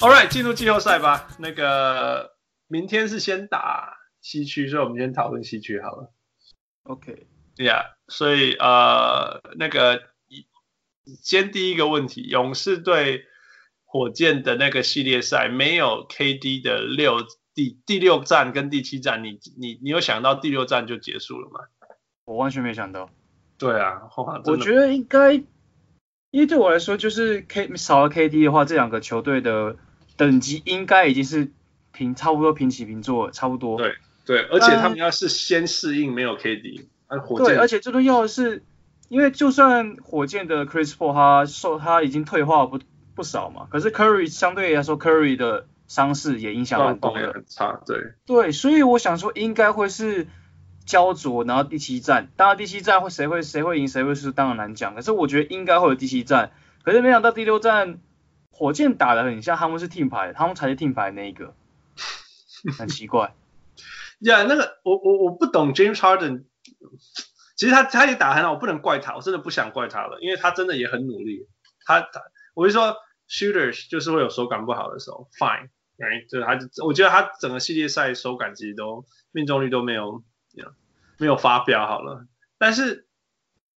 [0.00, 1.28] All right，进入季后赛吧。
[1.40, 2.36] 那个
[2.68, 6.12] 明天是先打西区，所以我们先讨论西区好了。
[6.84, 10.02] OK，Yeah，所以呃，那个
[11.20, 13.24] 先第一个问题，勇士对
[13.84, 21.58] 火箭的那个系列赛没有 KD 的六第第六战跟第七战，你你你有想到第六战就结束了吗？
[22.24, 23.10] 我完全没想到。
[23.58, 24.02] 对啊，
[24.44, 25.32] 我觉得应该，
[26.30, 29.76] 因为对我来说，就是 K 少了 KD 的话，这两个球队的
[30.18, 31.50] 等级应该已经是
[31.92, 33.78] 平差不多平起平坐，差不多。
[33.78, 33.94] 对
[34.26, 38.62] 对，而且他们要是先适应没有 KD，而火箭对，而且最重要的是，
[39.08, 42.78] 因为就算火箭的 Chris Paul 他受他已经退化不
[43.14, 50.26] 不少嘛，可是 Curry 相对来说 Curry 的伤势也影响蛮多的，很差，对对，所以我想说应该会是。
[50.88, 54.94] 焦灼，然后第七战，当然第七战会谁会谁会赢谁会输，当然难讲。
[54.94, 56.50] 可是我觉得应该会有第七战，
[56.82, 57.98] 可是没想到第六战
[58.50, 61.54] 火箭打的很像，他们是 team 牌，他们才是 team 牌那一个，
[62.78, 63.34] 很奇怪。
[64.20, 66.44] 呀，yeah, 那个我我我不懂 James Harden，
[67.56, 71.46] 其实他他也打很好，我不能怪他，我真的不想怪他了，因为他真的也很努力。
[71.84, 72.22] 他他
[72.54, 72.96] 我就说
[73.28, 76.28] shooters 就是会有手感不好的时候，fine，right？
[76.28, 80.22] 就是他，我觉得他整个系列赛手感其实都命中率都没有。
[81.20, 83.08] 没有发飙好了，但是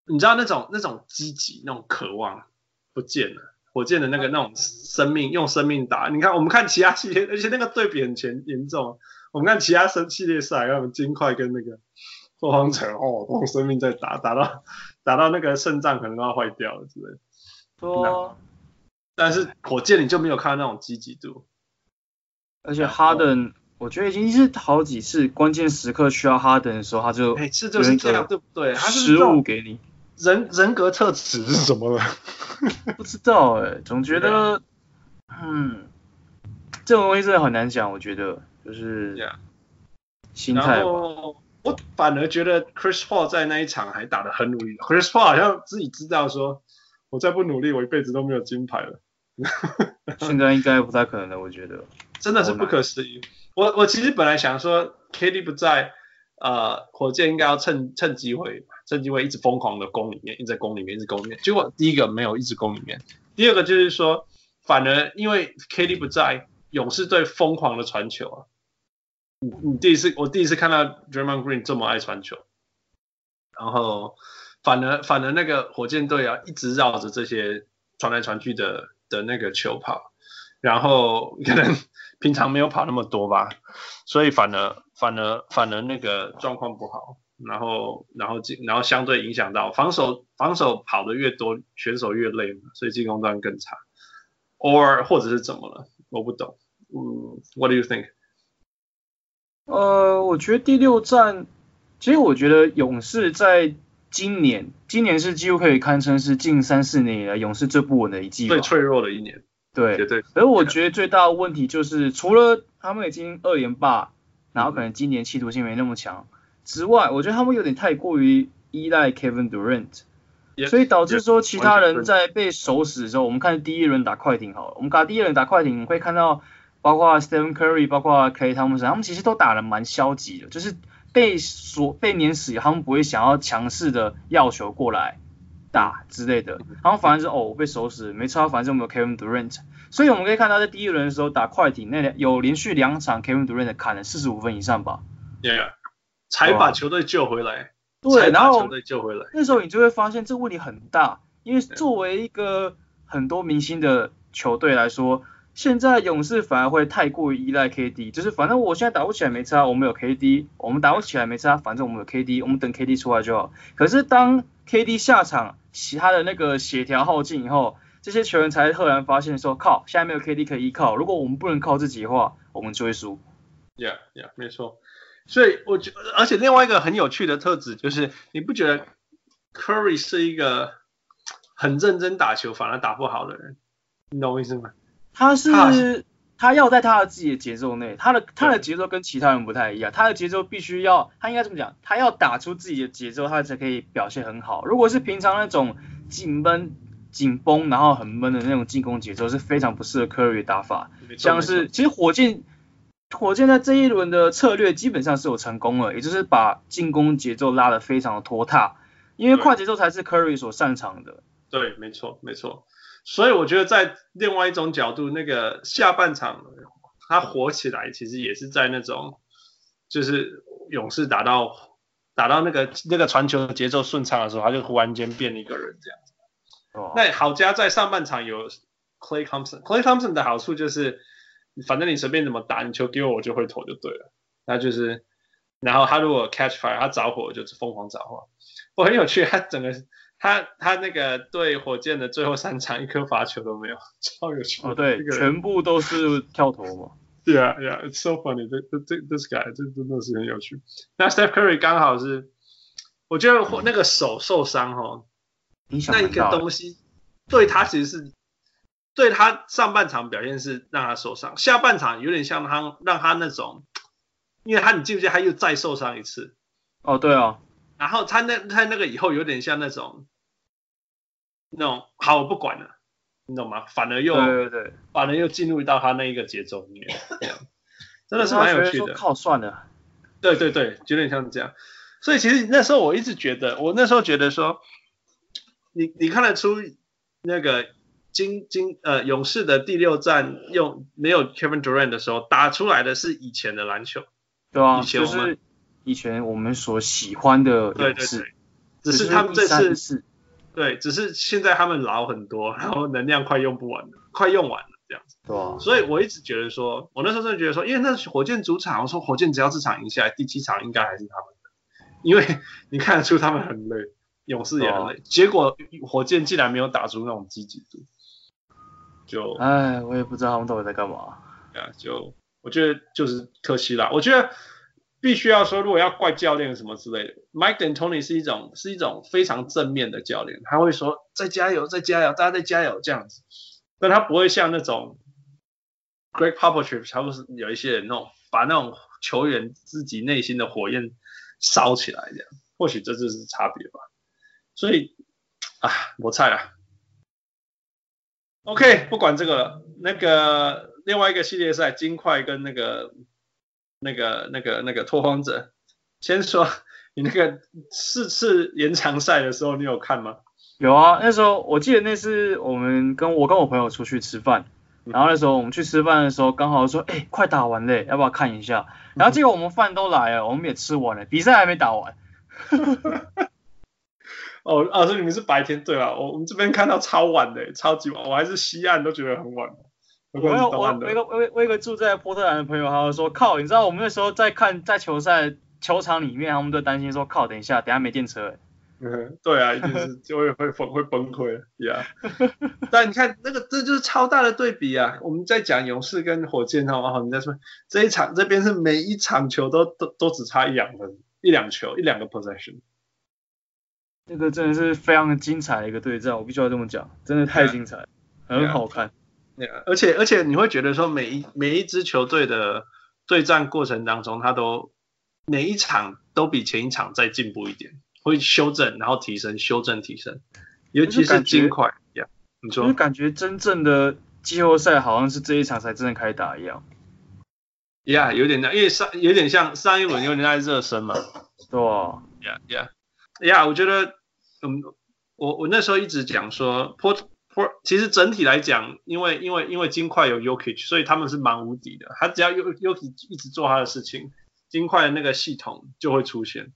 [0.05, 2.45] 你知道那种那种积极、那种渴望
[2.93, 3.50] 不见了。
[3.73, 6.09] 火箭的那个那种生命，用生命打。
[6.09, 8.99] 你看，我们看其他系列，而且那个对比很严严重。
[9.31, 11.79] 我们看其他生系列赛，他们金块跟那个
[12.39, 14.63] 拓荒者，哦，用生命在打，打到
[15.03, 17.19] 打到那个肾脏可能都要坏掉了之类的。
[17.79, 18.37] 说，
[19.15, 21.45] 但是火箭你就没有看到那种积极度，
[22.63, 23.53] 而且哈登。
[23.77, 28.75] 我觉得已经是好几次关键时刻需要哈登的时候，他就每次就是这样，对不对？
[28.75, 29.79] 他失误给你，
[30.23, 32.03] 人人格特质是什么了？
[32.95, 34.61] 不知道哎、欸，总觉得，
[35.41, 35.87] 嗯，
[36.85, 37.91] 这种东西真的很难讲。
[37.91, 39.15] 我觉得就是
[40.33, 40.77] 心态。
[40.77, 44.77] 然后我反而觉得 Chris Paul 在那一场还打得很努力。
[44.77, 46.61] Chris Paul 好像自己知道说，
[47.09, 48.99] 我再不努力，我一辈子都没有金牌了。
[50.19, 51.83] 现在应该不太可能了，我觉得
[52.19, 53.21] 真的是不可思议。
[53.55, 55.93] 我我其实本来想说，KD 不在，
[56.41, 61.37] 呃，火箭应该要趁趁机会，趁机会一直疯狂的攻里面，一直攻里面，一直攻里面。
[61.43, 62.99] 结果第一个没有一直攻里面，
[63.35, 64.27] 第二个就是说，
[64.63, 68.45] 反而因为 KD 不在，勇士队疯狂的传球啊。
[69.39, 72.37] 你你第一次我第一次看到 d r a m o n Green 这么爱传球，
[73.59, 74.15] 然后
[74.63, 77.67] 反而反而那个火箭队啊，一直绕着这些
[77.99, 80.11] 传来传去的的那个球跑，
[80.59, 81.75] 然后可能。
[82.21, 83.49] 平常没有跑那么多吧，
[84.05, 93.77] 所以反而反而反而那个状况不好，然后然后进然后相对影响到防守，防守跑的越多，选手越累嘛，所以进攻端更差
[94.59, 96.59] ，or 或者是怎么了，我不懂，
[96.89, 98.09] 嗯，What do you think？
[99.65, 101.47] 呃，我觉得第六战，
[101.99, 103.73] 其实我觉得勇士在
[104.11, 109.43] 今年，今年是几乎可以堪称是近三四年以来勇士最不稳的一季，最脆弱的一年。
[109.73, 114.11] 对，对对，而我觉得最大的问题就是，除了他们已经二连霸，
[114.53, 116.27] 然后可能今年企图性没那么强。
[116.63, 120.01] 之外，我觉得他们有点太过于依赖 Kevin Durant，
[120.69, 126.41] 所以导致说其他人在被守死的时候，我们看第一轮打快艇好了，我们打第一轮打快艇，你会看到
[126.81, 130.75] 包括 Stephen Curry，包括 Klay Thompson，他们其实都打得蛮消极的，就是
[131.11, 135.17] 被锁被碾死，他们不会想要强势的要求过来。
[135.73, 139.59] 打之类的，然后反正是哦，我被守死，没差，反正我们有 Kevin Durant，
[139.91, 145.01] 所以我们可以看到在第一轮的时候打快艇，那有连续两场 Kevin Durant 砍了四十五分以上吧
[145.43, 145.73] ，Yeah，
[146.29, 147.71] 才把球队救回来，
[148.01, 170.95] 对，然后球队救回来，那时候你就会发现这个问题很大，因为作为一个很多明星的球队来说，现在勇士反而会太过于依赖 KD，就是反正我现在打不起来没差，我们有 KD，我们打不起来没差，反正我们有 KD，我们等 KD 出来就好，可是当 KD 下场，其他的那个协调耗尽以后，这些球员才赫然发现说，靠，现在没有 KD 可以依靠。
[170.95, 173.19] 如果我们不能靠自己的话，我们就会输。
[173.77, 174.79] Yeah, yeah，没错。
[175.27, 178.85] 所以我觉得，而且另外一个很有趣的特质就是，你不觉得
[179.53, 180.73] Curry 是一个
[181.53, 183.57] 很认真打球反而打不好的人？
[184.09, 184.71] 你懂我意思吗？
[185.13, 186.05] 他是。
[186.37, 194.65] 他要在他的自己的节奏内，他的他的节奏跟其他人不太一样，他的节奏必须要，他应该这么讲，他要打出自己的节奏，他才可以表现很好。
[194.65, 195.77] 如果是平常那种
[196.09, 196.71] 紧绷、
[197.11, 200.89] 紧绷，然后很闷的那种进攻节奏，是非常不适合 Curry 打法。
[201.17, 202.43] 像是其实火箭，
[203.11, 208.77] 火箭在这一轮的策略基本上是有成功了，也就是把进攻节奏拉得非常的拖沓，
[209.17, 211.23] 因为快节奏才是 Curry 所擅长的。
[211.49, 212.65] 对，没错，没错。
[213.03, 216.45] 所以我觉得在另外一种角度，那个下半场
[217.09, 219.19] 他火起来，其实也是在那种
[219.89, 221.51] 就是勇士打到
[222.15, 226.10] 打到那个那个传球的节奏顺畅的时候，他就忽然间变了一个人这样子。
[226.73, 226.93] 哦。
[226.95, 228.49] 那好加在上半场有
[228.99, 230.99] Clay Thompson，Clay Thompson 的好处就是，
[231.67, 234.11] 反正你随便怎么打，你球给我，我就会投就对了。
[234.45, 235.05] 那就是，
[235.59, 238.29] 然后他如果 catch fire，他着火就是疯狂着火。
[238.75, 239.71] 我很有趣，他整个
[240.17, 244.61] 他他那个对火箭的最后三场一颗罚球都没有，超有趣。
[244.65, 246.91] 哦，对，全部都是跳投嘛。
[247.23, 250.59] 对啊，对啊，it's so funny，这这这 this guy，这真的是很有趣。
[250.97, 252.31] 那 Steph Curry 刚好是，
[253.07, 255.03] 我觉得那个手受伤哈，
[255.89, 256.77] 那一个东西
[257.29, 258.11] 对他其实是
[258.93, 263.63] 对他上半场表现是让他受伤，下半场有点像他让他那种，
[264.43, 266.35] 因为他你记不记得他又再受伤一次？
[266.81, 267.39] 哦，对哦。
[267.77, 270.05] 然后他那他那个以后有点像那种，
[271.49, 272.75] 那种好我不管了，
[273.25, 273.65] 你懂吗？
[273.65, 276.87] 反而又对对对，反而又进入到他那一个节奏里面，
[278.07, 278.93] 真的是蛮有趣的。
[278.93, 279.67] 靠算了，
[280.19, 281.53] 对对对，有点像这样。
[282.01, 284.61] 所以其实那时候我一直觉得，我那时候觉得说，
[285.73, 286.55] 你你看得出
[287.21, 287.67] 那个
[288.11, 294.03] 金金呃勇士的第六战用没有 Kevin Durant 的时候打出来的是以前的篮球，
[294.51, 295.25] 对啊，以前我们。
[295.25, 295.39] 就是
[295.83, 298.33] 以前我们所喜欢的勇士，对对对，
[298.83, 300.03] 只是他们这次是，
[300.53, 305.17] 对，只是现在他们老很多，然后能量快用不完了，快用完了这样子。
[305.25, 305.57] 对啊。
[305.59, 311.49] 所以我一直觉得说，我那时候真的觉得说，因为那是火箭主场，我说火箭只要这场赢下来，第七场应该还是他们的，
[312.03, 313.77] 因为 你看得出他们很累，
[314.31, 317.85] 勇士也很累，啊、结果火箭竟然没有打出那种积极度，
[319.05, 321.17] 就，哎，我也不知道他们到底在干嘛。
[321.53, 324.29] 对啊，就我觉得就是可惜啦，我觉得。
[325.03, 333.23] 必须要说，如果要怪教练什么之类的，Mike D'Antoni 是一种是一种非常正面的教练，他会说再加油，再加油，大家再加油这样子，
[333.79, 334.99] 但他不会像那种
[336.11, 340.91] Greg Popovich，他不是有一些人那种把那种球员自己内心的火焰
[341.39, 342.27] 烧起来这样，
[342.59, 343.79] 或许这就是差别吧。
[344.61, 344.95] 所以
[345.59, 346.51] 啊，我猜了。
[348.43, 352.93] OK，不管这个了，那个另外一个系列赛，金块跟那个。
[353.83, 355.53] 那个、那个、那个拓荒者，
[356.01, 356.47] 先说
[356.93, 357.39] 你那个
[357.71, 360.17] 四次延长赛的时候，你有看吗？
[360.59, 364.45] 有啊，那时候我记得那次我们跟我跟我朋友出去吃饭，
[364.83, 368.67] 然后那时候我们去吃饭的时候，刚好说，哎、欸，快打完了，要不要看一下？
[368.93, 371.95] 然后结果我们饭都来了，我们也吃完了，比赛还没打完。
[374.43, 375.95] 哦，啊，所以你们是白天对吧？
[375.95, 379.49] 我我们这边看到超晚的，超级晚，我还是西岸都觉得很晚。
[380.13, 388.35] 我有我我一个我我一个住在波特兰的朋友，他就说靠，你知道我们那时候在看在球赛球场里面，他们都担心说靠，等一下等一下没电车。
[388.83, 391.85] 嗯，对啊，一定是 就会会崩会崩溃呀。
[392.71, 394.97] 但你看那个这就是超大的对比啊！
[395.03, 397.03] 我们在讲勇士跟火箭，好不好？
[397.03, 397.35] 你在说
[397.69, 402.59] 这一场这边是每一场球都都都只差一两分，一两球一两个 possession。
[404.05, 407.87] 那个真的是非常精彩的一个对战，我必须要这么讲，真的太精彩
[408.27, 408.39] ，yeah.
[408.39, 408.91] 很好看。
[409.37, 412.65] Yeah, 而且而且你会觉得说每一每一支球队的
[413.07, 414.71] 对战过程当中，他都
[415.25, 420.19] 每一场都比前一场再进步一点，会修正然后提升，修正提升，
[420.71, 422.05] 尤其是金块呀，
[422.41, 426.63] 你说，就感觉真正的季后赛好像是这一场才真正开打一样。
[427.85, 430.95] 呀、yeah,，有点像，因为上有点像上一轮有点在热身嘛。
[431.49, 432.03] 对啊。
[432.21, 432.69] 呀
[433.21, 433.85] 呀呀，我觉得，
[434.41, 434.61] 嗯，
[435.15, 437.01] 我我那时候一直讲说，Port
[437.33, 437.51] Port。
[437.63, 441.87] 其实整体来讲，因为因为因为金块有 Jokic，所以他们是蛮无敌的。
[441.99, 444.11] 他只要 Jokic 一直做他的事情，
[444.49, 446.51] 金块的那个系统就会出现。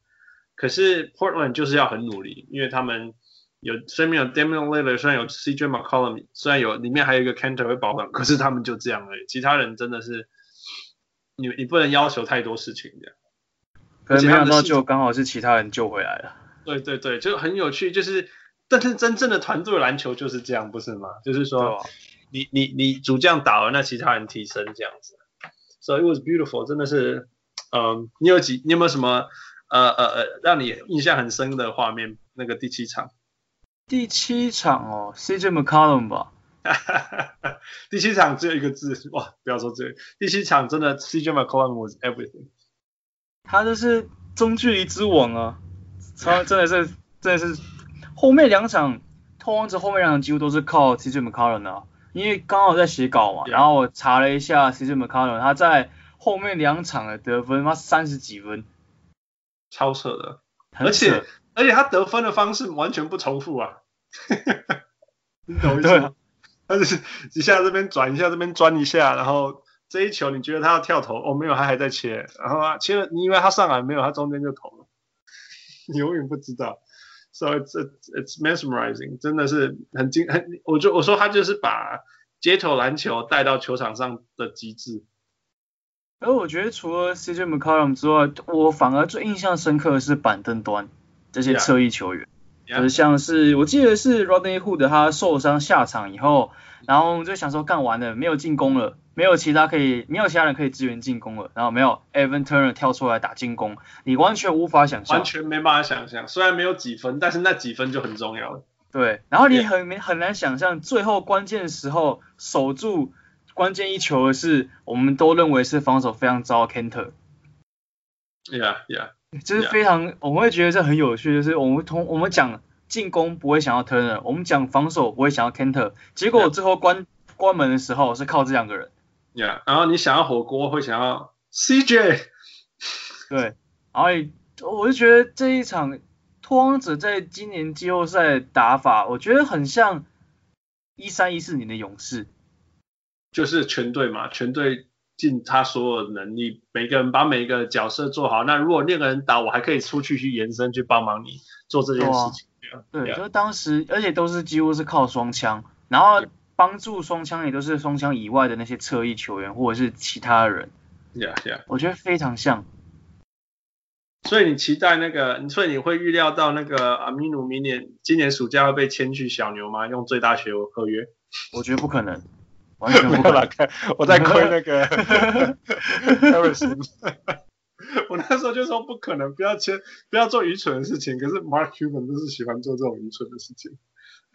[0.55, 3.13] 可是 Portland 就是要很努力，因为他们
[3.59, 9.25] 有虽然有 Damian Lillard，虽然有 CJ McCollum，虽然有里面还有一个 Cantor 会保管，可是他们就这样而已。
[9.27, 10.27] 其他人真的是
[11.35, 13.15] 你你不能要求太多事情这样。
[14.05, 16.35] 可是没想到就刚好是其他人救回来了。
[16.65, 18.29] 对对对，就很有趣，就是。
[18.67, 21.09] 但是真正的团队篮球就是这样，不是吗？
[21.23, 21.85] 就是说，
[22.31, 25.19] 你你你主将打了，那其他人提升这样子。
[25.81, 27.29] So it was beautiful，真的是，
[27.71, 29.27] 嗯，你有几，你有没有什么，
[29.69, 32.17] 呃呃呃，让你印象很深的画面？
[32.33, 33.11] 那个第七场，
[33.85, 36.31] 第七场哦，CJ McCollum 吧。
[37.91, 42.47] 第七场只有一个字，哇，不要说这个，第七场真的 CJ McCollum was everything。
[43.43, 45.59] 他就是中距离之王啊，
[46.23, 46.87] 他真的是
[47.21, 47.61] 真的是。
[48.15, 49.01] 后面两场，
[49.39, 58.63] 拓荒者后面两场几乎都是靠 CJ McCollum 啊，因为刚好在写稿嘛，然后我查了一下 CJ McCollum，他在后面两场的得分，他三十几分，
[59.69, 60.39] 超扯的，
[60.79, 63.79] 而且而且他得分的方式完全不重复啊，
[65.45, 66.13] 你懂意思吗？
[66.67, 66.99] 他是
[67.33, 74.84] 一下这边转一下这边钻一下，然后这一球你觉得他要跳投，哦没有，他还在切，然后啊切了，你以为他上来没有，他中间就投了，
[75.91, 76.79] 你永远不知道。
[77.31, 81.99] So it's it's mesmerizing，真的是很惊很，我就我说他就是把
[82.39, 85.03] 街头篮球带到球场上的极致。
[86.19, 90.87] 而我觉得除了 CJ McCollum 之外，我反而最印象深刻的是板凳端
[91.33, 92.25] 这些侧翼球员。
[92.25, 92.34] Yeah.
[92.67, 96.51] 就是像是我记得是 Rodney Hood 他受伤下场以后，
[96.87, 108.63] 然后我们就想说干完了，没有进攻了，没有其他可以，没有其他人可以支援进攻了，然后没有 Evan Turner 跳出来打进攻，你完全无法想象，完全没办法想象，虽然没有几分，但是那几分就很重要了。
[108.91, 113.13] 对，然后你很没很难想象最后关键时候守住
[113.53, 117.11] 关键一球的是我们都认为是防守非常糟的 Kanter。
[118.49, 119.09] Yeah, yeah.
[119.43, 127.05] 就是非常.我们会觉得这很有趣，就是我们同我们讲进攻不会想要 Turner，我们讲防守不会想要 Kanter，结果最后关.
[127.37, 128.91] 关门的时候是靠这两个人。
[129.33, 132.21] Yeah，然后你想要火锅会想要 CJ。
[133.27, 133.55] 对，
[133.91, 134.01] 然
[134.61, 135.99] 后我就觉得这一场
[136.41, 140.05] 拓荒者在今年季后赛打法，我觉得很像
[140.95, 142.27] 一三一四年的勇士，
[143.33, 144.87] 就是全队嘛，全队。
[145.17, 148.43] 尽他所有的能力，每个人把每个角色做好。
[148.43, 152.47] 那如果那个人倒，我还可以出去去延伸去帮忙你做这件事情。
[152.91, 160.69] 对.就当时，而且都是几乎是靠双枪，然后帮助双枪也都是双枪以外的那些侧翼球员或者是其他人。
[161.13, 161.61] Yeah, yeah.
[161.67, 162.65] 我觉得非常像。
[164.23, 169.87] 所以你期待那个，所以你会预料到那个阿米努明年今年暑假会被签去小牛吗？
[169.87, 171.07] 用最大学合约？
[171.53, 172.21] 我觉得不可能。
[172.79, 174.85] 完全不 来看，我在亏那个
[176.21, 176.77] Harrison
[178.09, 179.79] 我那时候就说不可能，不要签，
[180.09, 181.19] 不要做愚蠢的事情。
[181.19, 183.77] 可是 Mark Cuban 就是喜欢做这种愚蠢的事情。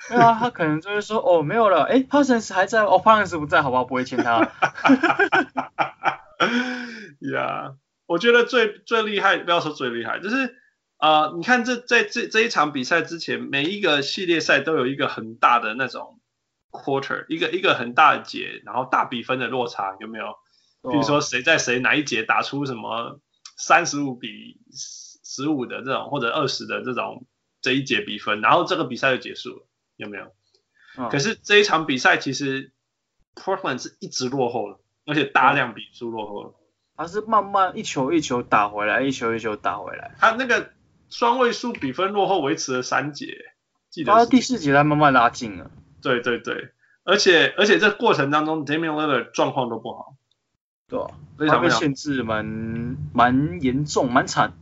[0.09, 4.39] 对啊，他可能就是说，哦，没有了，哎，Parsons 还在，哦，Parsons 不在，好吧，不会签他。
[4.39, 4.51] 呀
[7.21, 7.75] ，yeah,
[8.07, 10.55] 我觉得最最厉害，不要说最厉害，就是
[10.97, 16.20] 啊、呃，你看这在这这一场比赛之前，每一个系列赛都有一个很大的那种。
[16.71, 20.37] Quarter 一个一个很大的节，然后大比分的落差有没有？
[20.91, 23.21] 比如说谁在谁哪一节打出什么
[23.57, 27.27] 三十五比十五的这种，或者二十的这种
[27.61, 30.25] 这一节比分，然后这个比赛就结束了，有没有？
[30.97, 32.73] 哦、可是这一场比赛其实
[33.35, 36.55] Portland 是一直落后了，而且大量比数落后了。
[36.97, 40.15] 他是慢慢一球一球打回来，一球一球打回来。
[40.19, 40.73] 他那个
[41.09, 43.37] 双位数比分落后维持了三节，
[43.91, 44.13] 记得。
[44.13, 45.71] 他第四节才慢慢拉近了。
[46.03, 46.71] 对对对，
[47.05, 50.15] 而且而且这过程当中，Damian Lillard 状况都不好，
[50.89, 51.07] 对啊，
[51.49, 54.53] 他被限制蛮蛮严重，蛮惨，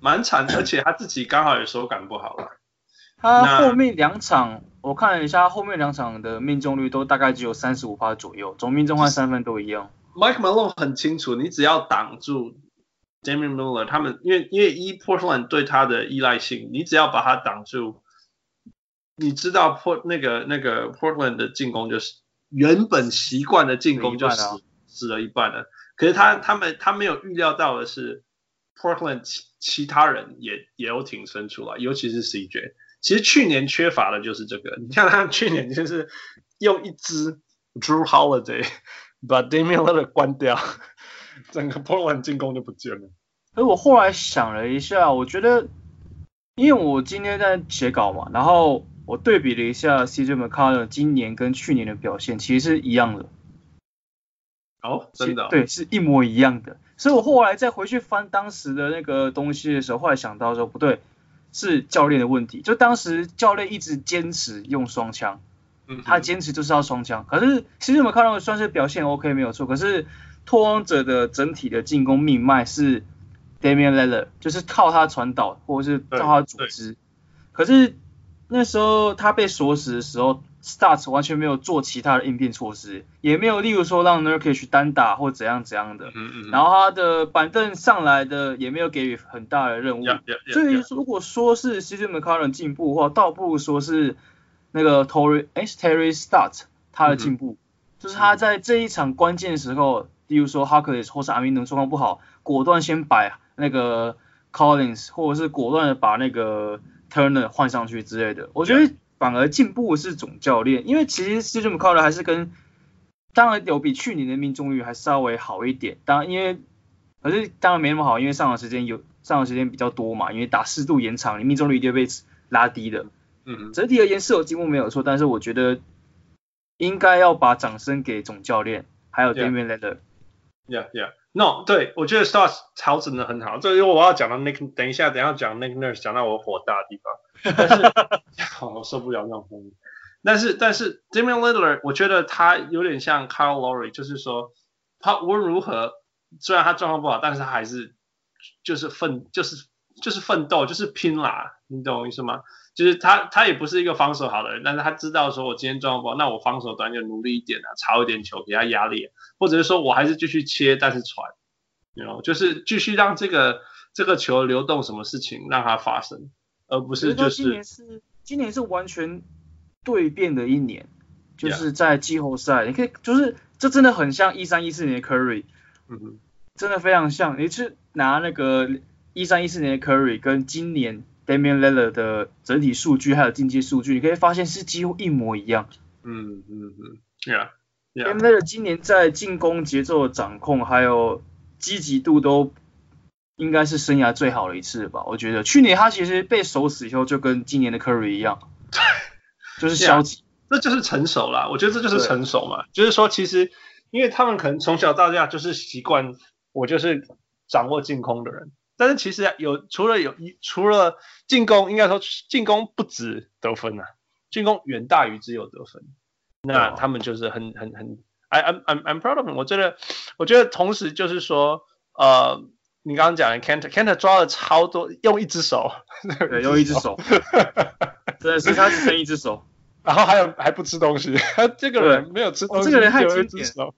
[0.00, 2.50] 蛮惨，而且他自己刚好也手感不好了。
[3.18, 9.90] 他后面两场我看了一下，后面两场的命中率都大概只有三十五趴左右，总命中和三分都一样。
[10.14, 12.54] Mike Malone 很清楚，你只要挡住
[13.22, 18.02] Damian Lillard，他们因为因为一 Portland 对他的依赖性，你只要把他挡住。
[19.16, 22.14] 你知道 Port 那个那个 Portland 的进攻就是
[22.48, 25.66] 原本习惯的进攻就死死了一半了，
[25.96, 28.24] 可是他他们他没有预料到的是
[28.76, 32.72] Portland 其其他人也也有挺身出来，尤其是 CJ。
[33.00, 36.08] 其实去年缺乏的就是这个，你看他去年就是
[36.58, 37.38] 用一支
[37.74, 38.66] Drew Holiday
[39.28, 40.58] 把 Damian Lillard 关掉，
[41.52, 43.10] 整个 Portland 进攻就不见了。
[43.54, 45.68] 而我后来想了一下，我觉得
[46.56, 48.84] 因为我今天在写稿嘛，然后。
[49.06, 53.26] 我对比了一下 CJ McCollum 今年跟去年的表现，其实是一样的。
[54.82, 55.48] 哦，真的、哦？
[55.50, 56.76] 对，是一模一样的。
[56.96, 61.00] 所以我后来再回去翻当时的那个东西的时候，后来想到说不对，
[61.52, 62.60] 是教练的问题。
[62.60, 65.40] 就当时教练一直坚持用双枪，
[65.86, 67.26] 嗯，他坚持就是要双枪。
[67.28, 70.06] 可是 CJ McCollum 算是表现 OK 没有错，可是
[70.46, 73.04] 拓荒者的整体的进攻命脉是
[73.60, 76.96] Damian Lillard，就是靠他传导或者是靠他组织。
[77.52, 77.96] 可是
[78.48, 86.10] 那时候他被锁死的时候，Starts 完全没有做其他的应变措施，也没有例如说让 Nurkic 单打或怎样怎样的。
[86.14, 86.50] 嗯嗯。
[86.50, 90.04] 然后他的板凳上来的也没有给予很大的任务。
[90.04, 90.52] Yeah, yeah, yeah, yeah.
[90.52, 94.16] 所以如果说是 CJ McCollum 进步的话，倒不如说是
[94.72, 97.58] 那个 Tory 哎 Terry Starts 他的进步，嗯，
[97.98, 104.16] 就是他在这一场关键时候，例如说 Harkless 或是阿明能状况不好，果断先摆那个
[104.52, 106.80] Collins，或者是果断的把那个。
[107.14, 112.50] Turner 换上去之类的，我觉得反而进步是总教练，因为其实 CJ McCollum 还是跟，
[113.32, 116.58] 当然有比去年的命中率还稍微好一点，当然因为，
[117.22, 122.12] 可是当然没那么好，因为上场时间有上场时间比较多嘛，因为打适度延长，你命中率一定会被
[122.48, 123.06] 拉低的。
[123.44, 125.78] 嗯，整体而言是有进步没有错，但是我觉得
[126.78, 129.98] 应该要把掌声给总教练，还有 Damian Lillard。
[130.66, 131.12] Yeah, yeah.
[131.36, 133.58] No，对，我觉得 Stars 调整的很好。
[133.58, 137.12] 这因为我要讲到 Nick，等一下，等一下讲 Nick Nurse，讲到我火大的地方。
[137.56, 139.72] 但是， 好，我受不了那种风。
[140.22, 144.52] 但是，但是 Damian Lillard，我觉得他有点像 Kyle Lowry，就是说
[145.00, 145.94] 他无论如何，
[146.38, 147.96] 虽然他状况不好，但是他还是
[148.62, 149.66] 就是奋，就是
[150.00, 151.58] 就是奋斗，就是拼啦。
[151.66, 152.42] 你懂我意思吗？
[152.74, 161.30] 就是他，他也不是一个防守好的人，但是他知道说，我今天状况不好，那我防守端就努力一点啊，抄一点球，给他压力，或者是说我还是继续切，但是传，
[161.94, 163.60] 你知道，就是继续让这个
[163.92, 166.30] 这个球流动，什么事情让它发生，
[166.66, 167.42] 而不是就是。
[167.42, 169.22] 今年是今年是完全
[169.84, 170.88] 对变的一年，
[171.38, 175.44] 就是在季后赛.你可以就是这真的很像一三一四年的 Curry，
[175.88, 176.18] 嗯哼，
[176.56, 178.68] 真的非常像，你去拿那个
[179.12, 181.04] 一三一四年的 Curry 跟今年。
[181.26, 185.68] Damian Lillard 的整体数据还有竞技数据，你可以发现是几乎一模一样。
[186.02, 187.50] 嗯嗯嗯，Yeah。
[187.94, 191.22] Damian Lillard 今年在进攻节奏的掌控还有
[191.58, 192.52] 积极度都
[193.36, 195.04] 应该是生涯最好的一次吧？
[195.06, 198.38] 我觉得去年他其实被守死以后就跟今年的 Curry 一样，
[199.60, 200.22] 就是消极。
[200.50, 202.66] 这就是成熟啦，我觉得这就是成熟嘛。
[202.72, 203.50] 就是说，其实
[203.90, 206.14] 因为他们可能从小到大就是习惯，
[206.52, 207.08] 我就是
[207.48, 208.52] 掌握进攻的人。
[208.76, 213.84] 但是其实有除了有一除了进攻，应该说进攻不止得分啊，
[214.30, 215.82] 进攻远大于只有得分。
[216.42, 219.34] 那他们就是很很很，I I'm I'm I'm proud of him。
[219.34, 219.76] 我觉得
[220.18, 221.62] 我觉得同时就是说，
[221.94, 222.42] 呃，
[222.82, 225.70] 你刚刚讲的 Kanter 抓了超多，用一只手，
[226.28, 226.98] 对， 用一只手，
[228.20, 229.46] 真的是他只剩一只手，
[229.82, 233.74] 然后还有还不吃东西，他 这个人没有吃东西，这个人还有一只手，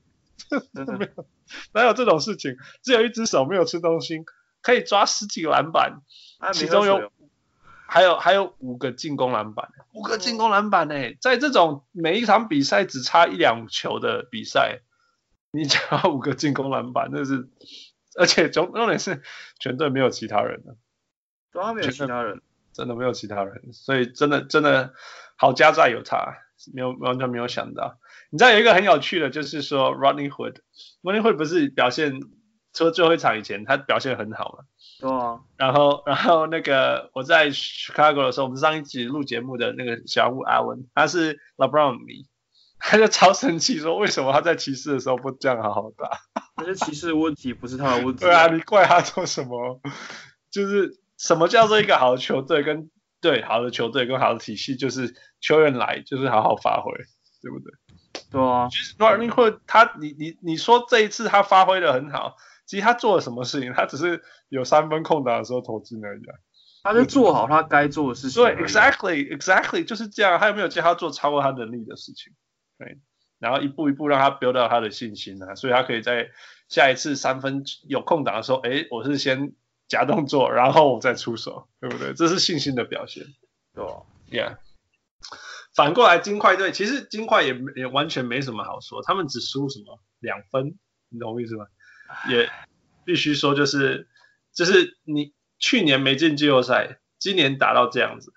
[0.75, 1.27] 真的没有，
[1.73, 2.57] 哪有这种事情？
[2.83, 4.25] 只有一只手没有吃东西。
[4.67, 6.01] 可以抓十几个篮板，
[6.53, 7.13] 其中有
[7.87, 14.81] 还有还有五个进攻篮板，五个进攻篮板呢，在这种每一场比赛只差一两球的比赛，
[15.53, 17.49] 你只要五个进攻篮板，那是
[18.19, 19.23] 而且重重点是
[19.61, 20.77] 全队没有其他人了，
[21.53, 24.95] 对啊，没有其他人，真的没有其他人，所以真的真的
[25.37, 26.39] 好加在有他，
[26.75, 28.01] 没有完全没有想到。
[28.31, 32.21] 你知道有一个很有趣的，就是说 Running Hood，Running Hood 不是表现。
[32.77, 34.65] 说最后一场以前，他表现很好嘛。
[35.01, 35.41] 对啊。
[35.57, 42.27] 然后，然后那个我在 Chicago 的时候，我们上一集录节目的那个小物阿文，他是 LeBron 迷，
[42.79, 46.11] 他就超生气，说为什么他在骑士的时候不这样好好打？
[46.59, 48.21] 那是骑士的问题，不是他的问题。
[48.25, 49.81] 对啊，你怪他做什么？
[50.51, 56.93] 就是什么叫做一个好的球队跟对好的球队跟好的体系，就是球员来就是好好发挥，
[57.43, 57.73] 对不对？
[58.31, 58.69] 对啊。
[58.71, 62.37] 其实 Rodney Hood 他，你你你说这一次他发挥的很好。
[62.67, 63.73] 其实他做了什么事情？
[63.75, 66.23] 他只是有三分空档的时候投进而已。
[66.83, 68.43] 他就做好他该做的事情。
[68.43, 70.39] 对，exactly，exactly 就是这样。
[70.39, 72.33] 他有没有叫他做超过他能力的事情？
[72.79, 72.99] 对，
[73.39, 76.29] 然后一步一步让他 build 到他的信心啊，所以他可以在
[76.69, 79.53] 下一次三分有空档的时候，哎，我是先
[79.89, 82.15] 假动作，然后我再出手，对不对？
[82.15, 83.25] 这是信心的表现。
[83.75, 84.59] 对吧，Yeah。
[85.75, 91.67] 反过来，金块队其实金块也也完全没什么好说，他们只输什么两分，你懂我意思吗？
[92.29, 92.51] 也
[93.05, 94.09] 必须说，就是
[94.53, 98.33] 就是你去年没进季后赛，今年打到这样子，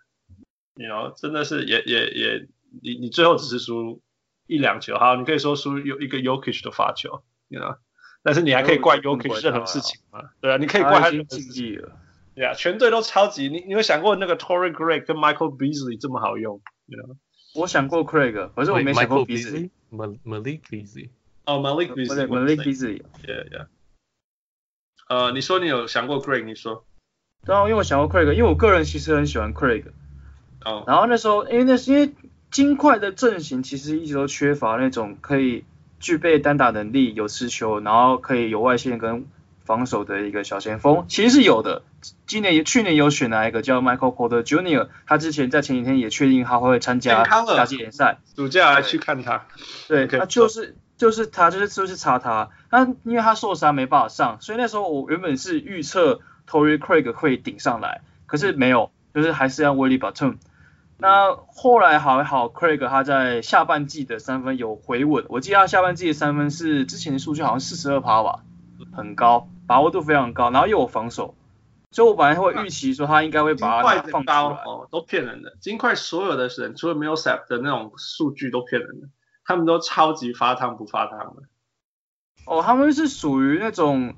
[0.75, 2.47] 你 you know 真的是也也也，
[2.82, 4.01] 你你最后只是输
[4.47, 7.77] 一两球，好，你可以说输有一个 Jokic 的罚球，你 you know
[8.21, 10.29] 但是你还可以怪 Jokic 任何事情吗？
[10.41, 11.97] 对啊，你可以怪他竞技了，
[12.36, 17.15] 对啊，全队都超级，你你有想过那个 Torrey Craig 跟 Michael Beasley 这么好用，you know?
[17.55, 21.10] 我想过 Craig，可是我没想过 Beasley，Malik Beasley。
[21.49, 23.65] 哦、oh,，Malik Beasley，Malik Beasley，yeah yeah。
[25.07, 26.43] 呃，你说你有想过 Craig？
[26.43, 26.85] 你说。
[27.43, 29.85] 对啊，因为我想过 Craig，因为我个人其实很喜欢 Craig。
[30.63, 30.71] 哦。
[30.71, 30.88] Oh.
[30.88, 32.12] 然后那时候，因为那是因为
[32.51, 35.65] 金块的阵型其实一直都缺乏那种可以
[35.99, 39.25] 具备单打能力、有持球，然后可以有外线跟
[39.65, 41.81] 防守的一个小前锋，其实是有的。
[42.27, 49.47] 今年去年有选来一个叫 Michael Porter Jr.，他之前在前几天也确定他会参加夏季联赛，暑假来去看他。
[49.88, 50.75] 对，他就是。
[50.99, 60.35] 就是他，就是就是差他，他因为他受伤没办法上，所以那时候我原本是预测 Torrey Craig 会顶上来，可是没有，就是还是要 Willie Barton。
[60.97, 68.43] 那后来还好，Craig 他在下半季的三分有回稳，我记得他下半季的三分是之前的数据好像四十二趴吧，
[68.91, 71.33] 很高，把握度非常高，然后又有防守，
[71.91, 79.07] 所以我本来会预期说他应该会把他放高哦，都骗人的，金块所有的人除了 Millsap 的那种数据都骗人的。
[79.49, 81.41] 他们都超级发烫不发烫的。
[82.45, 84.13] 哦，他们是属于那种，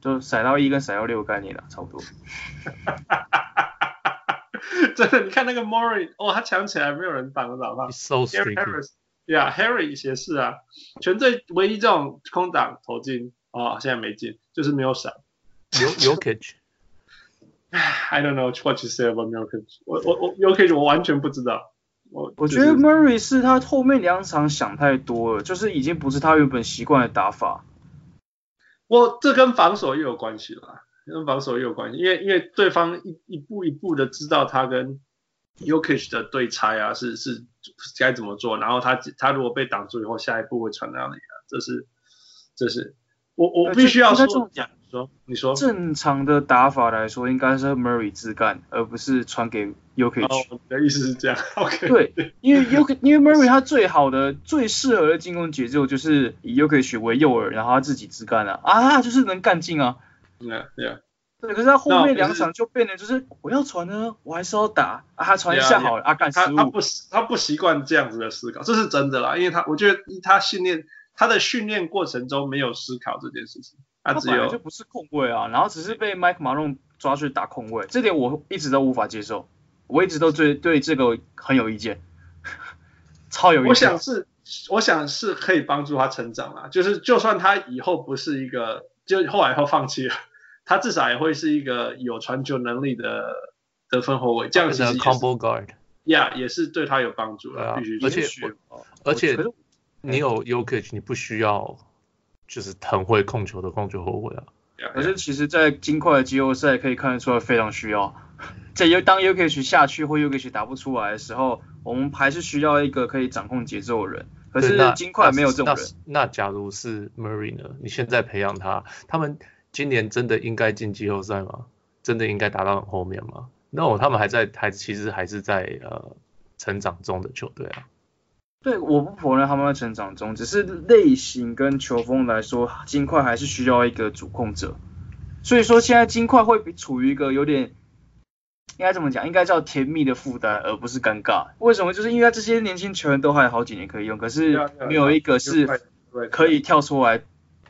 [0.00, 2.00] 就甩到一跟甩到六概念的，差不多。
[4.96, 7.90] 真的，你看那个 Murray，哦，他抢起来没有人挡得了他。
[7.90, 8.24] So
[9.26, 10.54] Yeah，Harry 也是啊。
[11.02, 15.12] 全队唯一这种空档投进，哦，现在没进，就是没有闪。
[15.72, 16.52] Jokic。
[18.10, 19.66] I don't know what you say about Jokic。
[19.84, 21.74] 我我我 Jokic 我完全不知道。
[22.10, 27.64] 我我觉得 Murray 是他后面两场想太多了，就是已经不是他原本习惯的打法。
[28.86, 35.00] 我这跟防守又有关系了，跟防守又有关系，因为因为对方一一步一步的知道他跟
[35.58, 37.44] Jokic 的对拆啊，是是
[37.98, 41.34] 该怎么做，然后他他如果被挡住以后，下一步会传到哪里啊？
[41.48, 41.86] 这是
[42.54, 42.94] 这是
[43.34, 44.70] 我我必须要说讲。
[44.96, 50.24] 说，你说正常的打法来说，应该是 Murray 自干，而不是传给 Jokic。
[50.24, 51.88] 哦，你的意思是这样？OK。
[51.88, 59.96] 对，因为 Jokic， 因为 Murray 他最好的、最适合的进攻节奏就是以 Jokic 为诱饵，然后他自己自干啊，啊，就是能干进啊。
[60.38, 60.98] 对啊，对啊。
[61.38, 66.56] 对，可是他后面两场就变得就是我要传呢，我还是要打啊，他传一下好了啊，干失误。
[66.56, 66.78] 他他不
[67.10, 73.78] 他不习惯这样子的思考，这是真的啦，因为他我觉得他训练他的训练过程中没有思考这件事情。
[74.14, 79.48] 他，他本来就不是控卫啊，然后只是被麦克马龙抓去打控卫，这点我一直都无法接受，
[79.86, 82.00] 我一直都对对这个很有意见，
[83.30, 83.68] 超有意见。
[83.68, 84.26] 我想是，
[84.70, 90.14] 我想是可以帮助他成长啊，就是就算他以后不是一个，就后来后放弃了，
[90.64, 93.34] 他至少也会是一个有传球能力的
[93.90, 94.82] 得分后卫，这样子。
[94.84, 95.68] Combo guard，
[96.04, 97.98] 呀，yeah, 也是对他有帮助啊，必须。
[98.02, 98.22] 而且
[99.04, 99.36] 而且
[100.00, 101.76] 你有 Jokic，你不需要。
[102.48, 104.44] 就是很会控球的控球后卫啊，
[104.94, 108.14] 可是其实，在金块的季后赛可以看得出来非常需要。
[108.74, 114.26] 在当 Jokic 下去或 Jokic 打不出来的时候，我们还是需要一个可以掌控节奏的人。
[114.52, 115.86] 可是金块没有这种人。
[116.04, 117.70] 那，那，那假如是 Murray 呢？
[117.80, 119.38] 你现在培养他，他们
[119.72, 121.66] 今年真的应该进季后赛吗？
[122.02, 126.16] 真的应该打到很后面吗？No，他们还在，还其实还是在呃
[126.56, 127.86] 成长中的球队啊。
[128.66, 134.74] 对，我不否认他们在成长中，只是类型跟球风来说，金块还是需要一个主控者。
[135.44, 137.76] 所以说现在金块会处于一个有点，
[138.76, 139.28] 应该怎么讲？
[139.28, 141.50] 应该叫甜蜜的负担，而不是尴尬。
[141.60, 141.92] 为什么？
[141.92, 145.68] 就是因为这些年轻球员都还有好几年可以用，可是没有一个是
[146.32, 147.22] 可以跳出来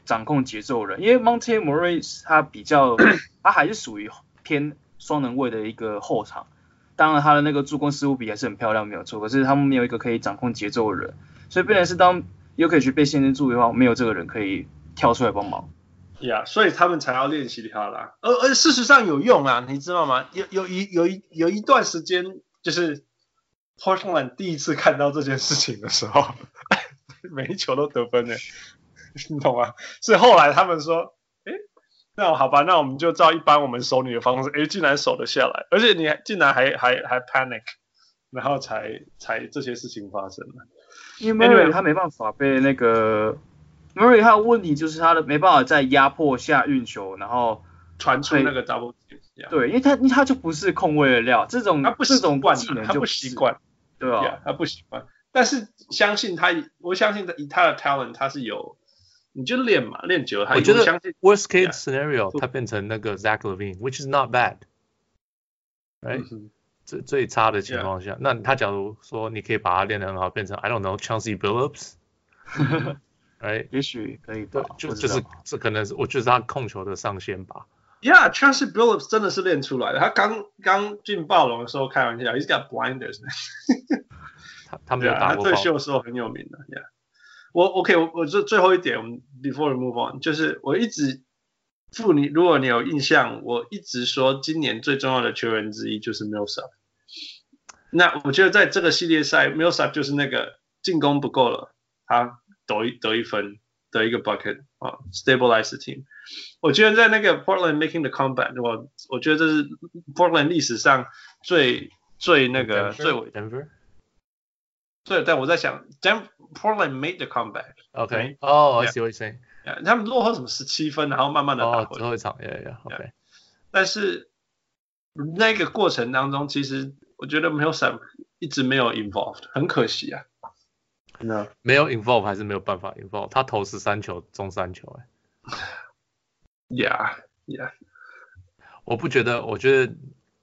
[0.07, 1.03] 掌控节奏的人。
[1.03, 2.97] 因为 Monte Morris 他比较，
[3.43, 4.11] 他还是属于
[4.43, 6.47] 偏双能位的一个后场。
[6.97, 9.21] 当然，他的那个助攻失误比还是很漂亮，没有错。
[9.21, 11.15] 可是他们没有一个可以掌控节奏的人，
[11.51, 12.23] 所以变成是当
[12.57, 15.69] Jokic 被限制住的话，没有这个人可以跳出来帮忙。
[16.21, 18.15] 呀所以他们才要练习他啦。
[18.23, 20.27] 而而事实上有用啊，你知道吗？
[20.33, 22.25] 有有一有一有一段时间，
[22.63, 23.05] 就是
[23.79, 26.25] Portland 第一次看到这件事情的时候，
[27.31, 28.35] 每一球都得分呢，
[29.29, 29.75] 你懂吗？
[30.01, 31.16] 所以后来他们说。
[32.17, 37.61] 那好吧，那我们就照一般我们守你的方式，哎，竟然守得下来，而且你还竟然还还还 panic，
[38.31, 40.67] 然后才才这些事情发生了。
[41.21, 43.37] 因为 Murray 他没办法被那个
[43.95, 47.63] Murray 他的问题就是他的没办法在压迫下运球，然后
[47.99, 49.49] 传出那个 double team。
[49.51, 53.59] 对，因为他他就不是控卫的料，这种他不这种技能他不习惯，
[53.99, 54.39] 对吧、啊？
[54.43, 56.49] 他不习惯，但是相信他，
[56.79, 58.79] 我相信他以他的 talent 他是有。
[59.37, 60.83] 你就练嘛，练久了他我觉得
[61.21, 66.49] worst case scenario，他变成那个 Zach Levine，which is not bad，right？、嗯、
[66.87, 73.69] 最最差的情况下那他假如说你可以把他练得很好，变成 I don't know Chauncey Billups，right？
[73.71, 77.67] 也许可以吧，就就是这可能是我觉得是他控球的上限吧。
[78.01, 83.21] Yeah，Chauncey Billups 真的是练出来的，他刚刚进暴龙的时候开玩笑，he's got blinders，
[84.67, 86.87] 他他没有打过，他退休的时候很有名的，Yeah。
[87.57, 91.23] 我 OK，我我这最后一点，我们 before we move on，就是我一直
[91.91, 96.69] 付你，如果你有印象，我一直说今年最重要的球员之一就是 Millsap。
[97.91, 101.71] 那我觉得在这个系列赛，Millsap 就是那个进攻不够了，
[102.05, 103.59] 他得一得一分
[103.91, 106.05] 得一个 bucket 啊，stabilize the team。
[106.61, 109.65] 我觉得在那个 Portland making the comeback，我我觉得这是
[110.15, 111.07] Portland 历史上
[111.43, 111.89] 最
[112.19, 112.93] 最那个?
[112.93, 113.69] 最 Denver。
[115.07, 117.75] 对，但我在想，Dan，Portland made the comeback。
[117.93, 119.39] OK，哦，I see what you're saying。
[119.85, 121.85] 他们落后什么十七分，然后慢慢的打回来。
[121.85, 123.13] 哦，最后一场，Yeah yeah，OK。
[123.71, 124.29] 但是
[125.13, 128.01] 那个过程当中，其实我觉得没有 Sam
[128.41, 130.25] 一直没有 involved，很可惜啊。
[131.21, 135.57] No，没有 involve 还是没有办法 involve，他投十三球中三球，哎。
[136.69, 137.15] Yeah
[137.47, 137.71] yeah。
[138.85, 139.95] 我不觉得，我觉得。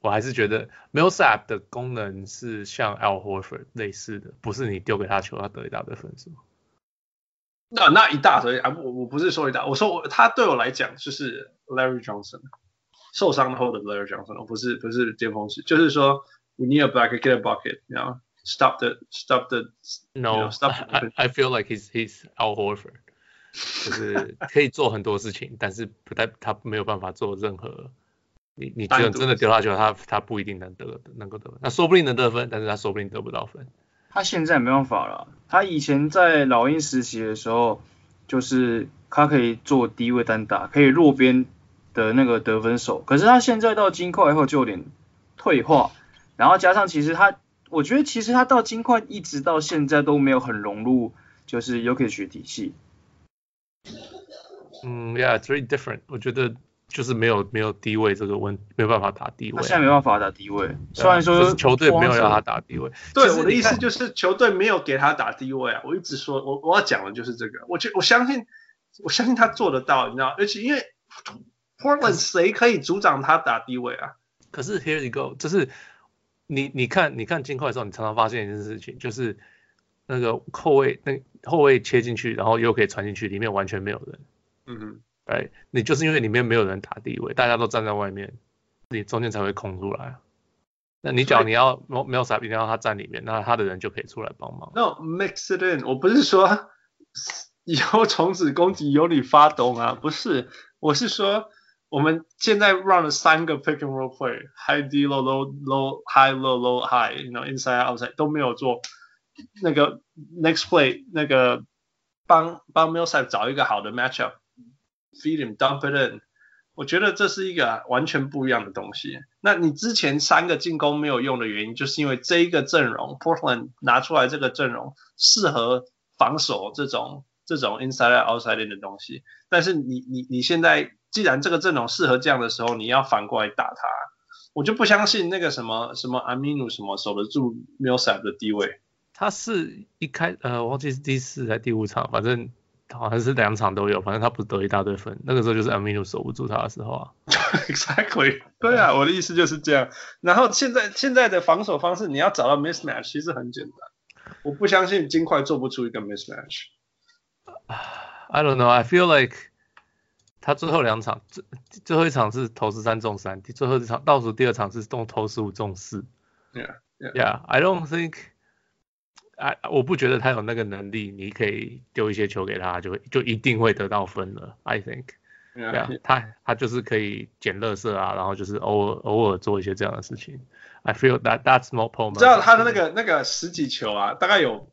[0.03, 6.29] 我还是觉得 Millsap 的功能是像 Al Horford 类似的，不是你丢给他球，他得一大堆分数。
[7.69, 12.41] 那那一大堆啊，我我不是说一大，我说我他对我来讲就是 Larry Johnson
[13.13, 16.25] 受伤后的 Larry Johnson，我不是不是巅峰期，就是说
[16.57, 19.71] We need a bucket, get a bucket，你知道吗？stop the stop the
[20.13, 22.99] no know, stop I, I I feel like he's he's Al Horford，
[23.85, 27.89] 就是可以做很多事情，但是不太他没有办法做任何。
[28.55, 33.67] 你你觉得真的丢他球，他他不一定能得能够得分，那说不定能得分，但是他说不定得不到分。
[34.11, 37.81] 他现在没办法了，他以前在老鹰实习的时候，
[38.27, 41.47] 就是他可以做低位单打，可以弱边
[41.95, 44.85] 的那个得分手，可是他现在到金块以后就有点
[45.35, 45.89] 退化，
[46.37, 47.39] 然后加上其实他，
[47.71, 51.11] 我觉得其实他到金块一直到现在都没有很融入，
[51.47, 52.73] 就是 Jokic 体系。
[54.83, 56.53] 嗯，Yeah，it's very different，我觉得。
[56.93, 59.57] 就是没有没有低位这个问，没有办法打低位。
[59.57, 62.91] 他现在没办法打低位，虽然说是球队没有让他打低位。
[63.15, 65.81] 对，我的意思就是球队没有给他打低位啊！
[65.83, 67.65] 我一直说，我我要讲的就是这个。
[67.67, 68.45] 我觉我相信，
[69.03, 70.35] 我相信他做得到，你知道？
[70.37, 70.83] 而且因为
[71.79, 74.11] Portland 谁可以阻挡他打低位啊？
[74.51, 75.69] 可是 Here you go，就是
[76.45, 79.39] 你你看你看金块的时候，你常常发现一件事情，就是
[80.05, 84.19] 那个后卫那后卫切进去，然后又可以传进去，里面完全没有人。
[84.67, 85.01] 嗯哼。
[85.25, 88.37] 哎，你就是因为里面没有人打地位，大家都站在外面，
[88.89, 90.17] 你中间才会空出来。
[91.01, 94.71] 那你讲你要没没有啥，一定要他站里面，那他的人就可以出来帮忙。
[94.75, 96.69] No mix it in，我不是说
[97.65, 101.49] 以后从此攻击由你发动啊，不是，我是说
[101.89, 107.45] 我们现在 run 了三个 pick and roll play，high D low low low high low low high，you know
[107.45, 108.81] inside outside 都没有做
[109.61, 110.01] 那个
[110.41, 111.63] next play 那个
[112.27, 114.33] 帮帮 Millsap 找一个好的 matchup。
[115.21, 116.21] Feed him, dump it in。
[116.75, 119.19] 我觉得这是一个完全不一样的东西。
[119.41, 125.85] 那你之前三个进攻没有用的原因，就是因为这一个阵容，Portland 拿出来这个阵容适合
[126.17, 129.21] 防守这种这种 inside outside in 的东西。
[129.49, 133.87] 但是你你你现在既然这个阵容适合这样的时候，你要反过来打他，
[134.53, 138.79] 我就不相信那个什么什么 Aminu 什么守得住 Milsap 的地位。
[139.13, 142.49] 他是一开呃，我忘记是第四还是第五场，反正。
[142.93, 147.11] 好像是两场都有，反正他不得一大堆分，那个时候就是 Aminu 守不住他的时候啊。
[147.67, 149.89] Exactly，对啊，我的意思就是这样。
[150.21, 154.35] 然后现在现在的防守方式，你要找到 mismatch 其实很简单。
[154.43, 156.67] 我不相信金块做不出一个 mismatch。
[158.29, 159.35] I don't know, I feel like
[160.41, 161.43] 他最后两场，最
[161.85, 166.05] 最后一场是投十三中三，最后一场倒数第二场是动投十五中四。
[166.53, 168.15] Yeah, yeah, yeah, I don't think.
[169.43, 174.55] 哎，我不觉得他有那个能力，你可以丢一些球给他，就会就一定会得到分了。
[174.63, 175.03] I think，
[175.53, 180.39] 对啊，他他就是可以捡垃圾啊，然后就是偶尔偶尔做一些这样的事情。
[180.83, 182.19] I feel that that's more problem。
[182.19, 184.71] 知道他的那个那个十几球啊，大概有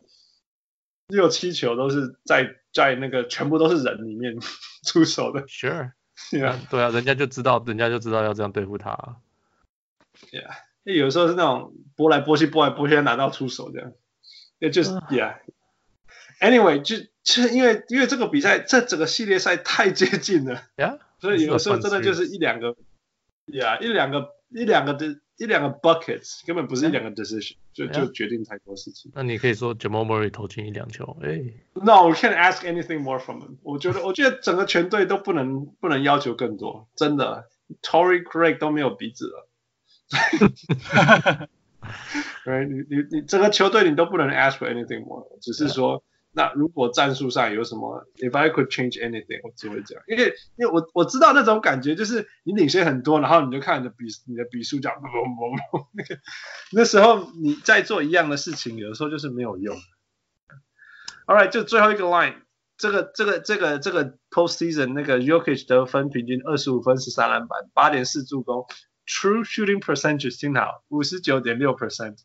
[1.09, 4.37] 六七球都是在在那个全部都是人里面
[4.87, 5.42] 出手的。
[5.48, 5.90] Sure，
[6.30, 9.16] 对啊，对啊，人家就知道，人家就知道要这样对付他。
[10.30, 10.54] Yeah，
[10.85, 13.92] 有时候是那种拨来拨去，拨来拨去，拿到出手这样。
[14.61, 22.77] 也就是 yeah，anyway 就就是因为因为这个比赛这整个系列赛太接近了，yeah， 所以有时候真的就是一两个
[23.49, 29.11] ，yeah 一两个一两个的一两个 buckets 根本不是一两个 decision 就就决定太多事情。
[29.14, 31.40] 那你可以说 Jamal Murray 投进一两球，哎
[31.73, 33.57] ，No，we can't ask anything more from him。
[33.62, 37.49] 我觉得我觉得整个全队都不能不能要求更多，真的
[37.83, 39.49] ，Torrey Craig 都没有鼻子了。
[42.44, 56.20] 对，你你你整个球队你都不能 ask for anything more，只是说，那如果战术上有什么，if I could change anything，我只会这样，因为因为我我知道那种感觉，就是你领先很多，然后你就看你的比你的比数讲嘣嘣嘣，那个
[56.72, 59.76] 那时候你在做一样的事情，有的时候就是没有用。
[61.26, 62.34] All right，就最后一个 line，
[62.76, 68.66] 这个这个这个这个 postseason 那个 Jokic 得分平均二十五分十三篮板八点四助攻。
[69.11, 72.18] True shooting percentage 听好，五十九点六 percent，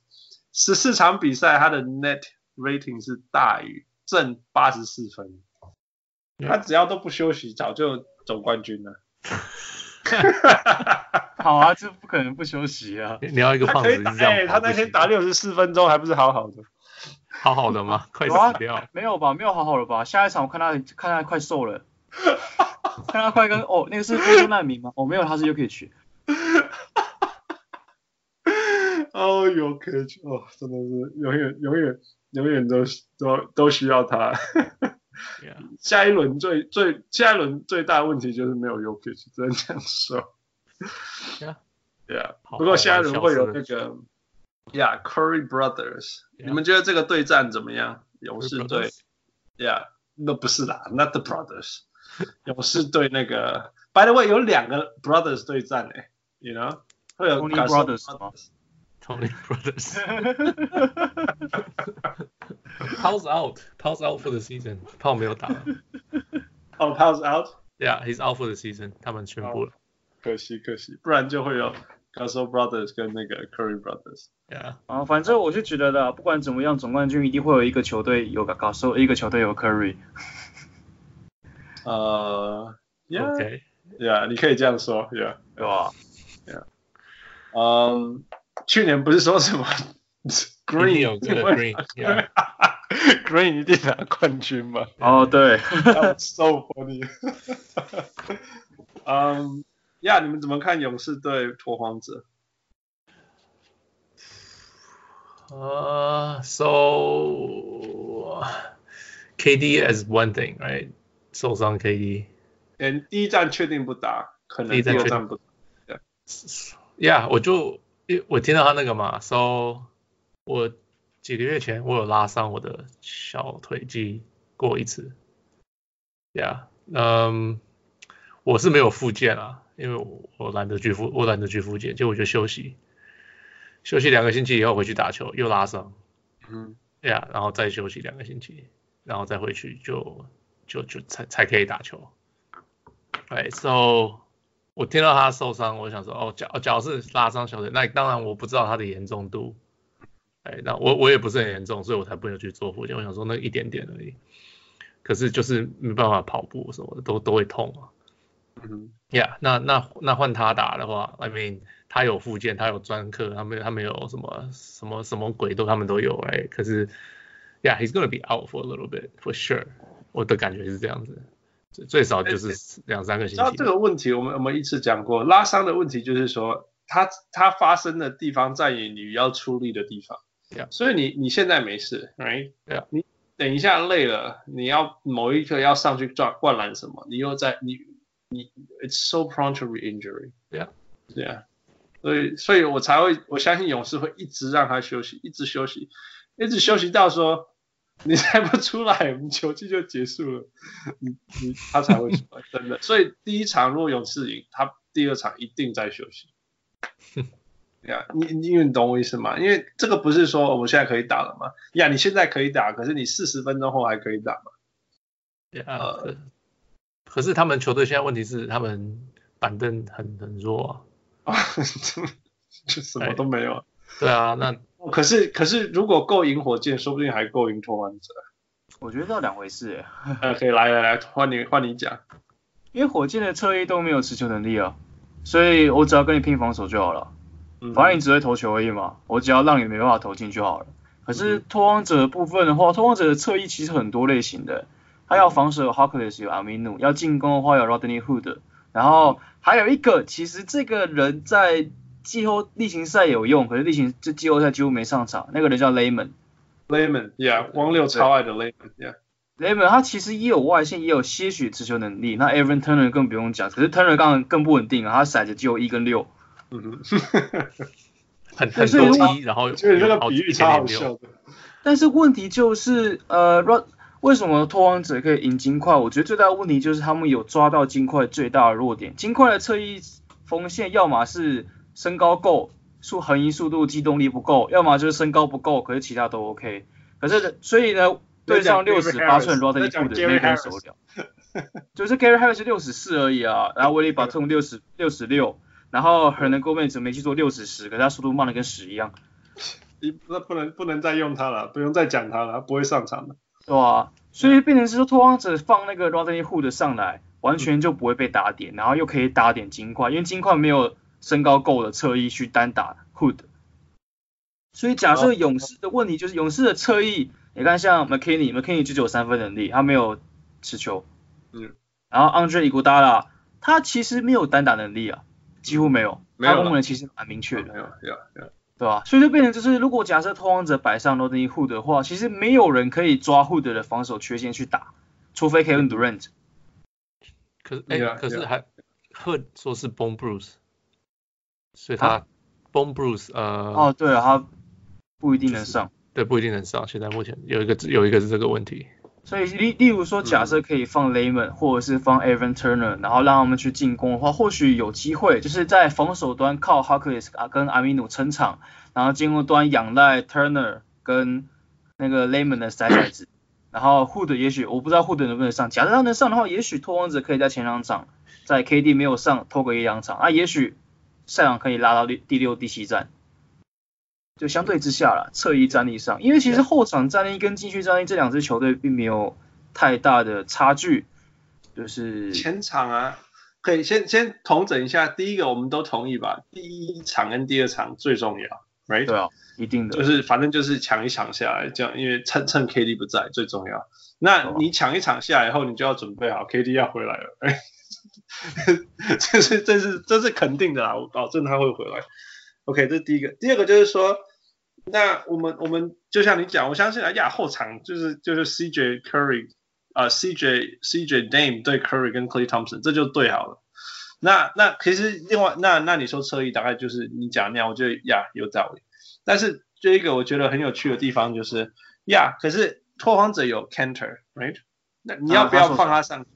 [0.53, 2.21] 十四场比赛他的 net
[2.55, 5.41] rating 是大于正八十四分，
[6.47, 9.01] 他只要都不休息，早就总冠军了。
[11.39, 13.17] 好啊，这不可能不休息啊！
[13.21, 16.61] 你要一个胖子这样，哎，他那天打六十四分钟还不是好好的？
[17.29, 18.05] 好好的吗？
[18.13, 18.87] 快死掉！
[18.91, 19.33] 没有吧？
[19.33, 20.03] 没有好好的吧？
[20.05, 21.83] 下一场我看他看他快瘦了，
[23.07, 24.91] 看他快跟哦，那个是非洲难民吗？
[24.95, 25.89] 哦，没有，他是 Jokic。
[29.15, 31.99] 哦，Jokic 哦，真的是永远、永远、
[32.31, 32.83] 永远都
[33.17, 34.33] 都都需要他。
[35.41, 35.55] Yeah.
[35.79, 40.35] 下一轮最最下一轮最大的问题就是没有 Jokic，只能这样说。
[41.39, 41.55] Yeah.
[42.09, 42.35] Yeah.
[42.43, 43.95] 不过下一轮会有那个
[44.73, 46.47] ，Yeah，Curry Brothers，、yeah.
[46.47, 48.03] 你们觉得这个对战怎么样？
[48.19, 48.89] 勇士队
[49.57, 51.83] ，Yeah，那不是啦，Not the Brothers，
[52.43, 56.09] 勇士队那个，By the way，有两个 Brothers 对战诶、欸。
[56.39, 56.81] You know，
[57.15, 58.33] 会有 Brothers 吗？
[59.05, 59.99] Tony Brothers。
[62.97, 63.61] Powell's out.
[63.77, 64.79] Powell's out for the season.
[64.99, 65.49] Powell 没有打。
[66.79, 67.49] 哦、oh,，Powell's out。
[67.77, 68.93] Yeah，he's out for the season。
[69.01, 69.71] 他们宣布了。
[69.71, 69.73] Oh,
[70.23, 71.73] 可惜可惜，不然就会有
[72.13, 74.29] Gasol Brothers 跟那个 Curry Brothers。
[74.49, 74.77] Yeah。
[74.87, 79.97] 啊，反正我是觉得的，不管怎么样，总冠军一定会有一个球队有 Gasol，一个球队有 Curry。
[81.83, 82.75] 呃、
[83.07, 83.61] uh,，Yeah，Yeah，、
[83.99, 84.27] okay.
[84.29, 85.91] 你可以这样说，Yeah，对吧
[86.47, 86.63] ？Yeah。
[87.53, 88.23] 嗯，
[88.67, 89.65] 去年不是说什么
[90.65, 92.29] Green 有这个 Green，Yeah。
[93.25, 94.87] Green 一定拿冠军嘛？
[94.99, 95.57] 哦、oh,，对
[96.17, 97.07] ，so funny。
[99.03, 99.63] 嗯，
[100.01, 102.23] 呀，你们怎么看勇士对拓荒者？
[105.51, 106.65] 呃、uh,，so
[109.37, 110.89] KD as one thing，right？
[111.33, 112.25] 受伤 KD，
[112.77, 115.43] 嗯，第一战确定不打，可能第二战不打。
[116.97, 117.79] Yeah，我就
[118.27, 119.83] 我听到他那个嘛，so
[120.43, 120.71] 我。
[121.21, 124.21] 几个月前我有拉伤我的小腿肌
[124.57, 125.11] 过一次
[126.33, 127.59] ，Yeah，嗯，
[128.43, 132.75] 我是没有复健啊，因为我我懒得去复，我懒得去复健，就我就休息，
[133.83, 135.93] 休息两个星期以后回去打球又拉伤，
[136.47, 138.67] 嗯，Yeah，然后再休息两个星期，
[139.03, 140.27] 然后再回去就
[140.67, 142.07] 就就才才可以打球，
[143.29, 144.19] 哎，So
[144.75, 149.55] 我听到他受伤，我想说哦脚脚是拉伤小腿，那当然我不知道他的严重度。
[150.43, 152.95] 哎，那我我也不是很严重，所以我才不能去做复健。
[152.95, 154.13] 我想说那一点点而已，
[155.01, 157.89] 可是就是没办法跑步什么的都都会痛啊。
[158.61, 166.47] 嗯，Yeah，那那那换他打的话，I mean，他有复健，他有专科，他们他没有什么什么什么鬼都他们都有哎。
[166.51, 166.87] 可是
[167.63, 169.65] ，Yeah，he's gonna be out for a little bit for sure。
[170.11, 171.21] 我的感觉是这样子，
[171.75, 173.43] 最最少就是两三个星期。
[173.43, 180.17] 那这个问题我们我们一次讲过，拉伤的问题就是说，它它发生的地方在于你要出力的地方。
[180.49, 180.67] Yeah.
[180.69, 182.51] 所以你你现在没事，right？
[182.65, 183.03] 对啊，你
[183.35, 187.79] 等一下累了，你要某一刻要上去撞灌篮什么，你又在你
[188.29, 188.51] 你
[188.83, 190.31] ，it's so prone to re-injury。
[190.51, 190.69] 对啊，
[191.13, 191.43] 对啊，
[192.01, 195.89] 所以所以我才会我相信勇士会一直让他休息，一直休息，
[196.37, 197.49] 一直休息到说
[198.03, 200.47] 你再不出来，我们球季就结束了，
[200.99, 202.79] 你你他才会出来，真的。
[202.81, 206.27] 所以第一场如果勇士赢，他第二场一定在休息。
[207.81, 209.37] 呀、yeah，你你因为你懂我意思吗？
[209.37, 211.51] 因为这个不是说我们现在可以打了吗？
[211.73, 214.51] 呀、你现在可以打，可是你四十分钟后还可以打吗？
[215.51, 216.15] 呀、
[217.05, 219.07] 可是他们球队现在问题是他们
[219.39, 220.85] 板凳很很弱
[221.23, 221.35] 啊，
[222.67, 223.63] 就什么都没有。
[223.99, 224.55] 对啊，那
[224.91, 228.13] 可是可是如果够赢火箭，说不定还够赢拓荒者。
[228.79, 229.85] 我觉得这两回事。
[230.21, 231.99] 呃，可以来来来，换你换你讲。
[232.71, 234.75] 因为火箭的侧翼都没有持球能力啊，
[235.23, 237.07] 所以我只要跟你拼防守就好了。
[237.73, 240.67] 反正你只会投球而已嘛，我只要让你没办法投进就好了。
[241.05, 244.67] 可是拓荒者的部分的话，拓荒者的侧翼其实很多类型的，
[245.07, 248.39] 他要防守有 Harkless 有 Aminu，要进攻的话有 Rodney Hood，
[248.71, 251.69] 然后还有一个其实这个人在
[252.05, 256.11] 季后例行赛有用，可是例行这季后赛几乎没上场，那个人叫 Layman。
[256.69, 258.95] Layman，yeah，汪六超爱的 Layman，yeah。
[259.37, 262.15] Layman 他其实也有外线，也有些许持球能力。
[262.15, 266.07] 那 Evan Turner 更不用讲，可是 Turner 刚刚更不稳定啊，他骰子只有一跟六。
[266.51, 266.79] 嗯哼，
[268.33, 270.99] 很很多一，然后就这个比喻超好笑的。
[271.63, 273.43] 但是问题就是，呃，
[273.99, 275.75] 为什么拓荒者可以赢金块？
[275.75, 278.95] 我觉得最大的问题就是他们有抓到金块最大的弱点。
[278.95, 279.81] 金块的侧翼
[280.25, 282.49] 锋线，要么是身高够，
[282.81, 286.65] 速横移速度机动力不够，要么就是身高不够，可是其他都 OK。
[286.99, 290.75] 可是所以呢，对上六十八寸 Rodney Hood 的没人守了，
[291.75, 295.37] 就是 Gary Harris 六十四而已啊， 然后威利巴特六十六十六。
[295.71, 298.93] 然后 Hernangomez 没记错六十十，可是他速度慢的跟屎一样。
[299.81, 303.17] 你那不能不能再用他了，不用再讲他了，他不会上场的。
[303.45, 313.19] 对啊，所以变成是说拓荒者放那个 Rodney Hood 上来，完全就不会被打点，嗯、然后又可以打点金块，因为金块没有身高够的侧翼去单打 Hood。
[314.53, 319.99] 所以假设勇士的问题就是勇士的侧翼，你看像 McKinney，McKinney 就只有三分能力，他没有
[320.41, 320.83] 持球。
[321.31, 321.53] 嗯。
[321.91, 323.05] 然后 Andre Iguodala，
[323.39, 325.03] 他其实没有单打能力啊。
[325.43, 328.81] 几乎没有，没有，他功能其实蛮明确的，没有，没有，没有，对吧？
[328.87, 334.73] 所以就变成就是，如果假设拓荒者摆上 Rodney Hood 的话，其实没有人可以抓 Hood 的防守缺陷去打，
[335.13, 336.07] 除非 Kevin Durant。
[337.43, 338.43] 可是，哎、欸，可是还
[338.95, 340.33] Hood 说是 Bone Bruce，
[341.55, 342.05] 所以他
[342.51, 343.21] Bone Bruce，呃，
[343.53, 344.25] 哦，对啊，他
[344.99, 346.67] 不一定能上，对，不一定能上。
[346.67, 348.67] 现在目前有一个有一个是这个问题。
[349.03, 358.39] 所以例例如说，假设可以放 Layman 或者是放 Evan Turner，然后让他们去进攻的话，或许有机会，就是在防守端靠 Harkless 啊跟阿米努撑场，
[358.73, 361.29] 然后进攻端仰赖 Turner 跟
[361.77, 363.07] 那个 Layman 的骰骰子，
[363.51, 367.87] 然后 Hood 也许我不知道 Hood 能不能上，假设他能上的话，也许拓荒者可以在前两场，
[368.23, 370.55] 在 KD 没有上拖个一两场，啊也许
[371.07, 372.89] 赛场可以拉到第第六、第七战。
[374.17, 379.17] 就相对之下了，侧翼战力上，因为其实后场战力跟禁区战力这两支球队并没有
[379.53, 380.85] 太大的差距，
[381.53, 382.99] 就是前场啊，
[383.41, 388.85] 可以先先统整一下，第一个我们都同意吧，第一场跟第二场最重要，right？
[388.85, 393.67] 对啊，一定的，就是反正就是抢一场下来，这样，因为趁趁 KD 不在最重要，
[393.99, 397.37] 那你抢一场下来以后，你就要准备好 KD 要回来了，哎，
[398.99, 401.81] 这是这是这是肯定的啦，我保证他会回来。
[402.45, 403.09] OK，这是第一个。
[403.19, 403.97] 第二个就是说，
[404.65, 409.29] 那我们我们就像你讲，我相信啊，亚后场就是就是 CJ Curry
[409.73, 413.41] 啊、呃、CJ CJ Dame 对 Curry 跟 Clay Thompson，这就对好了。
[413.99, 418.61] 那那其实另外那那你说侧翼大概就是你讲那样，我觉得呀有道理。
[419.03, 421.53] 但是这一个我觉得很有趣的地方就是
[421.85, 424.35] 呀，可是拓荒者有 Canter，right？
[424.83, 426.09] 那你要不要放他上去？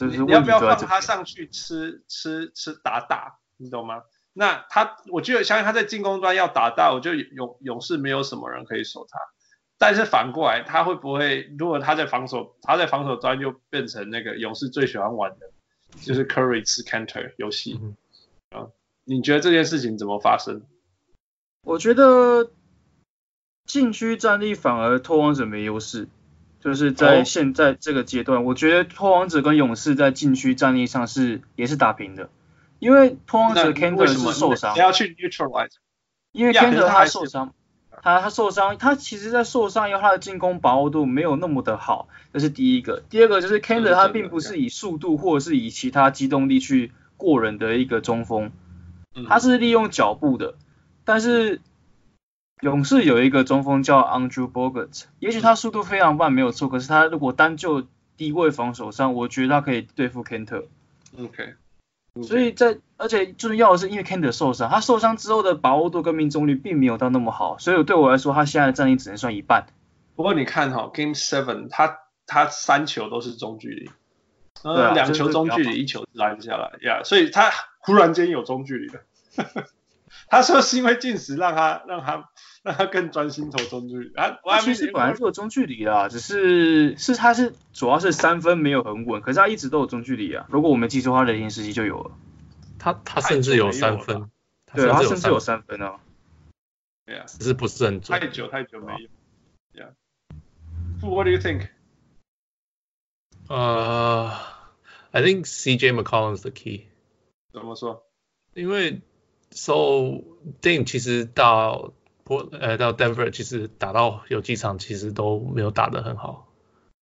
[0.00, 3.38] 啊、你要不要放他上去吃吃吃打打？
[3.56, 4.02] 你懂吗？
[4.32, 9.18] 那他，我觉得相信他在进攻端要打大，我觉得勇勇士没有什么人可以守他。
[9.78, 15.50] 但是反过来，他会不会如果他在防守，他在防守端就变成那个勇士最喜欢玩的，
[16.00, 17.78] 就是 Curry 吃 Canter 游戏
[18.50, 18.68] 啊？
[19.04, 20.62] 你觉得这件事情怎么发生？
[21.64, 22.52] 我觉得
[23.66, 26.08] 禁区战力反而拓荒者没优势，
[26.62, 32.30] 就是在现在这个阶段，哦、我觉得拓荒者跟勇士在禁区战力上是也是打平的。
[32.78, 35.70] 因为拓荒者 Kanter 是受伤，你要去 neutralize。
[36.32, 37.52] 因为 Kanter 他受伤，
[38.02, 43.02] 他他受伤，他其实在受伤以后，他的进攻把握度没有那么的好，这是第一个。
[43.10, 48.50] 第二个就是 Kanter 他并不是以速度或者是以其他机动力去过人的一个中锋，
[49.28, 50.54] 他是利用脚步的。
[51.04, 51.60] 但是
[52.62, 60.66] 勇士有一个中锋叫 Andrew Bogut，也许他速度非常慢没有错，可是他如果单就低位防守上，我觉得他可以对付 Kanter。
[61.18, 61.54] OK。
[62.22, 69.66] 所以在，而且重要的是，因为 Kanter 受伤，他受伤之后的把握度跟命中率并没有到那么好，所以对我来说，他现在的战力只能算一半。
[70.14, 71.98] 不过你看哈，Game Seven，他
[72.28, 73.90] 他三球都是中距离，
[74.62, 77.50] 呃，两球中距离，一球拦下来，呀，yeah, 所以他
[77.80, 79.00] 忽然间有中距离了。
[80.32, 82.30] 他说是因为进食让他让他
[82.62, 90.46] 让他更专心投中距离，啊他其实本来就有中距离啦，只是是他是主要是三分没有很稳，可是他一直都有中距离啊。
[90.48, 92.12] 如果我没记错，他雷霆时期就有了。
[92.78, 94.30] 他他甚至有三分，
[94.72, 96.00] 对，他甚至有三分哦。
[97.04, 98.18] 对啊，只是不是很准。
[98.18, 98.98] 太久太久没有。
[99.82, 99.90] Yeah.
[101.02, 101.68] What do you think?
[103.48, 104.32] 呃、
[105.10, 106.86] uh,，I think CJ McCollum is the key。
[107.52, 108.06] 怎么说？
[108.54, 109.02] 因为。
[109.51, 110.23] So
[110.61, 111.93] Dame 其实到
[112.23, 116.47] 波呃到 Denver 其实打到有几场其实都没有打得很好，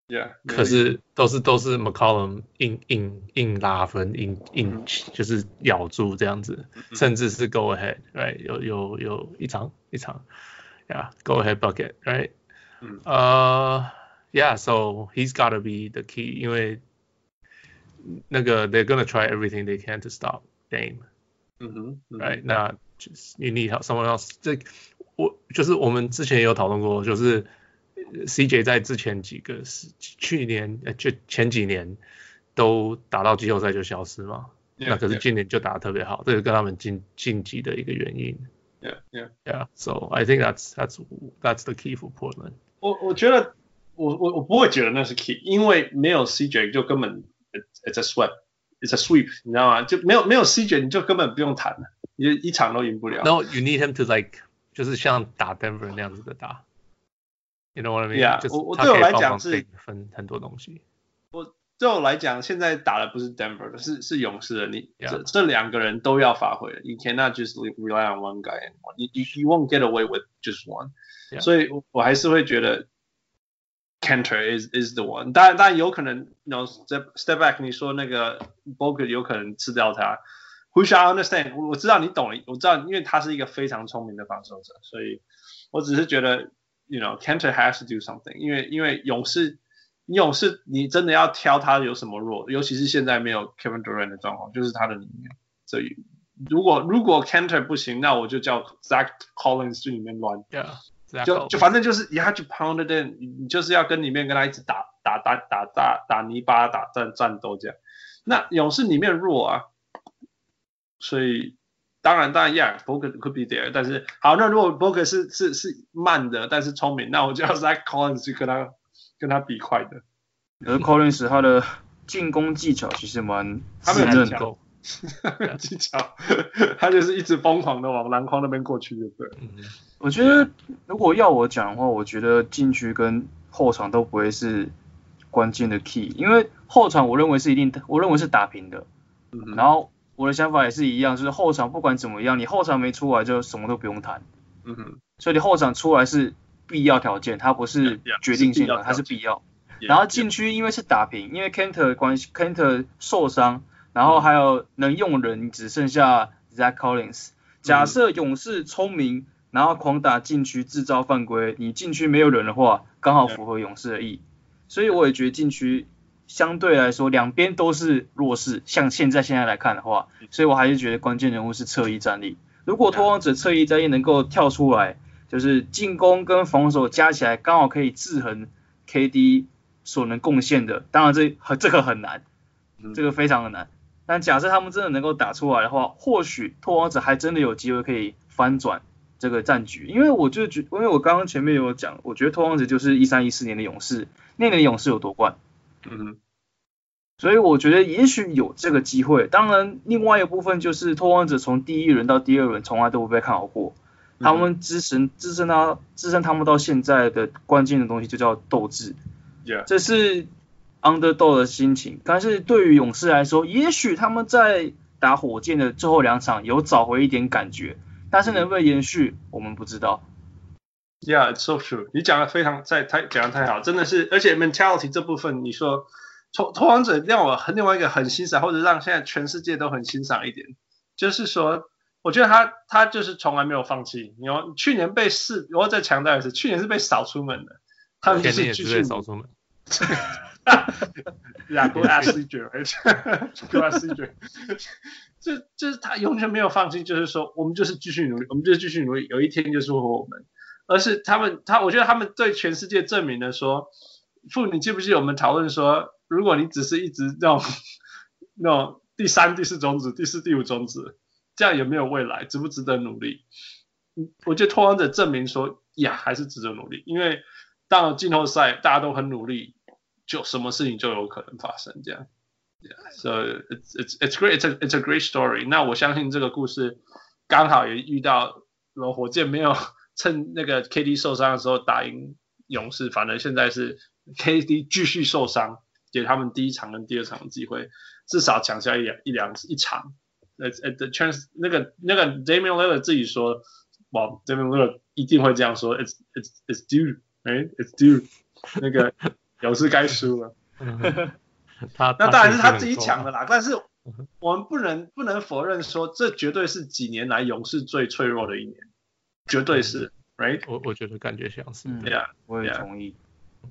[0.08, 10.24] Yeah，可是都是都是 McCollum 硬硬硬拉分硬硬就是咬住这样子，甚至是 Go ahead，right 有有有一场一场，
[10.88, 12.30] Yeah，Go ahead bucket，right，
[13.04, 13.92] 呃、uh,
[14.32, 16.80] Yeah，so he's gotta be the key，因为
[18.28, 21.00] 那个 They're gonna try everything they can to stop Dame。
[21.61, 24.31] 嗯哼，right，那就是 you need someone else。
[24.41, 24.59] 这
[25.17, 27.47] 我就是我们之前也有讨论过，就是
[28.27, 31.99] CJ 在之前几个是去年呃就前几年
[32.55, 34.47] 都打到季后赛就消失嘛
[34.79, 38.39] ，yeah, 那可是今年就打得特别好，这是跟他们晋晋级的一个原因。
[38.81, 39.67] Yeah, yeah, yeah.
[39.75, 40.99] So I think that's that's
[41.43, 42.55] that's the key for Portland。
[42.81, 43.55] 我我觉得
[43.95, 47.25] 我我我不会觉得那是 key，因为没有 CJ 就根本
[47.85, 48.31] it's a sweat。
[48.82, 49.82] It's a sweep，你知道吗？
[49.84, 53.24] 就没有没有 CJ，你就根本不用谈了，你一场都赢不了。
[53.24, 54.40] No, you need him to like，
[54.74, 56.64] 就是像打 Denver 那样子的打。
[57.74, 58.20] You know what I mean?
[58.20, 60.82] Yeah，我我对我来讲是分很多东西。
[61.32, 64.68] 我对我来讲，现在打的不是 Denver 的，是是勇士的。
[64.68, 65.10] 你 Yeah.
[65.10, 66.72] 这这两个人都要发挥。
[66.84, 68.60] You cannot just rely on one guy.
[68.98, 70.92] You you you won't get away with just one.
[71.32, 71.42] Yeah.
[71.42, 72.88] 所以我还是会觉得。
[74.02, 78.38] Kanter is is the one，当然当然有可能，no step step back，你说那个
[78.78, 80.20] Bogut 有可能吃掉他，
[80.74, 81.56] Who shall understand？
[81.56, 85.24] 我我知道你懂了，我知道，因为他是一个非常聪明的防守者，所以
[85.72, 86.52] 我只是觉得，
[86.86, 89.58] you know，Kanter has to do something，因为因为勇士，
[90.06, 95.36] 勇士你真的要挑他有什么弱，尤其是现在没有 Kevin Durant 的状况，就是他的里面，
[95.66, 95.96] 所以
[96.48, 100.44] 如果如果 Kanter 不行，那我就叫 Zach Collins 去里面乱。
[100.52, 100.68] Yeah.
[101.25, 107.77] 就就反正就是，you have to pound it in，你就是要跟里面跟他一直打，打打打打打泥巴打战战斗这样。
[108.25, 109.65] 那勇士里面弱啊，
[110.99, 111.57] 所以
[112.01, 118.71] 当然当然，Yeah，Bogut could be there，但是好，那如果 Bogut 是是是慢的，但是聪明，那我就要 Zach Collins 去跟他
[119.19, 120.03] 跟他比快的。
[120.65, 121.65] 而 Collins 他的
[122.07, 124.59] 进攻技巧其实蛮他们很够。
[125.59, 126.15] 技巧，
[126.79, 129.31] 他就是一直疯狂的往篮筐那边过去，对不对？
[129.99, 130.49] 我觉得
[130.87, 134.71] 如果要我讲的话，我觉得禁区跟后场都不会是
[135.31, 138.87] 关键的 key，因为后场我认为是一定，我认为是打平的。
[139.33, 144.23] 嗯、然后我的想法也是一样，就是后场不管怎么样，你后场没出来就什么都不用谈。
[144.65, 144.99] 嗯哼。
[145.19, 146.33] 所以你后场出来是
[146.67, 149.43] 必要条件，它不是决定性的，它是必要。
[149.81, 153.63] 然后禁区因为是打平，因为 Kanter 关系，Kanter 受伤。
[153.93, 157.31] 然后还有能用人只剩下 Zach Collins。
[157.63, 164.21] 假设勇士聪明，然后狂打禁区制造犯规，你禁区没有人的话，刚好符合勇士的意。
[164.69, 165.87] 所以我也觉得禁区
[166.27, 172.39] 相对来说两边都是弱势，像现在现在来看的话，所以我还是觉得关键人物是侧翼战力。
[172.65, 174.97] 如果拓荒者侧翼战力能够跳出来，
[175.29, 178.47] 就是进攻跟防守加起来刚好可以制衡
[178.89, 179.47] KD
[179.83, 182.23] 所能贡献的，当然这这个很难，
[182.95, 183.69] 这个非常的难。
[184.11, 188.83] 但假设他们真的能够打出来的话，或许拓荒者还真的有机会可以翻转
[189.21, 189.87] 这个战局。
[189.87, 195.37] 因为我就觉，因为我刚刚前面有讲，我觉得拓荒者就是一三一四年的勇士，那年的勇士有夺冠，
[195.89, 196.17] 嗯哼，
[197.19, 199.29] 所以我觉得也许有这个机会。
[199.29, 203.75] 当然，另外一个部分就是拓荒者从第一轮到第二轮从来都不被看好过，
[204.19, 208.97] 他们支撑支撑他支撑他们到现在的关键的东西就叫斗志
[209.47, 209.63] ，Yeah.
[209.67, 210.27] 这是。
[210.83, 217.79] Underdog 的心情，但是对于勇士来说，也许他们在打火箭的最后两场有找回一点感觉，
[218.11, 220.03] 但是能不能延续，我们不知道。
[221.01, 221.89] Yeah, it's so true。
[221.95, 225.87] 你讲的非常在太讲的太好，真的是，而且 mentality 这部分，你说
[226.33, 230.47] 拓拓荒者让我很另外一个很欣赏，或者让现在全世界都很欣赏一点，
[230.97, 231.71] 就是说，
[232.03, 234.15] 我觉得他他就是从来没有放弃。
[234.21, 237.61] 你说去年被四，我要再强调一次，去年是被扫出门的，
[238.03, 239.25] 他们就是继续扫出门。
[241.55, 244.11] 呀， Go ask CJ，Go ask CJ，
[245.21, 250.25] 就就是他完全没有放弃，就是说我们就是继续努力，我们就是继续努力，有一天就是我们，
[250.67, 253.69] 而是他们他，我觉得他们对全世界证明了说，
[254.33, 257.43] 父，你记不记得我们讨论说，如果你只是一直那种
[258.35, 260.99] 那种第三、第四种子、第四、第五种子，
[261.37, 263.25] 这样有没有未来，值不值得努力？
[264.25, 267.21] 我觉得拓荒者证明说，呀，还是值得努力，因为
[267.69, 269.55] 到了季后赛大家都很努力。
[270.10, 272.06] 就什么事情就有可能发生这样，
[272.62, 273.10] yeah，so
[273.50, 275.48] it's it's it's great it's a it's a great story。
[275.48, 276.80] 那我相信这个故事
[277.28, 278.44] 刚好也遇到
[278.76, 279.56] 了火箭没有
[279.96, 283.80] 趁那个 KD 受伤的时候打赢勇士，反而现在是
[284.16, 285.58] KD 继续受伤，
[285.92, 287.70] 给他们第一场跟第二场的机会，
[288.08, 289.96] 至少抢下一两一两一场。
[290.38, 293.42] 呃呃，the chance 那个那个 Damian Lillard 自己说，
[293.90, 298.08] 哇，Damian Lillard 一定会这样说，it's it's it's due，哎，it's due，
[298.62, 298.94] 那个。
[299.41, 300.35] 勇士该输了，
[301.75, 303.27] 他那当然是他自己抢的啦。
[303.29, 303.53] 但是
[304.19, 308.57] 我们不能不能否认说，这绝对是几年来勇士最脆弱的一年，
[309.27, 310.43] 绝对是，right？
[310.47, 312.95] 我我觉得感觉像是，yeah，我也同意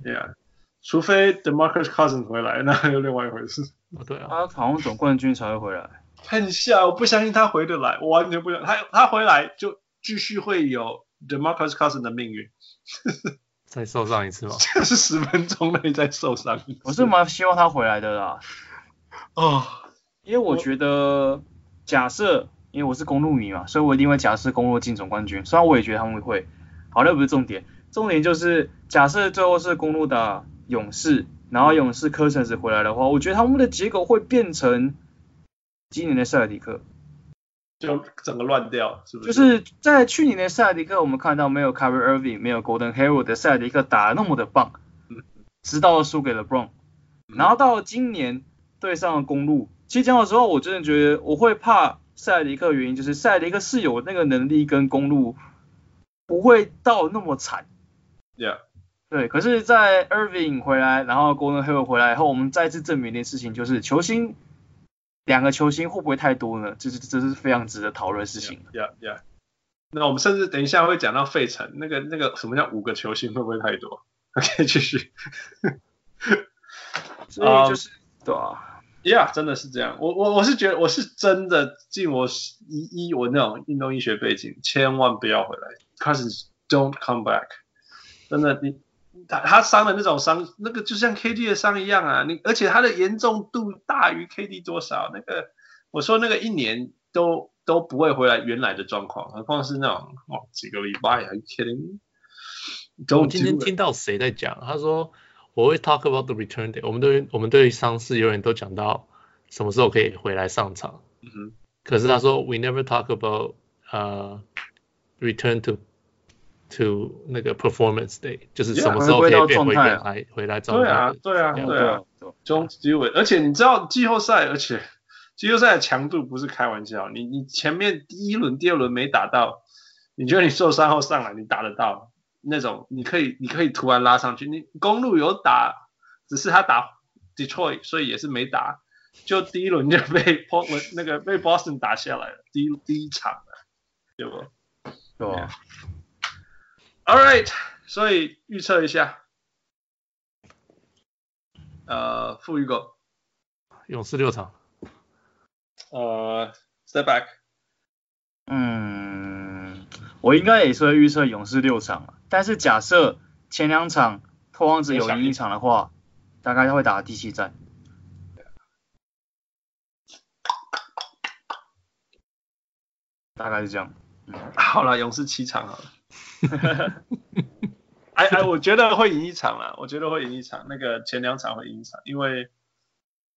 [0.04, 0.34] ，yeah。
[0.82, 3.64] 除非 DeMarcus Cousins 回来，那又另外一回事。
[4.08, 5.90] 对啊，他好像总冠军才会回来。
[6.16, 12.50] 很像，我不相信他回得来，我完全不相信他他回来就继续会有 DeMarcus Cousins 的命运。
[13.70, 14.56] 再受伤一次吗？
[14.76, 16.82] 就是十分钟内再受伤一次。
[16.84, 18.40] 我是蛮希望他回来的啦。
[19.36, 19.64] 哦，
[20.24, 21.42] 因为我觉得，
[21.86, 25.46] 假设，因为我是公路迷嘛，所以我一定会假设公路进总冠军。
[25.46, 26.48] 虽然我也觉得他们会。
[26.90, 34.96] 好，那不是重点，重点就是假设最后是公路打勇士，然后勇士科森斯回来的话，我觉得他们的结果会变成
[35.92, 36.82] 今年的塞尔迪克。
[37.80, 39.32] 就整个乱掉，是不是？
[39.32, 44.74] 就是在去年的塞迪克，我们看到没有 Kyrie Irving，没有 Golden Hayward 的塞迪克打得那么的棒，
[45.64, 46.70] 直到输给了 LeBron。
[47.34, 48.44] 然后到了今年
[48.82, 55.38] 对上了公路，其实讲的时候，我真的觉得我会怕塞迪克的原因就是塞迪克是有那个能力跟公路
[56.28, 57.66] 不会到那么惨。
[58.36, 58.58] Yeah，
[59.10, 59.30] 对。
[59.30, 64.36] 可是，在 Irving 回来，然后 Golden Hayward 回来以后，我们再次证明一件事情，就是球星。
[65.30, 66.76] 两个球星会不会太多呢？
[66.80, 68.66] 这是这是非常值得讨论的事情。
[68.74, 69.20] Yeah, yeah.
[69.92, 74.02] 那我们甚至等一下会讲到费城，那个那个什么叫五个球星会不会太多
[74.34, 75.12] ？OK， 继续。
[77.30, 79.98] 所以就是、um, 对啊，Yeah，真的是这样。
[80.00, 82.28] 我我我是觉得我是真的尽我
[82.68, 85.68] 一一我那种运动医学背景，千万不要回来。
[86.00, 87.50] Cousins don't come back。
[88.32, 88.80] 真的，你
[89.30, 95.12] 他他伤的那种伤，那个就像 KD 的伤一样啊，你而且他的严重度大于 KD 多少？
[95.14, 95.52] 那个
[95.92, 102.00] 我说那个一年都都不会回来原来的状况，何况是那种哦几个礼拜？Are you kidding
[103.18, 104.58] 我今天听到谁在讲？
[104.62, 105.14] 他说
[105.54, 106.86] 我会 talk about the return day。
[106.86, 109.08] 我们对我们对于伤势永远都讲到
[109.50, 111.02] 什么时候可以回来上场。
[111.22, 111.54] 嗯哼。
[111.84, 113.56] 可是他说 we never talk about
[113.92, 114.42] 呃、
[115.20, 115.78] uh, return to
[116.70, 121.14] to 那个 performance day，就是什么时候可以变回来、yeah, 回来状态。
[121.22, 122.02] 对啊，对啊，对啊。
[122.44, 124.82] 中机会，而且你知道季后赛，而且
[125.36, 127.10] 季后赛的强度不是开玩笑。
[127.10, 129.64] 你你前面第一轮、第二轮没打到，
[130.16, 132.12] 你觉得你受伤后上来你打得到？
[132.42, 134.48] 那种你可以，你可以突然拉上去。
[134.48, 135.90] 你公路有打，
[136.30, 137.00] 只是他打
[137.36, 138.80] Detroit，所以也是没打。
[139.26, 143.52] 就第一轮就被 Portland 那个被 Boston 打下来了，第一第一场的，
[144.16, 144.46] 对不？
[145.18, 145.28] 对。
[145.28, 145.50] Yeah.
[147.10, 147.52] All right，
[147.88, 149.18] 所以预测一下，
[151.88, 152.92] 呃，负一个，
[153.88, 154.54] 勇士六场。
[155.90, 156.54] 呃
[156.88, 157.26] ，Step back。
[158.46, 159.88] 嗯，
[160.22, 162.14] 我应该也是会预测勇士六场。
[162.30, 163.18] 但是假设
[163.50, 165.90] 前两场拓荒者有赢一场的话，
[166.44, 167.56] 大概会打第七战。
[173.34, 173.92] 大概是这样。
[174.28, 175.92] 嗯、好了，勇士七场好了。
[178.14, 180.66] 哎哎，我觉得会赢一场啦，我觉得会赢一场。
[180.70, 182.50] 那个前两场会赢一场，因为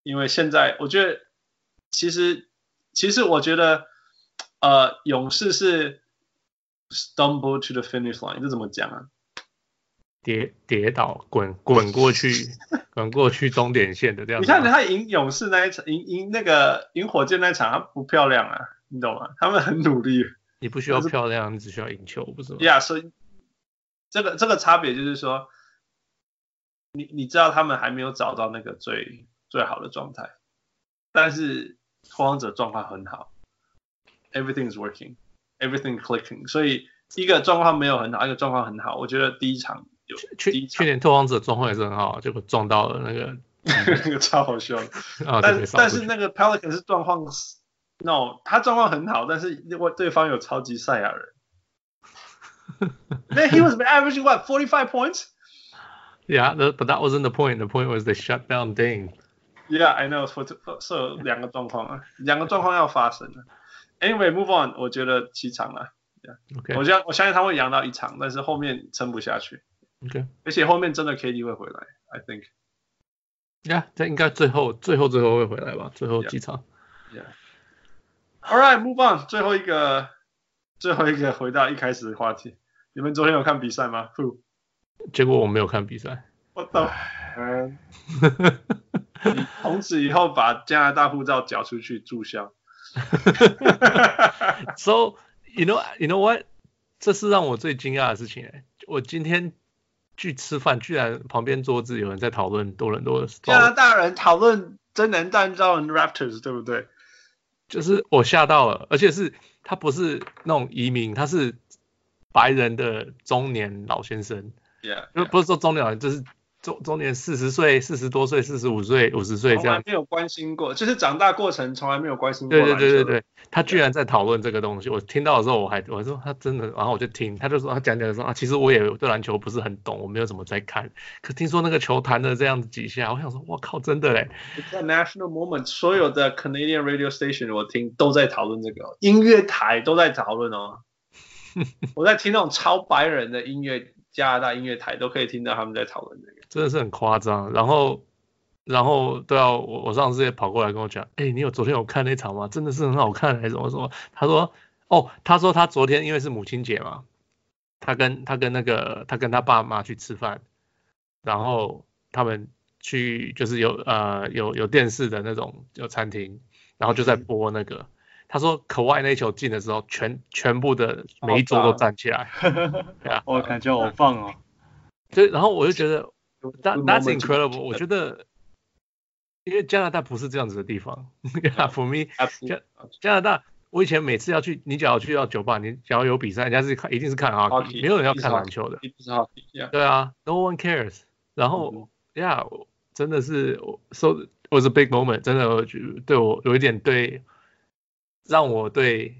[0.02, 1.20] 因为现在我觉得
[1.90, 2.48] 其实
[2.92, 3.86] 其实我觉得
[4.60, 6.00] 呃勇士是。
[6.94, 9.06] Stumble to the finish line，这怎么讲啊？
[10.22, 12.30] 跌跌倒，滚滚过去，
[12.92, 14.46] 滚过去终点线的这样子。
[14.46, 19.30] 你看他赢勇士那一场，赢赢那个赢火箭那一场，他不漂亮啊，你懂吗？
[19.38, 20.22] 他们很努力。
[20.62, 22.60] 你不需要漂亮，你只需要赢球，不是吗？
[22.62, 23.12] 呀，所以
[24.08, 25.48] 这个这个差别就是说，
[26.92, 30.30] 你你知道他们还没有找到那个最最好的状态，
[31.12, 31.76] 但是
[32.08, 33.32] 拓荒者状况很好
[34.32, 35.16] ，everything is working。
[35.58, 38.96] Everything clicking，所以一个状况没有很好，一个状况很好。
[38.96, 44.90] 我觉得第一场有去去年拓荒者状况也是很好，结果撞到了那个 那个超好笑的。
[45.40, 47.24] 但但是那个 Pelican 是状况
[48.04, 51.28] ，no，他状况很好，但是因为对方有超级赛亚人。
[53.28, 55.26] Man, he was averaging what forty five points?
[56.26, 57.58] Yeah, but that wasn't the point.
[57.58, 59.12] The point was they shut down Dane.
[59.68, 60.26] Yeah, I know.
[60.26, 60.44] For
[60.80, 63.44] so 两个状况啊，两个状况要发生的。
[64.00, 64.74] Anyway, move on。
[64.80, 65.92] 我觉得七场了
[66.22, 66.76] ，yeah.
[66.76, 69.62] 我相我相信他会养到一场，但是后面撑不下去。
[70.04, 72.44] OK，而且后面真的 KD 会回来，I think。
[73.62, 75.90] Yeah，这应该最后最后最后会回来吧？
[75.94, 76.64] 最后几场。
[77.12, 77.26] Yeah.
[78.42, 79.26] All right, move on。
[79.26, 80.08] 最后一个
[80.78, 82.56] 最后一个回到一开始的话题，
[82.92, 84.08] 你们昨天有看比赛吗？
[85.12, 86.24] 结果我没有看比赛。
[86.54, 86.90] 我操！
[87.36, 87.78] 嗯。
[89.62, 92.52] 从此以后把加拿大护照缴出去注销。
[94.76, 95.14] So
[95.54, 96.42] you know you know what？
[96.98, 98.64] 这是让我最惊讶的事情哎！
[98.86, 99.52] 我今天
[100.16, 106.88] 去吃饭，居然旁边桌子有人在讨论多伦多的加拿大人讨论真人诞造 Raptors，对不对？
[107.72, 109.32] 就是我吓到了，而且是
[109.64, 111.54] 他不是那种移民，他是
[112.30, 114.52] 白人的中年老先生
[114.82, 115.28] ，Yeah，, yeah.
[115.28, 116.22] 不是说中年老人，就是。
[116.62, 122.56] 中中年四十岁、四十多岁、四十五岁、五十岁这样，没有关心过，就是长大过程从来没有关心过。
[122.56, 130.88] 对对对对对，他居然在讨论这个东西，我听到的时候我还我说他真的，然后我就听，他就说他讲讲说啊，其实我也对篮球不是很懂，我没有怎么在看，
[131.20, 134.28] 可听说那个球弹了这样子几下，我想说我靠，真的嘞。
[134.70, 140.78] 在 National Moment 所有的 Canadian Radio Station 我听都在讨论这个，音乐台都在讨论哦。
[141.96, 143.92] 我在听那种超白人的音乐。
[144.12, 147.50] 加拿大音乐台都可以听到他们在讨论这个，真的是很夸张。
[147.54, 148.04] 然后，
[148.64, 152.46] 然后对啊，我我上次也跑过来跟我讲，哎，你有昨天有看那场吗？
[152.48, 153.90] 真的是很好看还是什么什么？
[154.12, 154.52] 他说，
[154.88, 157.04] 哦，他说他昨天因为是母亲节嘛，
[157.80, 160.42] 他跟他跟那个他跟他爸妈去吃饭，
[161.22, 162.48] 然后他们
[162.80, 166.38] 去就是有呃有有电视的那种有餐厅，
[166.76, 167.76] 然后就在播那个。
[167.76, 167.86] 嗯
[168.32, 172.30] 他说：“可外那球进的时候，全全部的每一桌都站起来，
[173.26, 174.34] 我感觉好棒哦。
[175.10, 176.08] 对，然后我就觉得
[176.62, 177.60] ，That that's incredible。
[177.60, 178.26] 我觉得，
[179.44, 181.10] 因为加拿大不是这样子的地方。
[181.72, 182.10] For me，
[182.46, 182.60] 加
[183.00, 188.78] 加拿大，我以前每次要去，你只要去到酒吧，你只要有比赛，人家是看，一定是看 hockey，没有人要看篮球的。
[189.70, 191.02] 对啊，No one cares。
[191.34, 193.60] 然后，Yeah，真的是
[193.92, 195.20] ，So was a big moment。
[195.20, 195.66] 真的，
[196.04, 197.22] 对我有一点对。”
[198.24, 199.16] 让我对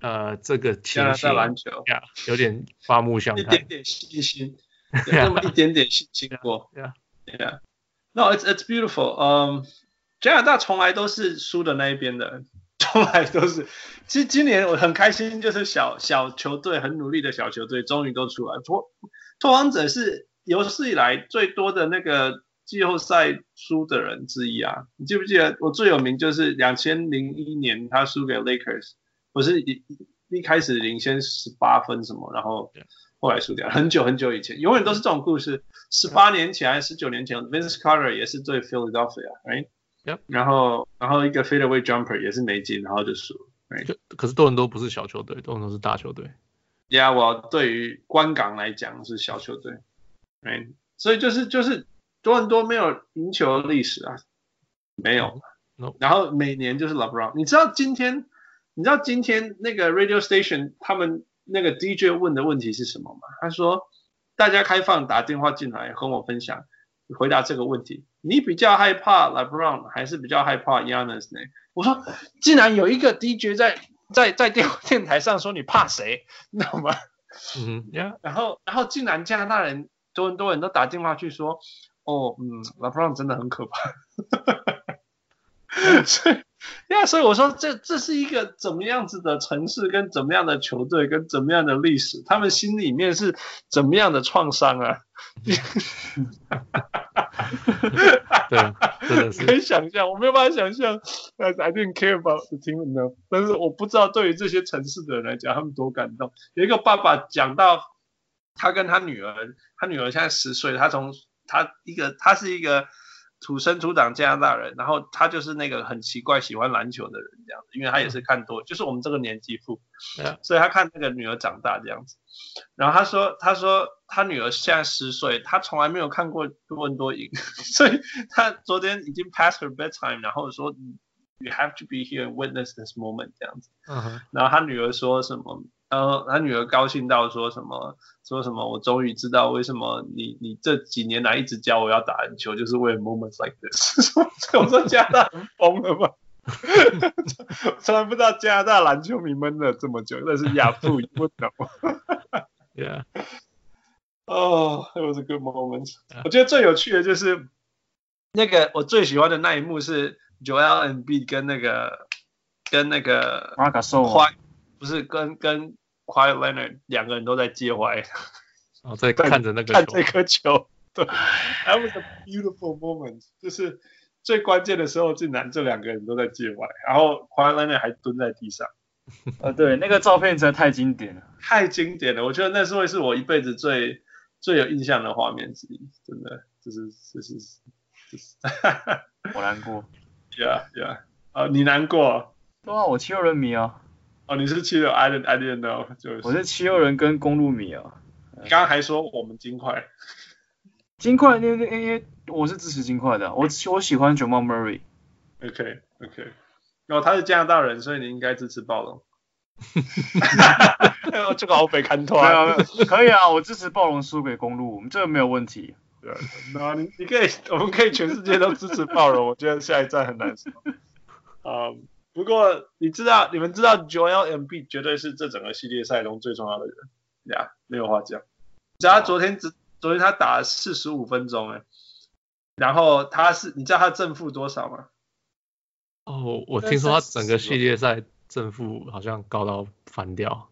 [0.00, 4.56] 呃这个情形篮球呀有点刮目相看，一点点信心。
[5.06, 6.70] 有那么一点点信心过。
[6.74, 6.92] Yeah,
[7.26, 7.60] yeah.
[8.12, 9.16] No, it's it's beautiful.
[9.16, 9.66] Um,
[10.20, 12.42] 加拿大从来都是输的那一边的，
[12.78, 13.66] 从来都是。
[14.06, 18.54] 其实今年我很开心，就是小小球队很努力的小球队终于都出来。
[18.64, 18.90] 拓
[19.38, 24.86] 拓荒者是有史以来最多的那个季后赛输的人之一啊！
[24.96, 28.92] 你记不记得我最有名就是两千零一年他输给 Lakers，
[29.32, 29.84] 我是一
[30.28, 32.72] 一开始领先十八分什么，然后
[33.20, 33.68] 后来输掉。
[33.70, 35.64] 很久很久以前，永远都是这种故事。
[35.90, 40.18] 十八年前还是十九年前，Vince Carter 也是对 Philadelphia，right？Yep.
[40.26, 43.34] 然后，然后一个 fadeaway jumper 也是没进，然后就输。
[43.84, 46.30] 就可是多伦多不是小球队，多伦多是大球队。
[46.88, 49.78] Yeah，我对于观港来讲是小球队。
[50.42, 50.74] Right？
[50.96, 51.86] 所以就是就是
[52.22, 54.16] 多伦多没有赢球的历史啊，
[54.94, 55.40] 没有。
[55.74, 55.94] No.
[55.98, 57.32] 然后每年就是 LeBron。
[57.36, 58.26] 你知道今天，
[58.74, 63.20] 你知道今天那个 radio station 他们那个 DJ 问的问题是什么嘛？
[63.40, 63.82] 他说
[64.36, 66.64] 大家开放打电话进来和我分享。
[67.16, 71.40] 回答这个问题，你比较害怕 LeBron 还是比较害怕 Giannis 呢？
[71.72, 72.02] 我说，
[72.42, 73.78] 竟然有一个 DJ 在
[74.12, 76.90] 在在电电台上说你怕谁，你知道吗？
[77.56, 77.84] 嗯。
[78.22, 81.60] 然后然后竟然加拿大人多很多人都打电话去说，
[82.02, 83.94] 哦，嗯，LeBron 真的很可怕。
[86.04, 86.42] 所以
[86.88, 93.36] 呀，所以我说这这是一个怎么样子的城市，跟怎么样的球队，跟怎么样的历史，他们心里面是
[93.70, 94.98] 怎么样的创伤啊？
[98.48, 98.58] 对，
[99.06, 100.98] 真的是可以想象，我没有办法想象。
[101.36, 106.32] I didn't care about the team enough，但是我不知道对于这些城市的人来讲，他们多感动。
[106.54, 107.82] 有一个爸爸讲到，
[108.54, 109.34] 他跟他女儿，
[109.76, 111.12] 他女儿现在十岁，他从
[111.46, 112.86] 他一个，他是一个。
[113.46, 119.80] 土生土长加拿大人，然后他就是那个很奇怪喜欢篮球的人这样子，因为他也是看多，就是我们这个年纪父.
[120.42, 122.16] 所以他看那个女儿长大这样子。
[122.74, 127.30] 然后他说，他说他女儿现在十岁，他从来没有看过多伦多赢，
[127.62, 130.74] 所以他昨天已经 past her bedtime，然后说
[131.38, 133.70] you have to be here and witness this moment 这样子。
[133.86, 134.20] Uh.
[134.32, 135.62] 然后他女儿说什么？
[135.88, 137.96] 然后他女儿高兴到说什么？
[138.26, 138.68] 说什么？
[138.68, 144.16] 我终于知道为什么你你这几年来一直教我要打篮球，就是为了 moments like this。
[144.58, 146.12] 我说加拿大很疯了吧？
[147.80, 151.50] 从来不知道加拿大篮球迷闷了这么久，但是亚父不懂。
[152.74, 153.04] Yeah.
[154.26, 155.88] Oh, it was a good moment.
[156.08, 156.22] Yeah.
[156.24, 157.48] 我觉得最有趣的就是
[158.32, 162.06] 那个我最喜欢的那一幕是 Joel Embiid 跟那个
[162.70, 163.54] 跟那个
[164.86, 165.76] 是跟跟
[166.06, 168.04] Quiet Leonard 两个人都在介怀，然
[168.84, 171.04] 后、哦、在看着那个看这颗球，对，
[171.66, 173.80] That was a beautiful moment，就是
[174.22, 178.68] 最关键的时候，竟然这两个人都在介怀，然后 Quiet Leonard 还蹲在地上，
[179.40, 184.02] 呃， 对，那个照片真的太经典了，太经典了，我觉得那是会是我一辈子最
[184.40, 187.34] 最有印象的画面之一，真的，就是就是
[188.12, 188.36] 就是，
[189.34, 189.84] 我难过
[190.38, 190.98] ，Yeah Yeah，
[191.32, 192.32] 啊，你难过？
[192.62, 193.82] 对啊，我七六人迷啊。
[194.26, 197.84] 哦，你是七六，I didn't I didn't know，就是我是七六人跟公路迷啊。
[198.42, 199.84] 你刚刚还说我们金块，
[200.98, 204.80] 金块那那因为我是支持金块的，我我喜欢 Jamal Murray。
[205.42, 206.32] OK OK，
[206.86, 209.02] 然后他是加拿大人，所以你应该支持暴龙。
[211.38, 212.56] 这个好被看透啊！
[212.88, 215.76] 可以啊，我支持暴龙输给公鹿，这个没有问题。
[216.02, 216.12] 对，
[216.52, 220.50] 那你你可以，我们可以全世界都支持暴龙，我觉得下一站很难受。
[221.44, 221.86] 嗯。
[222.16, 226.74] 不过你知道，你们知道 Joel Embiid 绝对是这整个系列赛中最重要的人
[227.24, 228.22] 呀没有话讲。
[228.78, 229.52] 只要他昨天只
[229.82, 231.62] 昨天他打了四十五分钟哎，
[232.56, 234.86] 然后他是你知道他正负多少吗？
[236.06, 240.48] 哦，我听说他整个系列赛正负好像高到翻掉，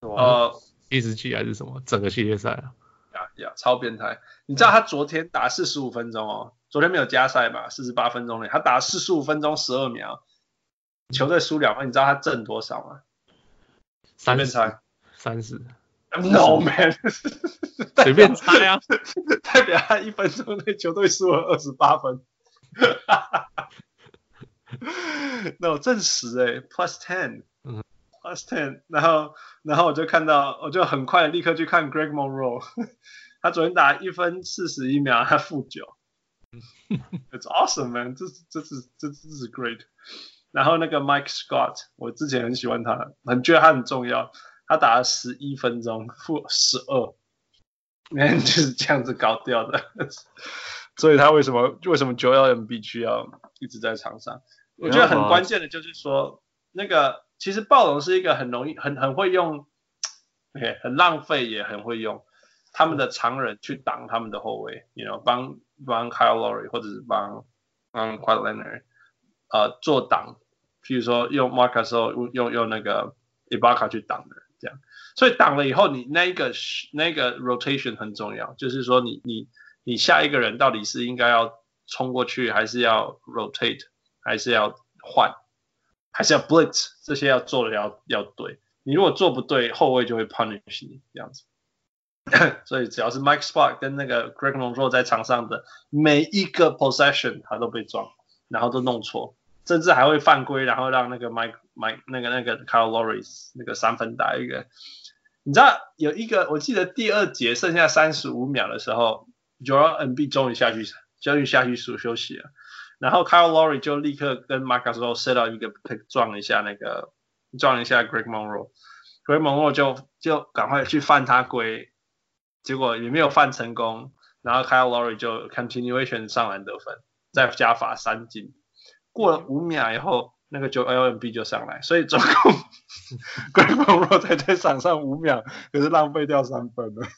[0.00, 1.80] 呃，一直几还是什么？
[1.86, 2.74] 整个系列赛啊，
[3.14, 4.18] 呀呀，超变态！
[4.46, 10.24] 你知道他昨天打四十五分钟哦，昨天没有加赛嘛，四十八分钟内他打四十五分钟十二秒。
[11.12, 13.00] 球队输两分，你知道他挣多少吗？
[14.16, 14.78] 随便猜，
[15.16, 15.60] 三十。
[16.16, 16.96] No man，
[17.96, 18.80] 随便猜啊，
[19.42, 22.20] 代表他一分钟内球队输了二十八分。
[25.58, 27.82] No，正十哎，plus ten，嗯
[28.22, 28.82] ，plus ten。
[28.88, 32.62] 然后，然后我就看到，我就很快立刻去看 Greg Monroe，
[33.40, 35.96] 他昨天打一分四十一秒，他负九。
[37.30, 38.14] It's awesome, man！
[38.14, 39.80] 这是，这是，这，这是 great。
[40.54, 44.30] 然后那个 Mike Scott，我之前很喜欢他，很觉得他很重要。
[44.68, 47.14] 他打了十一分钟，负十二，
[48.16, 49.80] 嗯， 就是这样子搞掉的。
[50.96, 53.26] 所以他为什么为什么 Joel Embiid 需要
[53.58, 54.42] 一直在场上？
[54.76, 56.40] 我觉得很关键的就是说，
[56.70, 59.66] 那个其实暴龙是一个很容易、很很会用，
[60.82, 62.24] 很浪费也很会用。
[62.72, 67.44] 他们的长人去挡他们的后卫，you know，帮帮 Kyle Lowry 或者是帮
[67.92, 68.82] 帮 Kawhi Leonard
[69.48, 70.40] 呃做挡，
[70.84, 73.14] 譬如说用 Mark 的时候用用那个
[73.48, 74.78] Ibaka 去挡的这样，
[75.16, 76.52] 所以挡了以后，你那一个
[76.92, 79.48] 那个 rotation 很重要，就是说你你
[79.82, 83.80] 你下一个人到底是应该要冲过去，还是要 rotate，
[84.20, 85.34] 还是要换，
[86.12, 91.44] 还是要 blitz，这些要做的要要对，你如果做不对，后卫就会 punish 你这样子。
[92.64, 98.08] 所以只要是 Mike Spock 跟那个 Greg Monroe 在场上的每一个 possession，他都被撞，
[98.48, 99.36] 然后都弄错，
[99.66, 103.22] 甚至还会犯规，然后让那个 Mike Mike 那个那个 Kyle Lowry
[103.54, 104.66] 那个三分打一个。
[105.42, 109.28] 你知道有一个，我记得第二节剩下三十五秒的时候
[109.60, 110.84] ，Joel Embiid 终于下去，
[111.20, 112.50] 终于下去数休息了，
[112.98, 115.72] 然后 Kyle Lowry 就立刻跟 Marc u s o set 到一个
[116.08, 117.12] 撞一下那个
[117.58, 121.90] 撞一下 Greg Monroe，Greg Monroe 就就赶快去犯他规。
[122.62, 126.96] 结果也没有犯成功，然后 Kyle Lowry 就 continuation 上篮得分，
[127.30, 128.54] 再加罚三进。
[129.14, 132.52] 过了五秒以后，那个 Joel Embiid 就上来，所以总共
[133.54, 135.42] Greg Monroe 才在场上五秒，
[135.72, 137.06] 可是浪费掉三分了。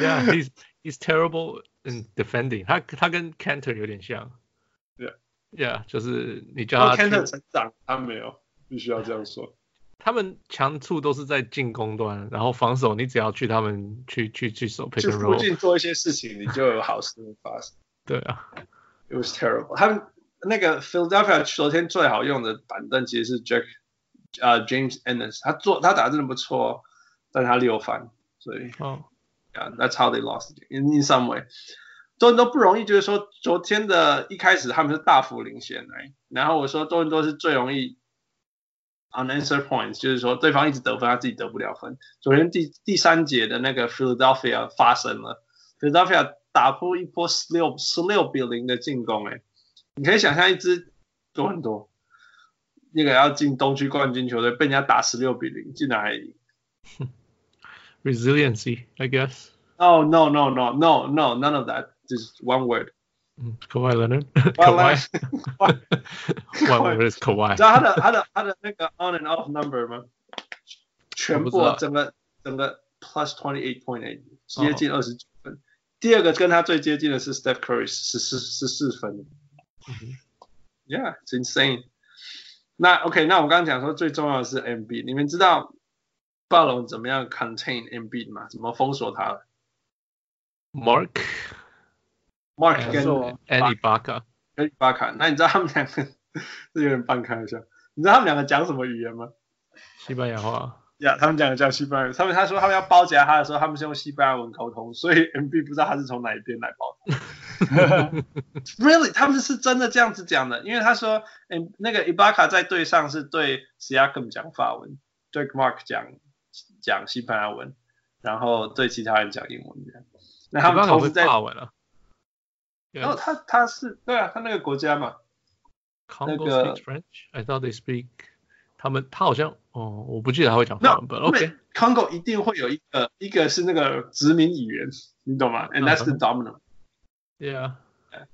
[0.00, 0.50] Yeah, he's
[0.84, 2.64] he's terrible in defending.
[2.64, 4.30] 他他跟 Cantor 有点像。
[4.96, 5.14] Yeah,
[5.50, 8.38] yeah，就是你叫他 Cantor 成长，他没有，
[8.68, 9.56] 必须要这样说。
[9.98, 17.74] 他们强处都是在进攻端，然后防守你只要去他们去去去守 pick and roll，附近做一些事情，你就有好事发生。
[18.04, 18.48] 对啊
[19.09, 19.75] ，It was terrible。
[19.75, 20.01] 他们
[20.41, 23.65] 那个 Philadelphia 昨天最好用的板凳其实是 Jack
[24.41, 26.83] 啊、uh, James Ennis，他做他打得真的不错，
[27.31, 29.05] 但他六犯，所以哦、
[29.53, 31.45] oh.，Yeah，that's how they lost in in some way。
[32.17, 37.97] 多伦多不容易，就是说昨天的一开始他们是大幅领先来，然后我说多伦多是最容易。
[39.15, 41.99] unanswered points 就是说对方一直得分，他自己得不了分。
[42.19, 45.43] 昨天第第三节的那个 Philadelphia 发生了，
[45.79, 49.41] Philadelphia 打破一波十六十六比零的进攻，哎，
[49.95, 50.91] 你可以想象一支
[51.33, 51.89] 多很多，
[52.91, 56.33] 那个要进东区冠军球队被人家打十六比零，竟然还赢。
[58.03, 59.49] Resiliency, I guess.
[59.77, 61.89] Oh no no no no no none of that.
[62.07, 62.91] Just one word.
[63.69, 65.07] Kawhi Leonard, Kawhi,
[66.53, 67.55] Kawhi, what is Kawhi？
[67.55, 70.05] 知道他的他的他的那个 on and off number 吗？
[71.15, 72.13] 全部整个
[72.43, 75.36] 整个 plus twenty eight point eight，接近二十九分。
[75.36, 75.36] Oh.
[76.00, 79.12] 第二个跟他最接近的是 Steph Curry，十四十四分。
[79.14, 79.26] Mm
[79.86, 80.16] -hmm.
[80.86, 81.84] Yeah, it's insane。
[82.76, 85.74] 那 OK，那我刚刚讲说最重要的是 MB，你们知道
[86.48, 88.46] 暴龙怎么样 contain MB 吗？
[88.48, 89.42] 怎么封锁他
[90.72, 91.20] ？Mark。
[92.54, 93.04] Mark 跟
[93.46, 95.92] Anibaca，Anibaca，那你知道他们两个
[96.74, 97.58] 是有点半开玩笑，
[97.94, 99.30] 你知道他们两个讲什么语言吗？
[100.06, 100.84] 西班牙话。
[100.98, 102.12] 呀、yeah，他们讲的叫西班牙语。
[102.12, 107.18] 他们他说他们要包夹他的时候，他们是用西班牙文沟通，所以 MB 不知道他是从哪一边来包他。
[108.84, 114.98] Really，他们是真的这样子讲的，因为他说，嗯，那个 Ibaka 在队上是对 Siakam 讲法文，
[115.30, 116.06] 对 Mark 讲
[116.82, 117.74] 讲西班牙文，
[118.20, 120.04] 然后对其他人讲英文这样。
[120.50, 121.72] 那他们同时在法文啊。
[122.90, 125.16] 然后他他是对啊，他那个国家嘛
[126.08, 128.06] ，Congo、那个 speaks French，I thought they speak，
[128.78, 134.88] 他们他好像哦，我不记得他会讲法文，but OK，Congo 一定会有一个一个是那个殖民语言，
[135.24, 137.72] 你懂吗？And that's the dominant，yeah，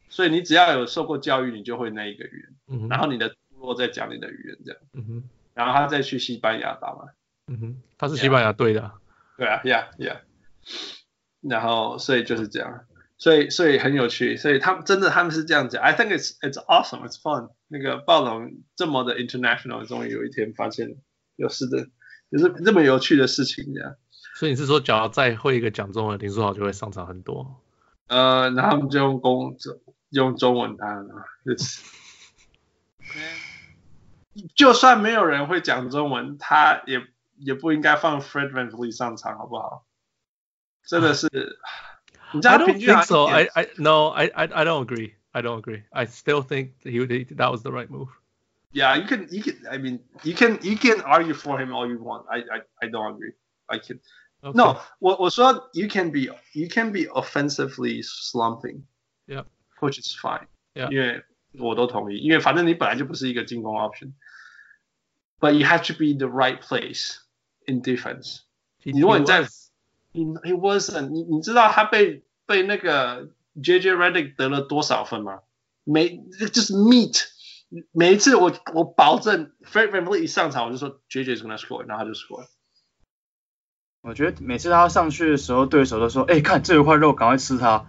[0.09, 5.22] 所以你只要有受过教育，你就会那一个语言，然后你的部落在讲你的语言这样，嗯哼，
[5.55, 7.09] 然后他再去西班牙打嘛，
[7.49, 8.92] 嗯哼，他是西班牙队的，
[9.36, 10.18] 对啊，yeah yeah，
[11.40, 12.84] 然后所以就是这样。
[13.16, 15.80] 所以，所以很有趣，所以他们真的他们是这样讲。
[15.80, 17.49] I think it's it's awesome, it's fun。
[17.75, 20.95] 那个暴龙这么的 international，终于有一天发现
[21.35, 21.89] 有是的，
[22.31, 23.97] 就是这么有趣的事情这样。
[24.37, 27.61] 所以你是说，只要再会一个讲中文，林书豪就会上场很多？
[28.07, 29.57] 呃，然后他们就用公
[30.11, 31.83] 用中文打了，就是。
[34.55, 37.03] 就算没有人会讲中文，他也
[37.39, 39.85] 也不应该放 Fred VanVleet 上场，好不好？
[40.87, 41.29] 真的是。
[42.35, 43.27] I don't think so.
[43.27, 44.09] I I no.
[44.09, 45.14] I I I don't agree.
[45.34, 45.84] I don't agree.
[45.93, 48.10] I still think he, he that was the right move.
[48.72, 49.55] Yeah, you can you can.
[49.70, 52.26] I mean, you can you can argue for him all you want.
[52.30, 53.34] I I I don't agree.
[53.68, 53.99] I can.
[54.43, 54.57] Okay.
[54.57, 58.84] No, 我我说 you can be you can be offensively slumping.
[59.28, 59.43] Yeah,
[59.80, 60.47] which is fine.
[60.76, 60.89] Yeah.
[60.91, 61.24] 因为
[61.57, 64.14] 我都同意，因为反正你本来就不是一个进攻 option.
[65.39, 67.18] But you have to be the right place
[67.66, 68.41] in defense.
[68.84, 69.47] 如果你在
[70.12, 75.40] He wasn't，你你知道他被被那个 JJ Redick 得了多少分吗？
[75.84, 76.16] 每
[76.52, 77.22] 就是 meet，
[77.92, 82.46] 每一次我我保证 Fred VanVleet 一上场我就说 JJ is gonna score，然后他就 score。
[84.02, 87.86] 我觉得每次他上去的时候，对手都说：“哎、欸，看这有块肉，赶快吃它。”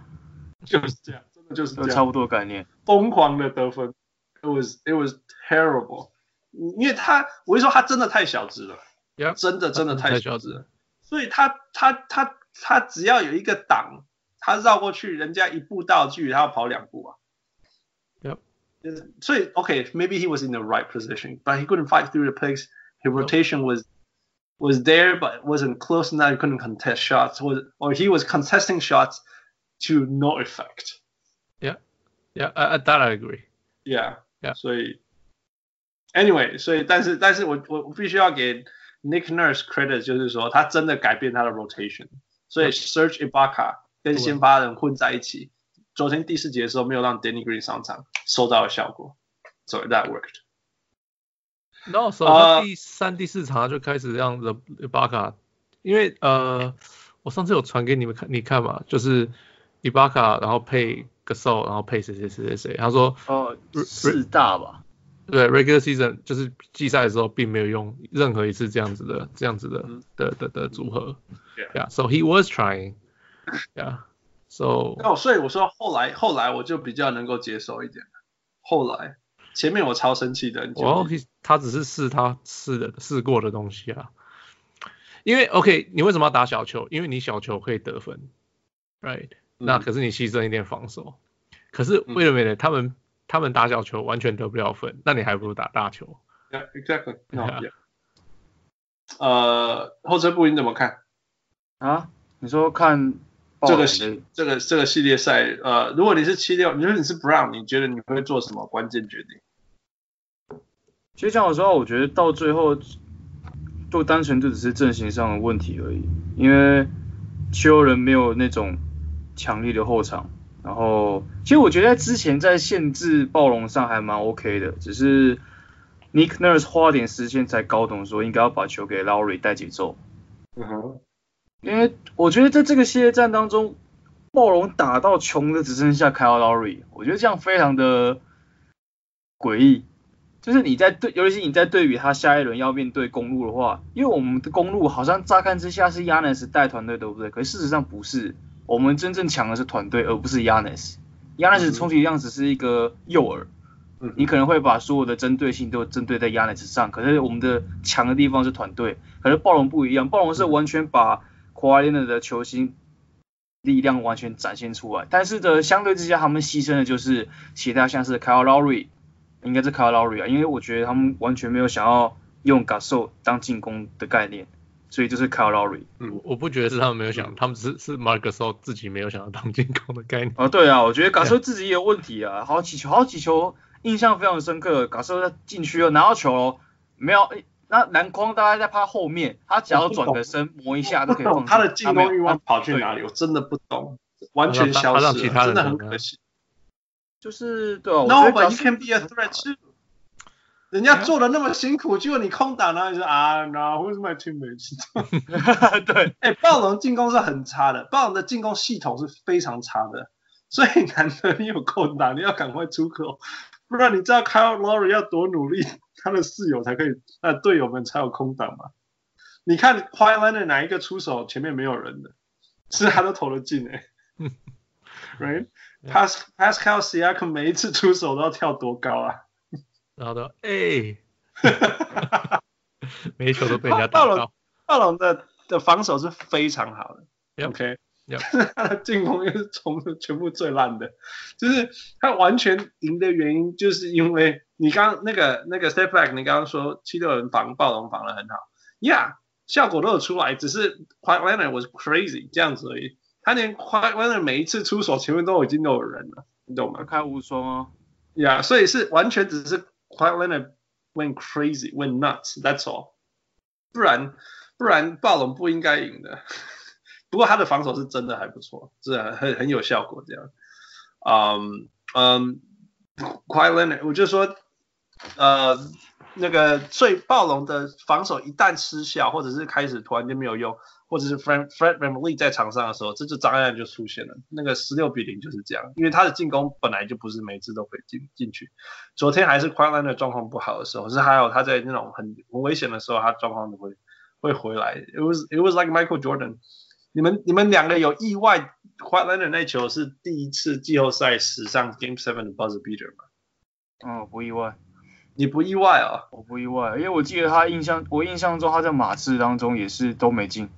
[0.64, 2.66] 就是这样，真的就是这样，差不多概念。
[2.86, 3.92] 疯狂的得分
[4.40, 6.12] ，it was it was terrible。
[6.52, 8.78] 因为他，我跟你说，他真的太小只了
[9.16, 10.66] ，yeah, 真的真的太小只了。
[11.02, 14.05] 所以他他他他，他只要有一个挡，
[14.45, 17.15] 他绕过去，人家一步到距离，他要跑两步啊。
[18.23, 18.37] Yep.
[19.21, 22.67] 所以，OK，maybe、okay, he was in the right position，but he couldn't fight through the place.
[23.03, 23.85] His rotation was
[24.57, 26.31] was there, but wasn't close enough.
[26.31, 29.21] He couldn't contest shots, was or he was contesting shots
[29.87, 30.99] to no effect.
[31.59, 31.77] Yeah,
[32.35, 33.43] yeah, I, that I agree.
[33.83, 34.53] Yeah, yeah.
[34.53, 34.99] 所以，
[36.13, 38.63] anyway，所以但是但是我我我必须要给
[39.03, 42.07] Nick Nurse credit，就是说他真的改变他的 rotation。
[42.49, 45.50] 所以 Serge Ibaka 跟先发人混在一起，
[45.92, 49.16] 昨天第四节的时候没有让 Danny Green 上场，收到了效果。
[49.66, 50.42] So that worked.
[51.86, 55.34] 那时候第三、uh, 第四场就开始让 The Ibaka，
[55.82, 56.76] 因为呃，
[57.24, 59.28] 我上次有传给你们看，你看嘛，就是
[59.82, 64.84] Ibaka，然后配 Gasol，然后配谁谁谁谁谁，他说哦四大吧，
[65.26, 71.16] 对，Regular Season 就是季赛的时候并没有用任何一次这样子的这样子的、嗯、的的的组合
[71.74, 72.48] ，Yeah，so he was
[73.46, 78.04] trying，Yeah，so 那我，所以我说后来后来我就比较能够接受一点，
[78.60, 79.16] 后来。
[79.54, 81.06] 前面我超生气的，哦，
[81.42, 84.10] 他只是试他试的试过的东西啊。
[85.24, 86.88] 因为 OK，你为什么要打小球？
[86.90, 88.28] 因为你小球可以得分
[89.00, 91.14] ，right？、嗯、那可是你牺牲一点防守。
[91.70, 92.54] 可是为了没呢？
[92.54, 92.94] 他们
[93.26, 96.18] 他们打小球完全得不了分，那你还不如打大球。
[96.50, 97.16] Yeah, exactly.
[97.30, 97.72] No, yeah.
[99.18, 100.98] 呃，后撤步你怎么看？
[101.78, 102.10] 啊？
[102.40, 103.14] 你说看
[103.66, 105.56] 这个系这个这个系列赛？
[105.62, 110.60] 呃，如果你是七六，你说你是 Brown，你觉得你会做什么关键决定？
[111.14, 112.76] 其实讲老实话，我觉得到最后，
[113.90, 116.02] 就单纯就只是阵型上的问题而已。
[116.36, 116.86] 因为
[117.52, 118.76] 七人没有那种
[119.34, 120.28] 强力的后场，
[120.62, 125.38] 然后其实我觉得在之前在限制暴龙上还蛮 OK 的，只是
[126.12, 129.96] Nick Nurse 花点时间才搞懂说应该要把球给 Lowry 带节奏。
[130.56, 131.00] 嗯哼。
[131.66, 133.74] 因为我觉得在这个系列战当中，
[134.30, 138.20] 暴龙打到穷的只剩下 Kyle Lowry，我觉得这样非常的
[139.36, 139.84] 诡异。
[140.42, 147.30] 就是你在对，尤其是你在对比他下一轮要面对公路的话，因为我们的公路好像乍看之下是 Giannis 带团队，对不对？
[147.30, 148.36] 可是事实上不是，
[148.66, 150.98] 我们真正强的是团队，而不是 Giannis。
[151.36, 153.46] Giannis 充其量只是一个诱饵，
[154.14, 158.98] 你可能会把所有的针对性都针对在 Giannis 上，可是我们的强的地方是团队。
[159.20, 161.24] 可是暴龙不一样，暴龙是完全把
[161.56, 162.74] Kawhi Leonard 的球星
[163.62, 168.88] 力量完全展现出来，但是的相对之下，他们牺牲的就是其他像是 Kyle Lowry。
[169.42, 174.48] 应该是 Kyle Lowry 啊，因为我觉得他们完全没有想要用 Gasol 当进攻的概念，
[174.90, 175.82] 所以就是 Kyle Lowry。
[176.00, 180.34] 嗯，我不觉得是他们没有想，嗯、他们只是是 Marc Gasol 自己没有想要当进攻的概念。
[180.36, 186.58] 啊，对啊，我觉得 Gasol 自己也有问题啊，好几球，好几球印象非常深刻，Gasol 在禁区哦，拿到球
[186.96, 187.28] 没有，
[187.68, 191.44] 那篮筐大概在他后面，他只要转个身磨一下都可以放。
[191.44, 193.02] 他的进攻欲望跑去哪里？
[193.02, 193.98] 我真的不懂，
[194.32, 196.18] 完全消失了，真的很可惜。
[197.20, 199.56] 就是对啊，No, but you can be a threat too。
[200.70, 204.60] 人家做的那么辛苦，结果你空打，然后你说啊，No，who's my teammate？
[205.86, 210.10] 对，哎，暴龙进攻是很差的，暴龙的进攻系统是非常差的，
[210.50, 213.18] 所以难得你有空打，你要赶快出口，
[213.68, 215.64] 不然你知道 Kyle Lowry 要多努力，
[215.96, 218.70] 他的室友才可以，那队友们才有空档嘛。
[219.44, 222.10] 你看 Kawhi Leonard 哪一个出手前面没有人的，
[222.70, 223.84] 是他都投得进 哎
[225.20, 229.22] ，Right？Pas Pascal Siakam 每一次出手都要跳多高啊？
[229.94, 230.98] 然后都哎，
[233.16, 234.32] 每一球都被人家打到。
[234.66, 237.06] 暴龙的的防守是非常好的
[238.54, 240.92] 他的进攻又是从全部最烂的，
[241.38, 248.36] 就是他完全赢的原因，就是因为你刚那个那个 step back，你刚刚说七六人防暴龙防的很好
[248.80, 249.14] ，Yeah，
[249.46, 252.98] 效果都有出来，只是 Kawhi Leonard was crazy 这样子而已。
[253.22, 256.84] 他连快完了每一次出手前面都已经都有人了，你懂吗？
[256.84, 257.66] 开无双哦，
[258.14, 260.52] 呀，yeah, 所以是完全只是 Kawhi Leonard
[260.94, 262.92] went crazy, went nuts, that's all。
[263.72, 264.14] 不然
[264.56, 266.20] 不然暴龙不应该赢的。
[267.10, 270.30] 不过他的防守是真的还不错，是很很有效果这样。
[271.08, 272.40] 嗯嗯
[273.26, 274.36] ，Kawhi Leonard 我就说，
[275.16, 275.58] 呃，
[276.14, 280.56] 那个最暴龙的防守一旦失效，或者是开始突然间没有用。
[280.88, 284.14] 或者是 Fred Fred VanVleet 在场上的时候，这就障碍就出现了。
[284.28, 288.48] 那个十六比零就是这样，因为他的进攻本来就不是每次都可以进进去。
[288.94, 293.70] 昨天还是 Kawhi Leonard 的状况不好的时候，是还有他在那种很很危险的时候，他状况都会
[294.20, 294.76] 会回来。
[294.76, 296.38] It was it was like Michael Jordan。
[296.96, 303.04] 你们你们两个有意外，Kawhi Leonard 那球是第一次季后赛史上 Game Seven 的 buzzer beater 吗？
[303.80, 304.56] 哦，不意外。
[305.14, 306.08] 你不意外啊？
[306.10, 310.48] 我不意外，因为我记得他印象，我印象中他在马刺当中也是都没进。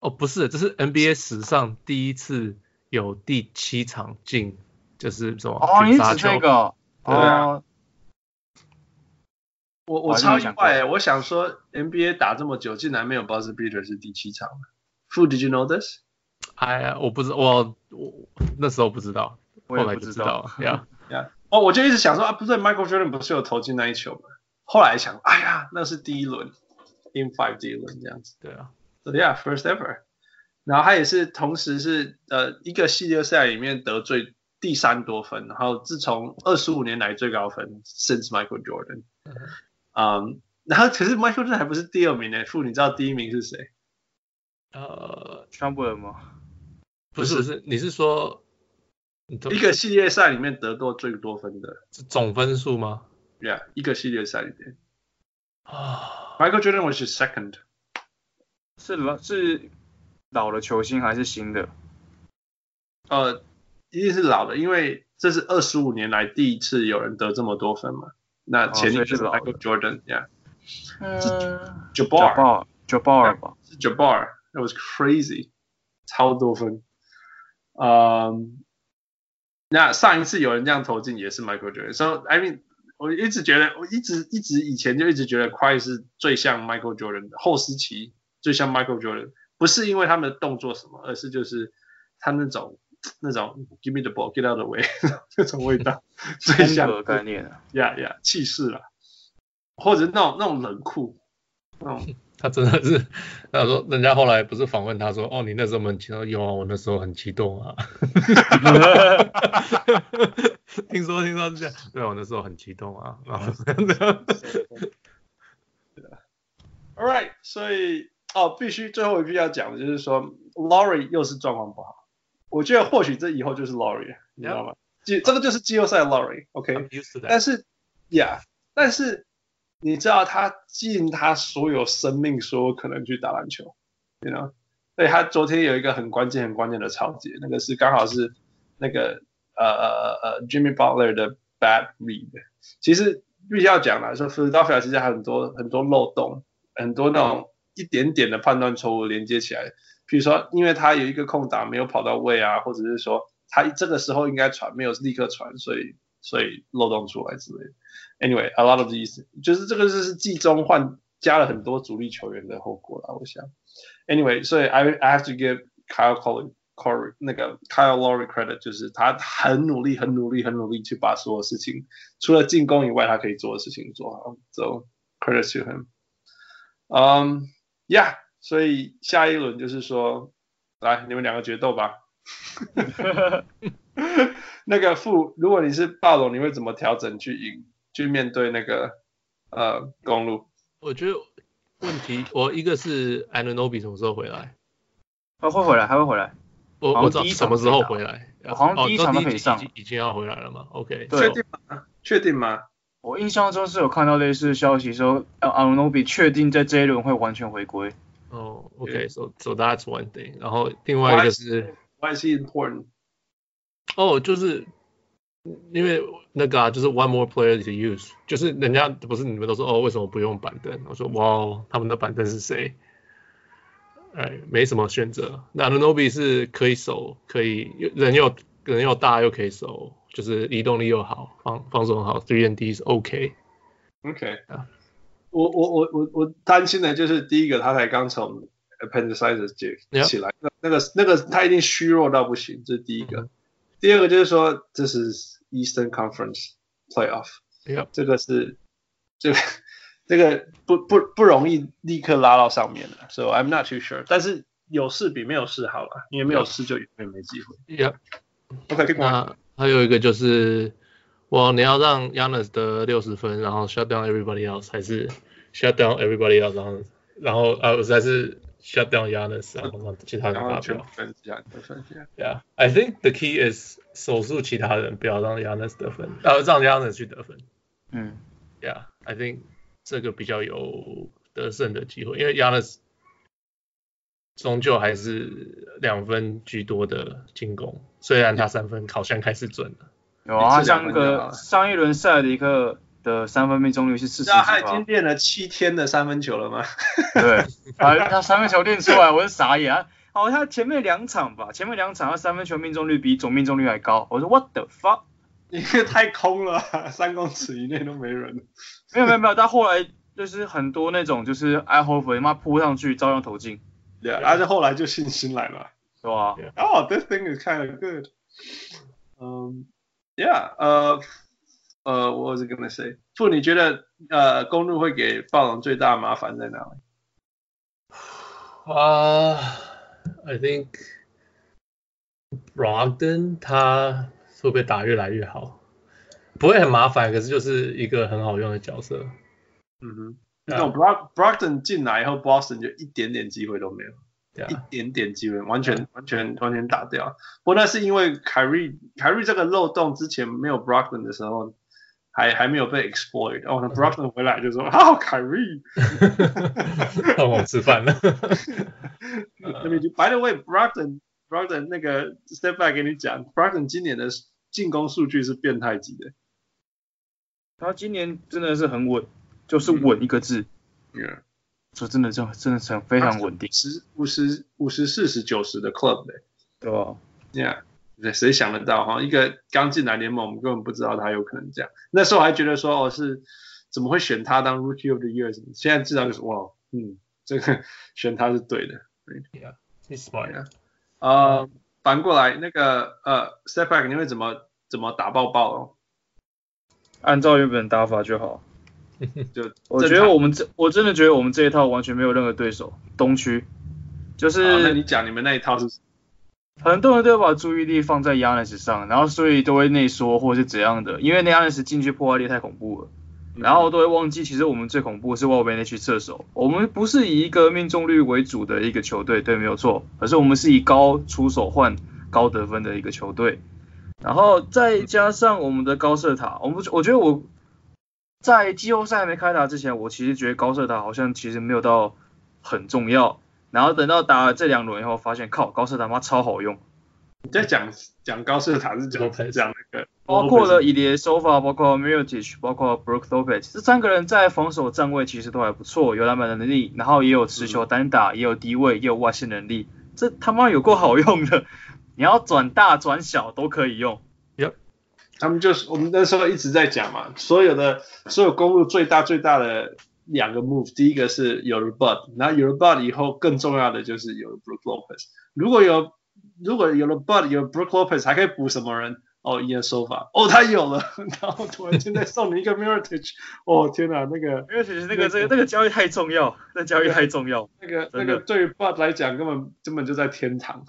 [0.00, 2.58] 哦，不是，这是 NBA 史上第一次
[2.90, 4.58] 有第七场进，
[4.98, 5.54] 就是什么？
[5.56, 6.74] 哦，你指这个？
[7.02, 7.62] 对啊。
[9.86, 14.46] 我我超意外，我想说 NBA 打这么久，竟然没有 buzzer beater 是第七场。
[15.10, 15.98] Fu, did you know this？
[16.54, 20.54] 哎呀，我不知道，我我那时候不知道，后来就知道了。
[20.64, 24.20] 呀呀，哦，我就一直想说啊，不是 Michael Jordan 不是有投进那一球吗？
[24.64, 26.52] 后来想，哎呀，那是第一轮
[27.12, 28.36] ，In Five 第一轮这样子。
[28.40, 28.70] 对啊。
[29.04, 30.02] So yeah, first ever。
[30.64, 39.02] 然后他也是同时是呃一个系列赛里面得最第三多分，然后自从二十五年来最高分，since Michael Jordan。
[39.92, 43.70] 嗯，然后可是 Michael Jordan 还不是第二名呢，Fu，你知道第一名是谁？
[44.72, 46.20] 呃，川普尔吗？
[47.12, 48.44] 不是，不是，你是说
[49.26, 53.02] 一个系列赛里面得过最多分的总分数吗
[53.40, 54.76] ？Yeah，一个系列赛里面。
[55.64, 57.54] 啊，Michael Jordan was second。
[58.80, 59.70] 是老是
[60.30, 61.68] 老的球星还是新的？
[63.08, 63.42] 呃，
[63.90, 68.12] 一定是老的，因为这是二十五年来第一次有人得这么多分嘛。
[68.44, 70.26] 那前一次是 Michael Jordan，Yeah。
[71.00, 71.20] 嗯
[71.92, 74.28] ，Jabbar，Jabbar 吧，是 Jabbar。
[74.52, 75.50] That was crazy，
[76.06, 76.82] 超多分。
[77.80, 78.64] 嗯、um,，
[79.68, 81.92] 那上一次有人这样投进也是 Michael Jordan。
[81.92, 82.62] So I mean，
[82.96, 88.14] 我一直觉得，我一直一直以前就一直觉得 Kawhi 是最像 Michael Jordan 的后时期。
[88.42, 91.74] 最像 Michael Jordan，不是因为他们的动作什么，而是就是
[92.18, 92.78] 他那种
[93.20, 94.82] 那种 Give me the ball, get out of the way
[95.36, 96.02] 那种味道，
[96.40, 98.80] 最像的概念啊，呀呀，气势了，
[99.76, 101.20] 或者那种那种冷酷，
[101.80, 102.06] 那种
[102.40, 103.06] 他真的是，
[103.52, 107.76] 他说人家后来不是访问他说，哦，你那时候很激动，有啊，我那时候很激动啊，
[110.88, 113.94] 听说听说是这样，对，我那时候很激动啊，然后真的
[116.96, 118.10] ，All right，所以。
[118.32, 122.06] 哦，必须最后一句要讲的就是说，Laurie 又是状况不好。
[122.48, 124.72] 我觉得或许这以后就是 Laurie，你知道吗？
[125.04, 125.24] 季 Yeah.
[125.24, 127.26] 这个就是季后赛 Laurie，OK？、Okay?
[127.28, 127.64] 但是
[128.08, 128.38] ，Yeah，
[128.72, 129.26] 但是
[129.80, 133.74] 你知道他尽他所有生命所有可能去打篮球，
[134.20, 134.52] 你知道？
[134.96, 138.34] 所以他昨天有一个很关键、很关键的抄截，那个是刚好是
[138.78, 139.22] 那个
[139.56, 142.28] 呃呃呃 Jimmy Butler 的 bad read。
[142.80, 147.48] 其实必须要讲啦，说 Philadelphia 其实还很多很多漏洞，很多那种。
[147.74, 149.62] 一点点的判断错误连接起来，
[150.06, 157.70] 比如说，因为他有一个空档没有跑到位啊，或者是说他这个时候应该传没有立刻传，所以所以漏洞出来之类的。
[158.20, 163.42] Anyway，a lot of these 就是这个就是季中换加了很多主力球员的后果了，我想。
[164.06, 171.86] Anyway，所以 I I have to give Kyle Lowry Corey 那个 Kyle Lowry credit，就是他很努力、很努力、很努力去把所有事情
[172.20, 174.36] 除了进攻以外他可以做的事情做好。
[174.52, 174.86] So
[175.18, 175.86] credit to him。
[176.88, 177.48] 嗯。
[177.90, 180.32] 呀，yeah, 所以下一轮就是说，
[180.78, 181.94] 来你们两个决斗吧。
[184.64, 187.64] 那个副，如果你是暴龙，你会怎么调整去赢，
[188.00, 188.98] 去面对那个
[189.50, 190.46] 呃公路？
[190.80, 191.18] 我觉得
[191.80, 194.54] 问题，我一个是 Anunoby 什么时候回来？
[195.40, 196.32] 哦，会回来，还会回来。
[196.78, 198.32] 我我找什么时候回来？
[198.54, 201.82] 好像第一场都可以上，已经已经要回来了吗？OK，确定吗？
[202.02, 202.60] 确定吗？
[203.02, 207.92] 我印象中是有看到类似消息说，Anunoby 确定在这一轮会完全回归。
[208.30, 210.38] 哦、oh,，OK，so so that's one thing。
[210.40, 212.84] 然后另外一个是，Why is he important？
[213.96, 214.66] 哦，oh, 就是
[215.72, 216.02] 因为
[216.32, 220.80] 那个啊，就是 one more player to use，就是人家不是你们都说哦，为什么不用板凳？
[220.88, 222.74] 我说哇，他们的板凳是谁？
[224.14, 225.44] 哎，没什么选择。
[225.52, 228.34] 那 Anunoby 是可以守，可以人又
[228.64, 229.94] 人又大又可以守。
[230.12, 233.32] 就是移动力又好，防防守很好，three and D 是 OK。
[234.02, 234.66] OK 啊，
[235.30, 238.48] 我我我我我担心的就是第一个，他才刚从
[238.80, 243.18] appendicitis 解起来，那.那个那个他一定虚弱到不行，这是第一个。
[243.18, 243.39] Mm hmm.
[243.79, 245.11] 第二个就是说，这是
[245.51, 246.51] Eastern Conference
[246.89, 247.87] Playoff，Yep.
[247.91, 248.57] 这个是
[249.19, 249.39] 这个
[250.07, 254.03] 这个不不不容易立刻拉到上面的，So I'm not too sure。
[254.07, 257.55] 但是有事比没有事好了，因为没有事就永远没机会。
[257.67, 259.35] Yeah。OK，那。
[259.57, 260.73] 还有一个就是，
[261.29, 265.07] 哇，你要让 Giannis 得六十分，然后 shut down everybody else，还是
[265.53, 266.83] shut down everybody else，然后
[267.21, 270.86] 然后呃，还是 shut down Giannis，然后让其他人发表。
[272.16, 277.38] Yeah，I think the key is 守住其他人，不要让 Giannis 得分，呃，让 Giannis 去得分。
[277.92, 278.18] 嗯
[278.60, 279.40] ，Yeah，I think
[279.82, 282.76] 这个比较有得胜的机会，因为 Giannis
[284.36, 289.90] 终究还是两分居多的进攻，虽然他三分好像开始准了。
[290.24, 294.30] 有啊，他像个上一轮赛迪克的三分命中率是四十。
[294.30, 296.64] 他已经练了七天的三分球了吗？
[297.14, 297.44] 对，
[297.76, 299.86] 他他三分球练出来，我是傻眼啊！
[300.12, 304.06] 哦，他前面两场吧，前面两场他三分球命中率比总命中率还高。
[304.10, 305.02] 我说 What the fuck？
[305.50, 306.60] 因为太空了，
[306.90, 308.46] 三公尺以内都没人。
[308.92, 309.86] 没有没有没有，他后来
[310.16, 313.60] 就是很多那种就是爱后卫妈扑上去照样投进。
[314.02, 315.70] 对啊，而且后来就信心来了，
[316.00, 316.36] 是吧？
[316.56, 318.06] 哦，This thing is kind of good。
[319.20, 319.66] 嗯
[320.16, 321.00] ，Yeah，呃
[321.84, 322.96] 呃 was I gonna say？
[323.14, 326.80] 傅，你觉得呃公路会给暴龙最大的麻烦在哪里？
[328.72, 329.34] 啊、
[330.24, 330.68] uh,，I think
[332.54, 334.10] Brogden 他
[334.42, 335.60] 会不会打越来越好？
[336.38, 339.06] 不会很麻烦，可是就是一个很好用的角色。
[339.80, 343.90] 嗯哼，那种 Brog Brogdon 进来以后，Boston 就一点点机会都没有.
[344.48, 347.16] 一点点机会，完全.完全完全打掉。
[347.42, 351.52] 不过那是因为凯瑞凯瑞这个漏洞之前没有 Brogden 的时候，
[352.12, 353.42] 还还没有被 exploit。
[353.46, 355.40] 哦，那 Brogdon 回来就说：“好、oh,，凯瑞，
[357.16, 357.92] 让我吃饭了。
[359.96, 364.08] ”By the way，Brogdon Brogdon 那个 step back 给你讲，Brogdon 今年的
[364.50, 366.12] 进攻数据是变态级的。
[367.58, 369.06] 他今年真的是很稳，
[369.46, 370.46] 就是稳一个字。
[370.92, 371.18] 嗯、yeah.，
[371.78, 373.52] 说真的，真真的是非常稳定。
[373.52, 376.14] 十五十五十四十九十的 club 的，
[376.58, 376.96] 对吧
[377.32, 377.60] ？Yeah，
[378.12, 379.02] 谁想得到哈？
[379.02, 381.70] 一个刚进来联盟，我们根本不知道他有可能这样。
[381.90, 383.22] 那时候还觉得说，哦，是
[383.70, 385.32] 怎么会选他当 Rookie of the Year？
[385.54, 387.62] 现在知道就是哇，嗯，这个
[387.94, 388.80] 选他是对的。
[389.32, 390.46] Yeah，he's smart。
[390.98, 391.50] 呃、uh,，
[391.82, 395.70] 反过来那个呃，Step Back，你会怎么怎么打爆爆哦？
[397.02, 398.42] 按照原本打法就好
[399.32, 402.72] 就我觉得我们这我真的觉得我们这一套完全没有任何对手。
[402.96, 403.44] 东区
[404.16, 405.66] 就是、啊、那你讲你们那一套是？
[406.62, 412.88] 很多人都会把注意力放在 Giannis 上，然后所以都会内缩或是怎样的，因为那 Giannis 进去破坏力太恐怖了，
[413.34, 416.24] 然后都会忘记其实我们最恐怖的是外边那群射手。
[416.34, 421.76] 我们不是以一个命中率为主的一个球队，对，没有错，可是我们是以高出手换
[422.10, 423.40] 高得分的一个球队。
[424.02, 427.22] 然后再加上我们的高射塔，我们我觉得我
[428.22, 431.94] 在季后赛还没开打之前，我其实觉得高射塔好像其实没有到
[432.42, 433.18] 很重要。
[433.50, 436.58] 然后等到打了这两轮以后，发现靠高射塔妈超好用。
[437.22, 437.70] 你在讲
[438.02, 439.86] 讲高射塔是怎么讲那个？
[440.06, 451.44] 包括了伊迪手法，包括 Mirotic，包括 Brook Lopez，这三个人在防守站位其实都还不错，有篮板的能力，然后也有持球单打，也有低位，也有外线能力，这他妈有够好用的。
[451.94, 454.00] 你要转大转小都可以用
[454.38, 454.54] ，Yep.
[455.18, 465.04] 他们就是我们那时候一直在讲嘛，所有的所有公路最大最大的两个 move，第一个是有了 Bud，然后有了 Bud 以后更重要的就是有了 Brook Lopez。
[465.34, 465.92] 如果有
[466.42, 468.96] 如果有了 Bud 有了 Brook Lopez 还可以补什么人？
[469.22, 470.82] 哦，Ilyasova，哦他有了，
[471.20, 473.10] 然后突然间再送你一个 Mirotic，
[473.44, 480.64] 哦天哪，那个 Mirotic 那个这个那个交易太重要，那交易太重要，那个那个对于 Bud 来讲根本根本就在天堂。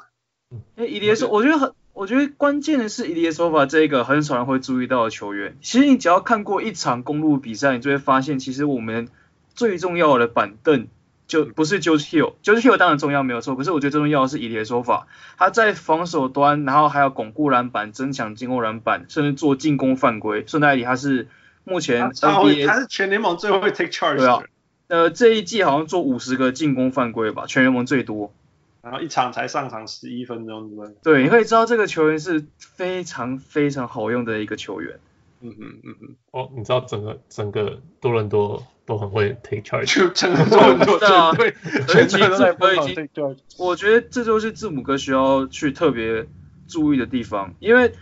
[0.76, 5.56] 哎，伊迪说，我觉得很，我觉得关键的是伊迪说法这个很少人会注意到的球员。
[5.62, 9.08] 其实你只要看过一场公路比赛，你就会发现，其实我们
[9.56, 10.88] 最重要的板凳
[11.28, 15.08] 就不是 George Hill，George Hill 当然重要没有错，可是我觉得最重要的是以的说法，
[15.38, 20.44] 他在防守端，然后还有巩固篮板、增强进攻篮板，甚至做进攻犯规。
[20.46, 21.28] 顺带一提，他是
[21.64, 24.18] 目前 NBA 他是全联盟最会 take charge 的。
[24.18, 24.44] 对啊，
[24.88, 28.34] 呃，这一季好像做五十个进攻犯规吧，全联盟最多。
[28.82, 30.96] 然后一场才上场十一分钟，对不对？
[31.04, 35.00] 对，你可以知道这个球员是非常非常好用的一个球员。
[35.42, 36.16] 嗯嗯嗯嗯。
[36.32, 40.98] 哦，你知道整个整个多伦多都很会 take charge，就整个多伦多
[41.36, 41.54] 对，
[41.88, 43.38] 全场都在疯狂 take charge。
[43.58, 46.28] 我觉得这就是字母哥需要去特别
[46.68, 47.94] 注意的地方，因为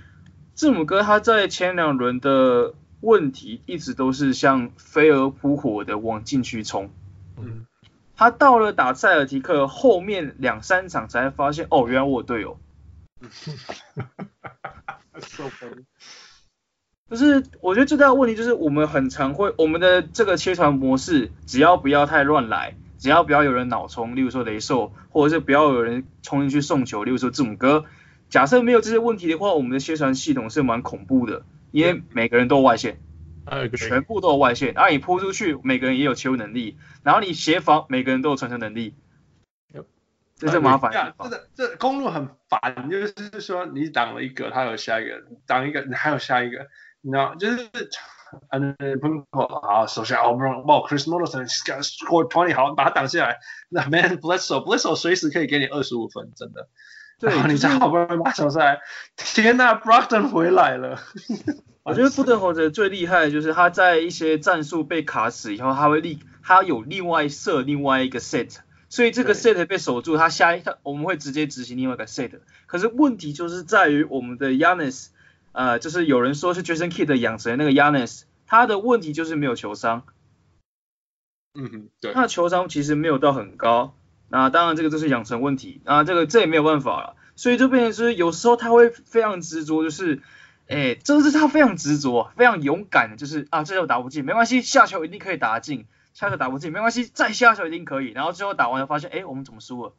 [0.53, 6.89] 字母哥他在前两轮的问题一直都是像飞蛾扑火的往禁区冲。
[7.37, 7.65] 嗯。
[8.15, 12.59] 他到了打塞尔提克后面两三场才发现，哦，原来我队友。
[17.09, 27.85] 就是我觉得最大的问题就是我们很常会我们的这个切传模式，只要不要太乱来，只要不要有人脑冲，例如说雷兽，或者是不要有人冲进去送球，例如说字母哥。
[28.29, 32.99] 假设没有这些问题的话，我们的切传系统是蛮恐怖的，因为每个人都有外线。
[33.75, 38.93] 全部都有外线，然后你扑出去，每个人也有切入能力，然后你协防，每个人都有传球能力。
[40.35, 40.91] 这是麻烦。
[40.93, 46.67] 这个这公路很烦，就是说你挡了一个，他有下一个，挡一个，你还有下一个，
[47.01, 47.69] 你知道，就是
[48.49, 53.39] 嗯，喷口好，首先好不容易，哇，Chris Middleton，he's got score twenty，好，把他挡下来。
[53.69, 56.67] 那 Man，Bledsoe，Bledsoe 随时可以给你二十五分，真的。
[57.19, 58.81] 对，你再好不容易把球下来，
[59.17, 60.99] 天呐 b r o c k t o n 回来了。
[61.83, 68.57] 我觉得布登霍泽最厉害的就是他在一些战术被卡死以后，他会立，他有另外设另外一个 set，
[68.89, 72.39] 所以这个 set 被守住，他下一他我们会直接执行另外一个 set。
[72.67, 75.07] 可是问题就是在于我们的 Giannis，
[75.51, 80.03] 呃，就是有人说是 Jason Kidd 养成那个 Giannis，他的问题就是没有球商。
[81.53, 82.13] 嗯哼，对。
[82.13, 83.95] 他的球商其实没有到很高，
[84.29, 90.21] 那当然这个就是养成问题，啊，这个这也没有办法了，所以就变成是有时候他会非常执着，就是。
[90.71, 99.95] 哎，这是他非常执着、非常勇敢的，就是啊，这球打不进没关系，下球一定可以打进，下球打不进没关系，再下球一定可以，然后最后打完了发现，哎，我们怎么输了？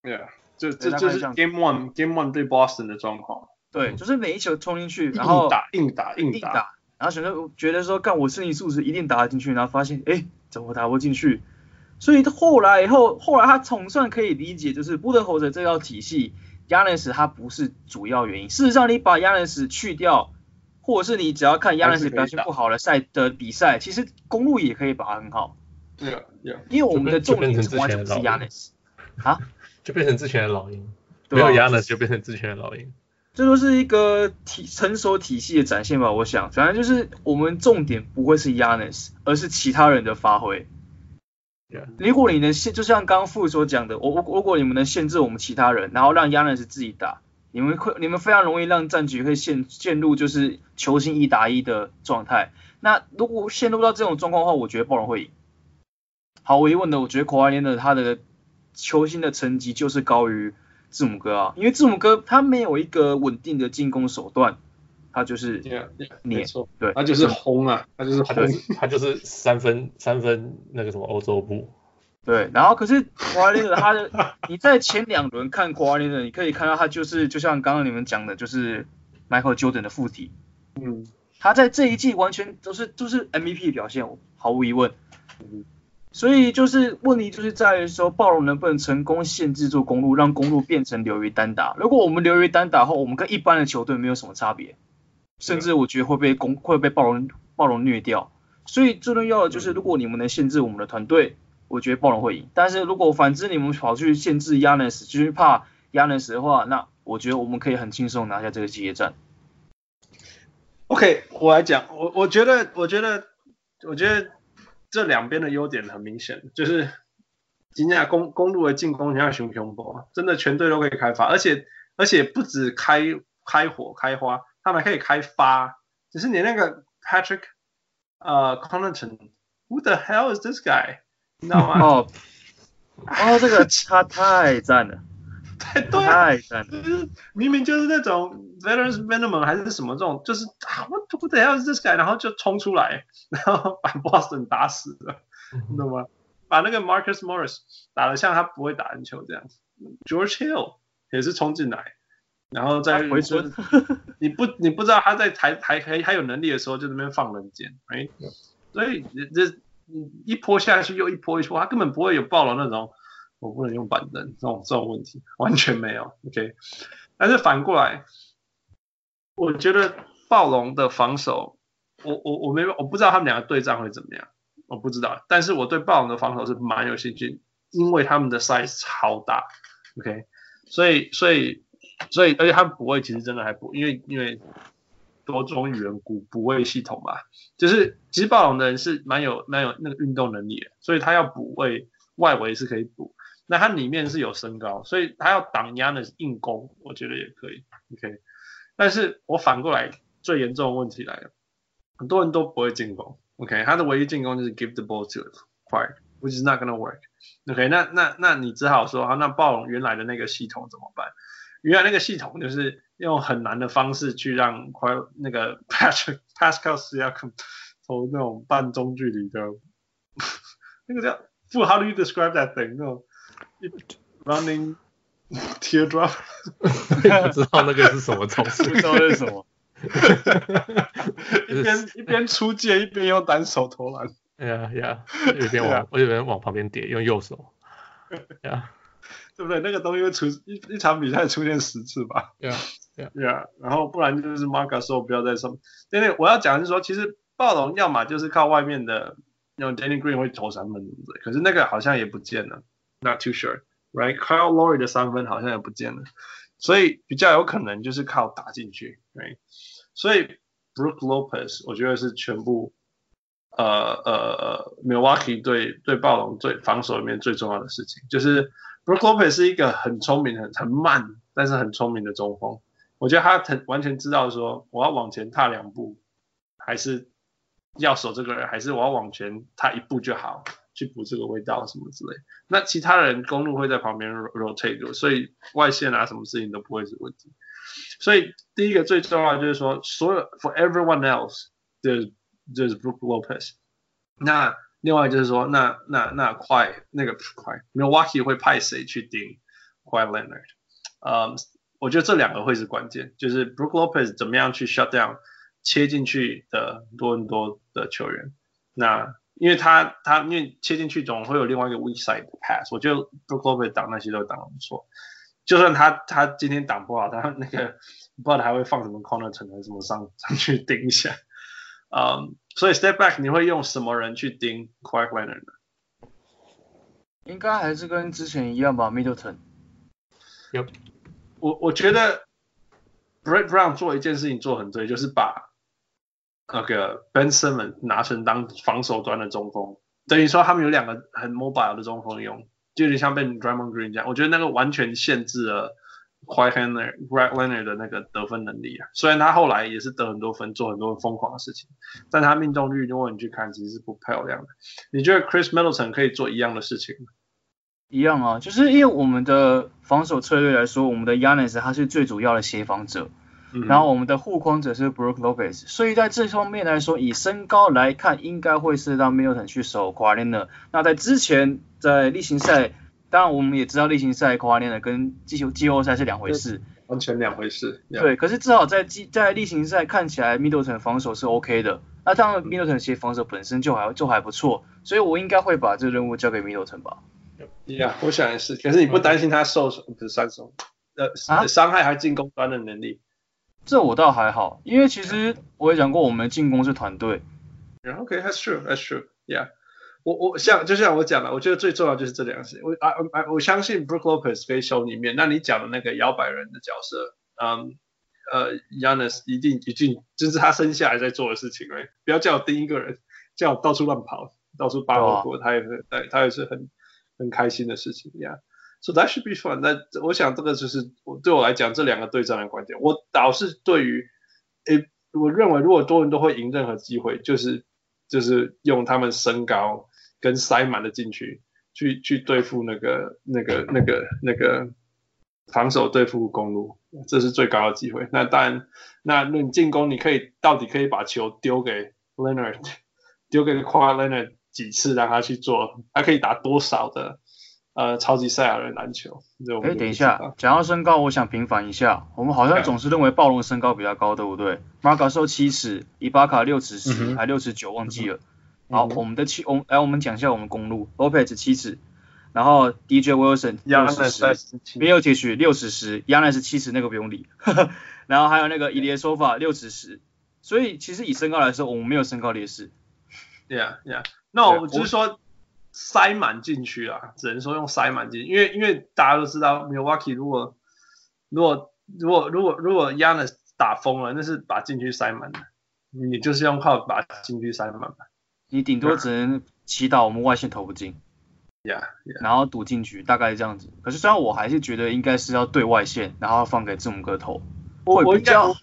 [0.00, 3.48] 对啊，这这就是 Game One Game One 对 Boston 的状况。
[3.70, 11.42] 对，就是每一球冲进去，然后硬打硬打硬打，然后选择觉得说，干我身体素质一定打得进去，然后发现，哎，怎么打不进去？
[11.98, 16.34] 所以后来以后，后来他总算可以理解，就是布德侯的这套体系。
[16.68, 18.50] Giannis 他不是主要原因。
[18.50, 20.34] 事实上，你把 Giannis 去掉，
[20.82, 25.56] 或者是你只要看 Giannis 表现不好的赛的比赛，其实公路也可以打很好。
[25.96, 26.60] 对啊，对啊。
[26.68, 28.68] 因为我们的重点完全不是 Giannis
[29.24, 29.38] 啊，
[29.82, 30.86] 就变成之前的老鹰。
[31.30, 32.92] 没有 Giannis 就变成之前的老鹰。
[33.38, 36.10] 这都是一个体成熟体系的展现吧？
[36.10, 40.66] 我想，反正就是我们重点不会是 Giannis，而是其他人的发挥。
[41.98, 47.20] 如果你能限，就像刚刚傅所讲的，我我如果你们能限制我们其他人，然后让 Giannis 自己打，
[47.52, 52.50] 你们会你们非常容易让战局会陷陷入就是球星一打一的状态。
[52.80, 55.30] 那如果陷入到这种状况的话，我觉得暴龙会赢。
[56.42, 58.18] 毫无疑问的，我觉得可莱的他的
[58.74, 60.54] 球星的成绩就是高于
[60.90, 64.58] 字母哥啊，因为字母哥他没有一个稳定的进攻手段。
[65.10, 65.64] 他就是
[66.22, 68.36] 没错，对，他就是轰啊，他就是轰，
[68.78, 71.70] 他就是三分三分那个什么欧洲步，
[72.24, 74.10] 对，然后可是华莱士他的，
[74.48, 78.86] 你在前两轮看华莱士，你可以看到他就是就像刚刚你们讲的，就是
[79.28, 80.30] Michael Jordan 的附体，
[80.80, 81.04] 嗯，
[81.40, 84.06] 他在这一季完全都是都是 MVP 表现，
[84.36, 84.92] 毫无疑问，
[86.12, 94.76] 所以就是问题就是在于说暴龙能不能成功限制住公路，让公路变成流于单打，如果我们流于单打后，我们跟一般的球队没有什么差别。
[95.38, 98.32] 甚至我觉得会被攻会被暴龙暴龙虐掉，
[98.66, 101.36] 所以最重要的就是如果你们能限制我们的团队，
[101.68, 102.48] 我觉得暴龙会赢。
[102.54, 109.14] 但是如果反之你们跑去限制 Giannis，就是怕 Giannis 的话，那我觉得我们可以很轻松拿下这个系列战。
[110.88, 113.28] OK，我来讲，我我觉得我觉得
[113.86, 114.32] 我觉得
[114.90, 116.90] 这两边的优点很明显，就是
[117.72, 121.66] 今天公公路的进攻像熊熊波，真的全队都可以开发，而且
[121.96, 123.02] 而且不止开
[123.44, 124.42] 开火开花。
[124.60, 125.78] 他们可以开发，
[126.10, 127.40] 只是你那个 Patrick，
[128.18, 130.98] 呃、Connaughton，Who the hell is this guy？
[131.38, 131.80] 你知道吗？
[131.80, 132.06] 哦，
[133.06, 134.98] 哦，这个差太赞了，
[135.58, 141.96] 太 对，太赞了，就是明明就是那种 Veterans Minimum 还是什么这种，就是 Who the hell this guy？
[141.96, 145.16] 然后就冲出来， 然后把 Boston 打死了，
[145.70, 146.06] 你懂吗？
[146.48, 147.58] 把那个 Marcus Morris
[147.94, 149.58] 打得像他不会打篮球这样子
[150.06, 150.76] ，George Hill
[151.12, 151.94] 也是冲进来。
[152.50, 153.52] 然后再回春，
[154.18, 158.08] 你不你不知道他在还还还还有能力的时候就那边放冷箭，哎，
[158.72, 159.04] 所以
[159.34, 159.54] 这
[160.24, 162.90] 一波下去又一波一波，他根本不会有暴龙那种
[163.38, 166.54] 我不能用板凳这种这种问题，完全没有，OK。
[167.16, 168.04] 但是反过来，
[169.34, 169.94] 我觉得
[170.28, 171.58] 暴龙的防守，
[172.04, 174.28] 我我我没我不知道他们两个对战会怎么样，
[174.66, 177.40] 我不知道，但是我对暴龙的防守是蛮有兴趣，
[177.70, 179.48] 因为他们的 size 超大
[179.98, 180.24] ，OK，
[180.66, 181.64] 所以所以。
[182.12, 184.40] 所以，而且他们补位其实真的还不，因为因为
[185.24, 187.14] 多种语言补补位系统嘛，
[187.56, 193.16] 就是其实暴龙的人是蛮有蛮有那个运动能力的，所以他要补位外围是可以补，
[193.50, 197.64] 那他里面是有身高，所以他要挡压的硬攻，我觉得也可以
[197.94, 198.20] ，OK。
[198.76, 201.30] 但是我反过来最严重的问题来了，
[201.96, 205.30] 很多人都不会进攻，OK，他的唯一进攻就是 give the ball to
[205.64, 211.08] quiet，which is not gonna work，OK，那那那你只好说啊，那暴龙原来的那个系统怎么办？
[211.62, 217.32] 原来那个系统就是用很难的方式去让快那个 Patrick Pascal Siakam
[217.86, 219.40] 投那种半中距离的，
[220.86, 221.18] 那个叫
[221.66, 222.76] How do you describe that thing？
[222.78, 223.04] 那种
[224.24, 224.76] running
[225.60, 226.12] teardrop？
[226.58, 229.46] 不知道那个是什么东西，不知道那是什么。
[231.48, 234.08] 一边一边出界，一边用单手投篮。
[234.38, 235.04] 哎呀呀，
[235.40, 237.52] 一边往我一边往旁边叠，用右手。
[238.42, 238.70] 呀。
[239.36, 239.60] 对不对？
[239.60, 242.32] 那个东西会出一一场比赛出现十次吧？
[242.40, 242.56] 对啊，
[243.14, 243.44] 对啊。
[243.60, 245.60] 然后不然就是 Marc Gasol 不要在上面。
[245.90, 249.16] 对对，我要讲的是说，其实暴龙要么就是靠外面的
[249.54, 252.62] 那种 Danny Green 会投三分什么的，可是那个好像也不见了
[253.00, 256.02] ，Not too sure，right？Kyle Lowry 的三分好像也不见了，
[256.58, 259.36] 所以比较有可能就是靠打进去，right？
[259.94, 260.38] 所以
[260.74, 262.72] Brook Lopez 我觉得是全部
[263.56, 263.64] 呃
[264.04, 268.52] 呃 Milwaukee 对对暴龙最防守里面最重要的事情，就是
[268.84, 272.60] Brook Lopez 是一个很聪明、很很慢，但是很聪明的中锋。
[272.98, 276.00] 我觉得他很完全知道说，我要往前踏两步，
[276.56, 277.08] 还是
[277.78, 280.42] 要守这个人，还是我要往前踏一步就好，
[280.78, 282.14] 去补这个味道什么之类。
[282.46, 287.32] 那其他人公路会在旁边 rotate，所以外线啊什么事情都不会是问题。
[288.00, 291.48] 所以第一个最重要的就是说，所有 for everyone else，
[291.82, 292.12] 就是
[292.54, 293.54] 就是 Brook Lopez。
[294.16, 299.38] 那另外就是说，那那那快那个快，Milwaukee 会派谁去盯
[299.84, 300.44] Kawhi Leonard？
[301.00, 301.36] 嗯。
[301.80, 305.18] 我觉得这两个会是关键，就是 Brook Lopez 怎么样去 shut down
[305.62, 308.34] 切进去的多伦多的球员。
[308.74, 312.96] 那因为他他因为切进去总会有另外一个 weak side pass，我觉得
[313.26, 314.86] Brook Lopez 挡那些都挡得不错。
[315.44, 317.78] 就算他他今天挡不好，他那个
[318.22, 321.14] 不知道他还会放什么 corner 层还是什么上上去盯一下。
[321.90, 326.08] 嗯、um,，所以 step back 你会用什么人去盯 Kawhi Leonard 呢？
[327.24, 329.36] 应该还是跟之前一样吧，Middleton。
[330.52, 330.66] 有。
[331.40, 332.24] 我我觉得
[333.22, 335.47] Brett Brown 做一件事情做很对，就是把
[336.52, 339.76] 那个 Ben Simmons 拿成当防守端的中锋，
[340.06, 344.08] 等于说他们有两个很 mobile 的中锋用，就有点像被 Draymond Green 这样。
[344.08, 345.76] 我觉得那个完全限制了
[346.26, 348.88] Kawhi Leonard、Kawhi Leonard 的那个得分能力啊。
[348.94, 351.68] 虽然他后来也是得很多分，做很多疯狂的事情，
[352.10, 354.46] 但他命中率如果你去看，其实是不漂亮的。
[354.90, 357.12] 你觉得 Chris Middleton 可以做一样的事情吗？
[357.90, 363.08] 一样啊，就是因为我们的防守策略来说，我们的 Yannis 他是最主要的协防者，
[363.52, 370.48] 嗯、然后我们的护框者是 Brook Lopez，所以在这方面来说，以身高来看，应该会是让 Middleton 去守 Kawhi Leonard。
[370.72, 372.72] 那在之前在例行赛，
[373.10, 377.82] 当然我们也知道例行赛 Kawhi Leonard 跟季球季后赛是两回事，完全两回事。
[377.90, 386.98] 对，可是至少在季在例行赛看起来 Middleton 防守是 OK 的，那当然 Middleton 协防守本身就还就还不错，所以我应该会把这个任务交给 Middleton 吧。
[387.66, 390.52] 呀、yeah，我想也是，可是你不担心他受伤不是伤手，
[390.96, 393.00] 呃，伤害还进攻端的能力？
[393.68, 397.22] 这我倒还好，因为其实我也讲过，我们进攻是团队。
[397.82, 399.50] Yeah, OK，that's true，that's true，yeah。
[400.02, 402.60] 我我像就像我讲的，我觉得最重要就是这两件事。
[402.64, 405.14] 我啊啊，我相信 Brook Lopez 可以守里面。
[405.14, 407.76] 那你讲的那个摇摆人的角色，嗯
[408.32, 412.98] 呃，Giannis 一定一定就是他生下来在做的事情，哎，不要叫我盯一个人，
[413.36, 416.70] 叫我到处乱跑，到处扒火锅，他也是，他也是很。
[417.20, 418.38] 很开心的事情呀
[418.80, 419.60] So that should be fun。
[419.60, 422.80] 那我想这个就是我对我来讲这两个对战的观点。
[422.80, 424.08] 我倒是对于，
[424.66, 427.64] 诶，我认为如果多人都会赢任何机会，就是
[428.08, 429.88] 就是用他们身高
[430.20, 431.42] 跟塞满的进去
[431.74, 434.68] 去去对付那个那个那个那个
[435.52, 436.78] 防守对付公路，
[437.08, 438.08] 这是最高的机会。
[438.12, 438.68] 那当然，
[439.02, 442.60] 那那你进攻你可以到底可以把球丢给 Leonard，
[443.28, 444.32] 丢给 Kawhi Leonard。
[444.50, 447.20] 几次让他去做，他可以打多少的
[447.78, 449.22] 呃超级赛亚人篮球？
[449.62, 454.60] 哎，等一下，讲到身高，我想平反一下，我们好像总是认为暴龙身高比较高，对不对？
[454.80, 458.16] 马卡兽七尺，伊巴卡六尺十、嗯，还六尺九，忘记了。
[458.66, 461.78] 嗯、好，我们的七，我来我们讲一下我们公路，Lopez 七尺，
[462.32, 464.24] 然后 DJ Wilson 六尺十
[464.80, 467.28] ，Mirotic 六十十，Giannis 七尺，那个不用理。
[468.08, 470.00] 然后还有那个 Ilyasova 六尺十，
[470.42, 472.72] 所以其实以身高来说，我们没有身高劣势。
[473.48, 474.02] Yeah, yeah.
[474.32, 475.20] 那我只是说
[475.72, 480.56] 塞满进去啊，只能说用塞满进去，因为因为大家都知道，Milwaukee 如果
[481.28, 485.40] 如果如果如果如果 Giannis 打疯了，那是把禁区塞满的，
[485.90, 488.08] 你就是用靠把禁区塞满吧。
[488.48, 490.94] 你顶多只能祈祷我们外线投不进
[491.62, 492.22] ，yeah, yeah.
[492.22, 493.70] 然后赌进去，大概是这样子。
[493.82, 497.42] 可是虽然我还是觉得应该是要对外线，然后放给字母哥投，
[497.84, 498.48] 我比较。
[498.48, 498.56] 我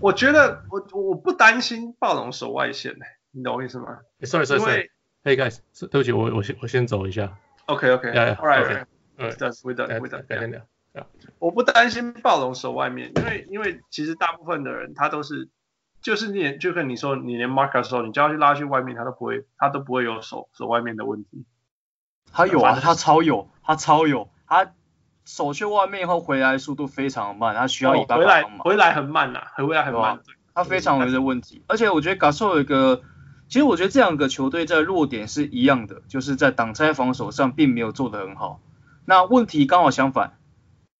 [0.00, 3.10] 我觉得我我不担心暴龙守外线的、欸。
[3.30, 4.90] 你懂我意思吗？Sorry, sorry, sorry.
[5.24, 7.38] Hey guys，对不起，我我先我先走一下。
[7.64, 8.08] OK, OK.
[8.10, 8.84] Yeah, all right.
[9.16, 10.26] That's we done, we done.
[10.26, 10.60] 改天聊。
[11.38, 15.48] 我不担心暴龙守外面，因为因为其实大部分的人他都是，
[16.02, 21.46] 就是你就跟你说，你连 marker 的时候，你叫他去拉去外面，他都不会，他都不会有守守外面的问题。
[22.30, 24.74] 他有啊，他超有，他超有，他
[25.24, 28.28] 守去外面以后回来速度非常慢，他需要一帮忙。
[28.28, 30.20] 回来回来很慢呐、啊，回来很慢。
[30.52, 33.00] 他非常有的问题，而且我觉得 Gasol 有一个。
[33.54, 38.60] 其实我觉得这两个球队在弱点是一样的，就是在挡拆防守上并没有做得很好。
[39.04, 40.32] 那问题刚好相反，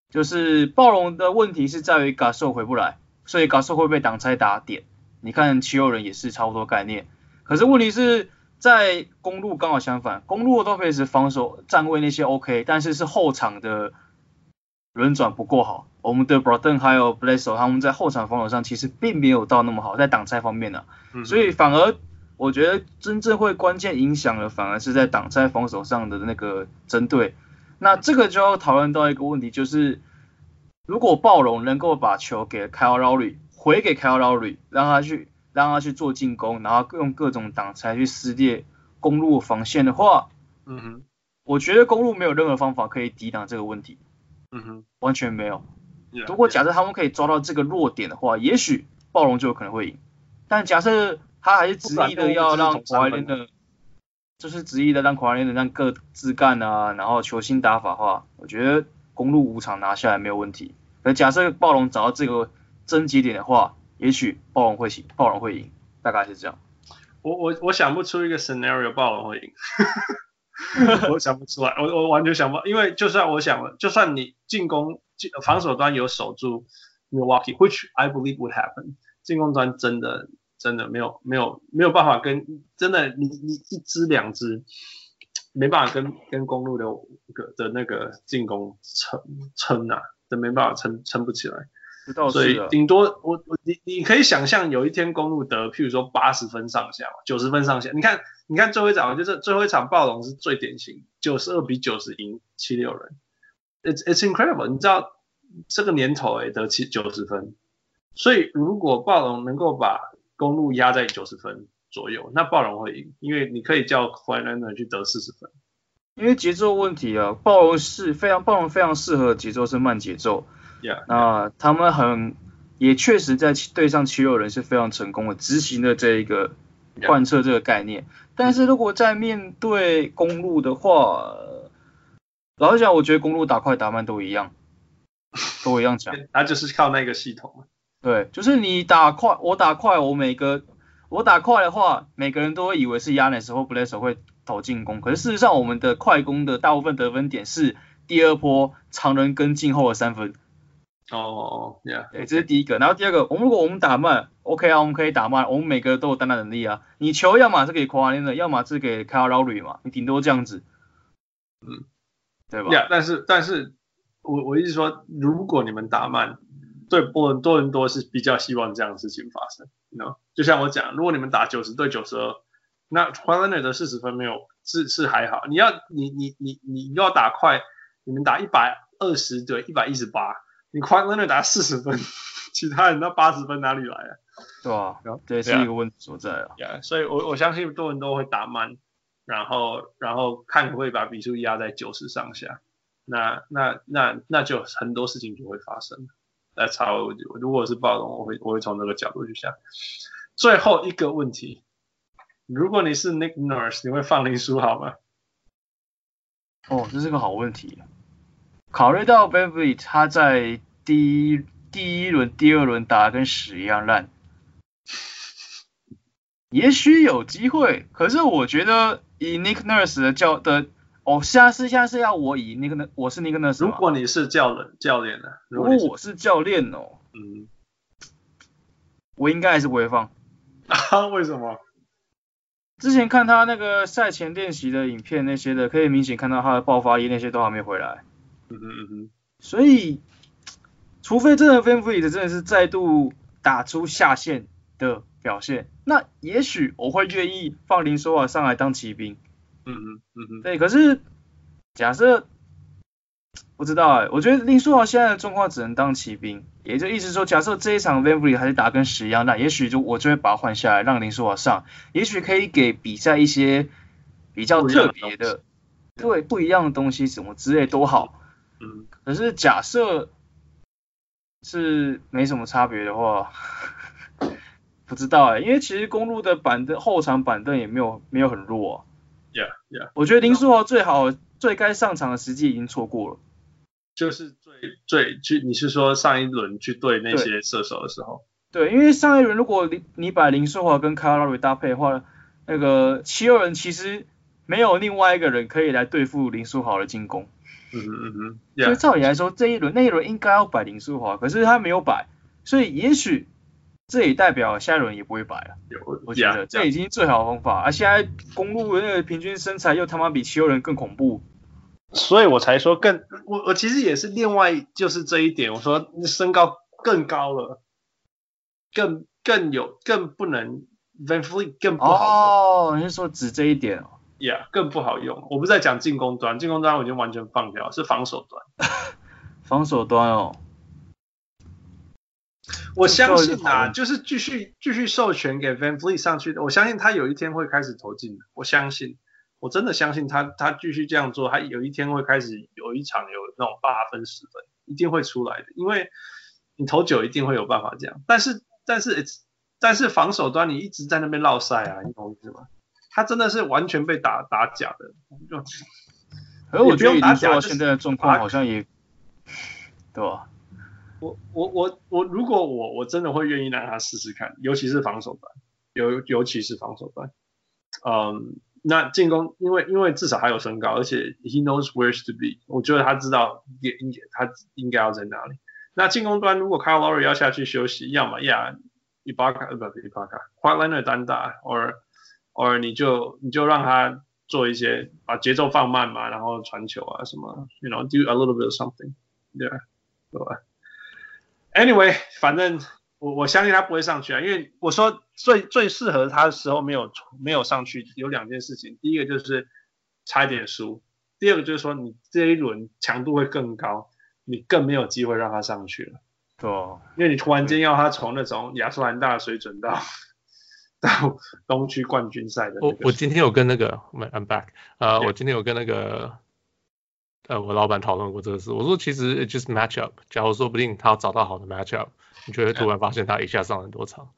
[0.09, 4.85] 就是暴龙的问题是在于 Gasol 回不来，所以 Gasol 会被挡拆打点。
[5.21, 7.09] 你看七六人也是差不多概念。
[7.43, 13.93] 可是问题是在公路刚好相反，公路的多菲斯防守站位那些 OK，但是是后场的
[14.93, 15.89] 轮转不够好。
[16.03, 21.97] 我们的 Brogdon 还有 Bledsoe 他们在后场防守上其实并没有到那么好，在挡拆方面呢、啊嗯，所以反而
[22.37, 27.35] 我觉得真正会关键影响的反而是在挡拆防守上的那个针对。
[27.79, 30.01] 那这个就要讨论到一个问题，就是
[30.87, 35.29] 如果暴龙能够把球给 Kyle Lowry 回给 Kyle Lowry 让他去。
[35.55, 38.65] 让他去做进攻，然后用各种挡拆去撕裂
[38.99, 40.31] 公路防线的话，
[40.67, 41.03] 嗯哼，
[41.45, 43.97] 我觉得公路没有任何方法可以抵挡这个问题，
[44.51, 45.65] 嗯哼，完全没有。
[46.27, 49.97] 如果假设他们可以抓到这个弱点的话也许暴龙就有可能会赢。
[50.49, 53.47] 但假设他还是执意的要让华联的，
[54.39, 60.75] 就是执意的让华联的让各自干啊，然后球星打法的话，我觉得公路五场拿下来没有问题。
[61.03, 62.51] 而假设暴龙找到这个
[62.87, 65.71] 症结点的话，也许暴龙会赢，暴龙会赢，
[66.03, 66.59] 大概是这样。
[67.21, 69.53] 我我我想不出一个 scenario 暴龙会赢，
[71.11, 76.65] 我想不出来，我我完全想不，因为就算我想了，就算你进攻进防守端有守住
[77.11, 80.29] Milwaukee，which I believe would happen，进攻端真的
[80.59, 84.65] 真的没有没有没有办法跟真的你你一支两支
[85.53, 86.85] 没办法跟跟公路的
[87.33, 89.21] 个的那个进攻撑
[89.57, 91.57] 撑啊，真没办法撑撑不起来。
[92.31, 97.91] 所以顶多我我你你可以想象有一天公路得譬如说八十分上下，九十分上下。
[97.95, 103.17] 你看你看最后一场就是最后一场暴龙是最典型，九十二比九十赢七六人。
[103.83, 105.13] It's it's incredible，你知道
[105.67, 107.55] 这个年头诶得七九十分，
[108.15, 109.99] 所以如果暴龙能够把
[110.37, 115.51] 公路压在九十分左右，那暴龙会赢，因为你可以叫 Kawhi 去得四十分。
[116.17, 120.47] 因为节奏问题啊，暴龙是非常暴龙非常适合节奏是慢节奏。
[120.81, 122.37] Yeah, 那他们很
[122.79, 126.53] 也确实在对上七六人是非常成功的执行的这一个
[127.07, 128.07] 贯彻这个概念。
[128.37, 131.37] 但是如果在面对公路的话，
[132.59, 134.53] 老实讲，我觉得公路打快打慢都一样，
[135.65, 136.15] 都一样强。
[136.33, 137.67] 他就是靠那个系统。
[138.05, 140.63] 对，就是你打快，我打快，我每个
[141.09, 147.77] 我打快的话，每个人都会以为是 Giannis 或 Bledsoe 会投进攻，可是事实上我们的快攻的大部分得分点是
[148.07, 150.35] 第二波长人跟进后的三分。
[151.11, 152.77] 哦哦，Yeah，对，这是第一个。
[152.77, 156.83] 然后第二个，我们如果我们打慢，OK 啊，我们可以打慢，我们每个都有单打能力啊。
[156.99, 160.63] 你球要么是给的，要么是给 Lowry 嘛，你顶多这样子，
[161.61, 161.85] 嗯，
[162.51, 163.73] 对吧？Yeah，但是但是
[164.21, 166.39] 我我意思说，如果你们打慢，
[166.89, 170.17] 对波多伦多是比较希望这样的事情发生，you know?
[170.35, 172.35] 就像我讲，如果你们打九十对九十二，
[172.89, 177.61] 那 Kawhi 的四十分没有是是还好，你要你你你你要打快，
[178.05, 180.35] 你们打一百二十对一百一十八。
[180.71, 181.97] 你快乐的打四十分，
[182.53, 184.13] 其他人那八十分哪里来啊？
[184.65, 186.49] 对啊，这是一个问题所在啊。
[186.59, 188.77] Yeah, 所以我我相信多人多会打慢，
[189.25, 192.61] 然后然后看可不可以把比数压在九十上下，
[193.05, 196.09] 那那那那就很多事情就会发生。
[196.55, 199.53] 来查我，如果是暴龙，我会我会从这个角度去想。
[200.37, 201.63] 最后一个问题，
[202.47, 204.95] 如果你是 Nick Nurse，你会放林书豪吗？
[206.69, 207.83] 哦，这是个好问题。
[208.71, 214.09] 考虑到 VanVleet 他在第一第一轮、第二轮打得跟屎一样烂，
[216.51, 217.87] 也许有机会。
[217.93, 220.67] 可是我觉得以 Nick Nurse 的教的，
[221.05, 223.65] 哦，现在是现在是要我以 Nick 我是 Nick Nurse。
[223.65, 225.29] 如果你是教练教练呢？
[225.51, 227.47] 如果我是教练哦，嗯，
[229.15, 230.11] 我应该还是不会放。
[230.67, 231.07] 啊？
[231.13, 231.59] 为什么？
[232.79, 238.03] 之前看他那个赛前练习的影片那些的，可以明显看到他的爆发力那些都还没回来。
[238.49, 239.11] 嗯哼嗯哼，
[239.41, 240.01] 所以，
[241.03, 243.13] 除非真的 VanVleet 真的是再度
[243.43, 244.47] 打出下线
[244.79, 249.17] 的表现，那也许我会愿意放林书豪上来当骑兵。
[249.67, 251.01] 嗯嗯嗯嗯，对，可是
[251.75, 252.27] 假设
[253.57, 263.69] 不知道哎、欸，我觉得林书豪现在的状况只能当骑兵，也就意思说，假设这一场 VanVleet 还是打跟屎一样，那也许就我就会把他换下来，让林书豪上，也许可以给比赛一些
[264.35, 265.41] 比较特别的，
[265.97, 268.21] 对，不一样的东西，什么之类都好。
[268.61, 270.09] 嗯，可是假设
[271.43, 273.33] 是没什么差别的话，
[274.87, 278.85] 不知道哎、欸，因为其实公路的板凳后场板凳也没有没有很弱、啊。
[279.35, 279.91] Yeah, yeah。
[279.95, 283.19] 我觉得林书豪最好最该上场的时机已经错过了。
[283.95, 284.55] 就是最
[284.87, 288.23] 最去，你是说上一轮去对那些射手的时候？
[288.51, 292.05] 对，对因为上一轮如果你你把林书豪跟 Lowry 搭配的话，
[292.47, 294.07] 那个七六人其实
[294.47, 297.29] 没有另外一个人可以来对付林书豪的进攻。
[297.73, 302.07] 嗯哼嗯哼，所以照理来说，这一轮那一轮应该要摆林书豪，可是他没有摆，
[302.45, 303.27] 所以也许
[303.87, 305.57] 这也代表下一轮也不会摆了。
[305.69, 307.61] 有，我觉得这已经最好的方法。
[307.61, 311.21] 而、啊、现在公路的那个平均身材又他妈比七六人更恐怖，
[311.93, 317.61] 所以我才说更我我其实也是另外就是这一点，我说身高更高了，
[318.73, 320.65] 更更有更不能
[321.07, 325.27] Van Fleet 更不好哦，你是说指这一点哦？Yeah，更不好用。
[325.31, 328.71] 我不是在讲进攻端，进攻端我已经完全放掉，是防守端。
[329.45, 330.35] 防守端哦。
[332.77, 338.25] 我相信啊，就是继续继续授权给 Van Fleet 上去的，我相信他有一天会开始投进的。
[338.35, 338.99] 我相信，
[339.39, 343.09] 我真的相信他，他继续这样做，他有一天会开始有一场有
[343.39, 345.47] 那种八分十分，一定会出来的。
[345.57, 345.89] 因为
[346.57, 349.05] 你投久一定会有办法这样，但是但是
[349.61, 352.49] 但是防守端你一直在那边绕赛啊，你懂我意思吗？
[352.91, 354.87] 他真的是完全被打打假的，
[355.29, 355.45] 就。
[356.53, 358.65] 而我觉得打假现在的状况好像也，
[359.93, 360.29] 对吧？
[361.05, 365.31] 我我我我如果我我真的会愿意让他试试看，尤其是防守端，
[365.75, 367.11] 尤尤其是防守端，
[367.85, 375.37] 嗯，那进攻因为因为至少还有身高，而且 he knows where to be，我觉得他知道应他应该要在哪里。
[375.75, 378.57] 那进攻端如果 Kyle Lowry 要下去休息，要么呀
[379.03, 381.75] 伊巴卡呃不伊巴卡 Kawhi Leonard 单打，or
[382.33, 388.95] or 你就你就让他做一些把节奏放慢嘛，然后传球啊什么，you know do a little bit of something，
[389.37, 389.59] 对吧？
[391.55, 392.61] ？Anyway，反正
[392.99, 399.49] 我我相信他不会上去啊，因为我说最最适合他的时候没有没有上去，有两件事情，第一个就是
[400.05, 400.83] 差一点输，
[401.19, 403.89] 第二个就是说你这一轮强度会更高，
[404.25, 406.01] 你更没有机会让他上去了。
[406.37, 406.51] 对，
[406.97, 409.81] 因为你突然间要他从那种亚特兰大的水准到
[410.81, 411.17] 到
[411.47, 412.67] 东区冠军赛的、那个。
[412.67, 414.47] 我我今天有跟那个，I'm back，
[414.79, 416.19] 呃、uh，我今天有跟那个。
[417.27, 421.89] 呃，我老板讨论过这个事，我说其实 just match up，假如说不定他要找到好的 match up，
[422.27, 424.11] 你就会突然发现他一下上很多场。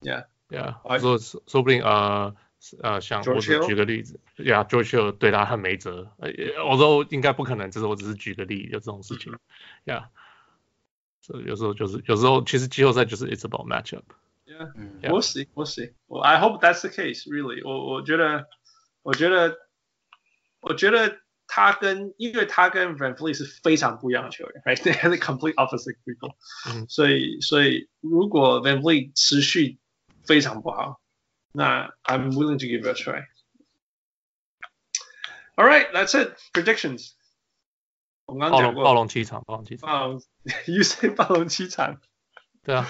[0.00, 2.34] Yeah，Yeah，说说不定呃
[2.82, 6.08] 呃，像我只举个例子，Yeah，George Hill 对他很没辙，
[6.68, 9.32] 我说应该不可能，这是我只是举个例，有这种事情。
[9.84, 10.06] Yeah，
[11.20, 14.04] 所以有时候就是有时候其实季后赛就是 it's about match up。
[14.46, 15.92] Yeah，we'll see，we'll see。
[16.24, 17.28] I hope that's the case.
[17.28, 18.48] Really，我我觉得，
[19.02, 19.56] 我觉得，
[20.58, 21.18] 我觉得。
[21.47, 26.35] 他跟，因为他跟 VanVleet 是非常不一样的球员，right？They are the complete opposite people。
[26.67, 26.87] 嗯。
[26.87, 29.77] 所以，所以如果 VanVleet 持续
[30.25, 30.99] 非常不好，
[31.51, 36.35] 那 I'm willing to give it a try。All right, that's it.
[36.51, 37.11] Predictions。
[38.25, 38.83] 我们刚刚讲过。
[38.83, 39.87] 暴龙七场，暴龙七场。
[39.87, 40.21] 暴龙，
[40.65, 42.01] You say 暴龙七场？
[42.63, 42.87] 对啊，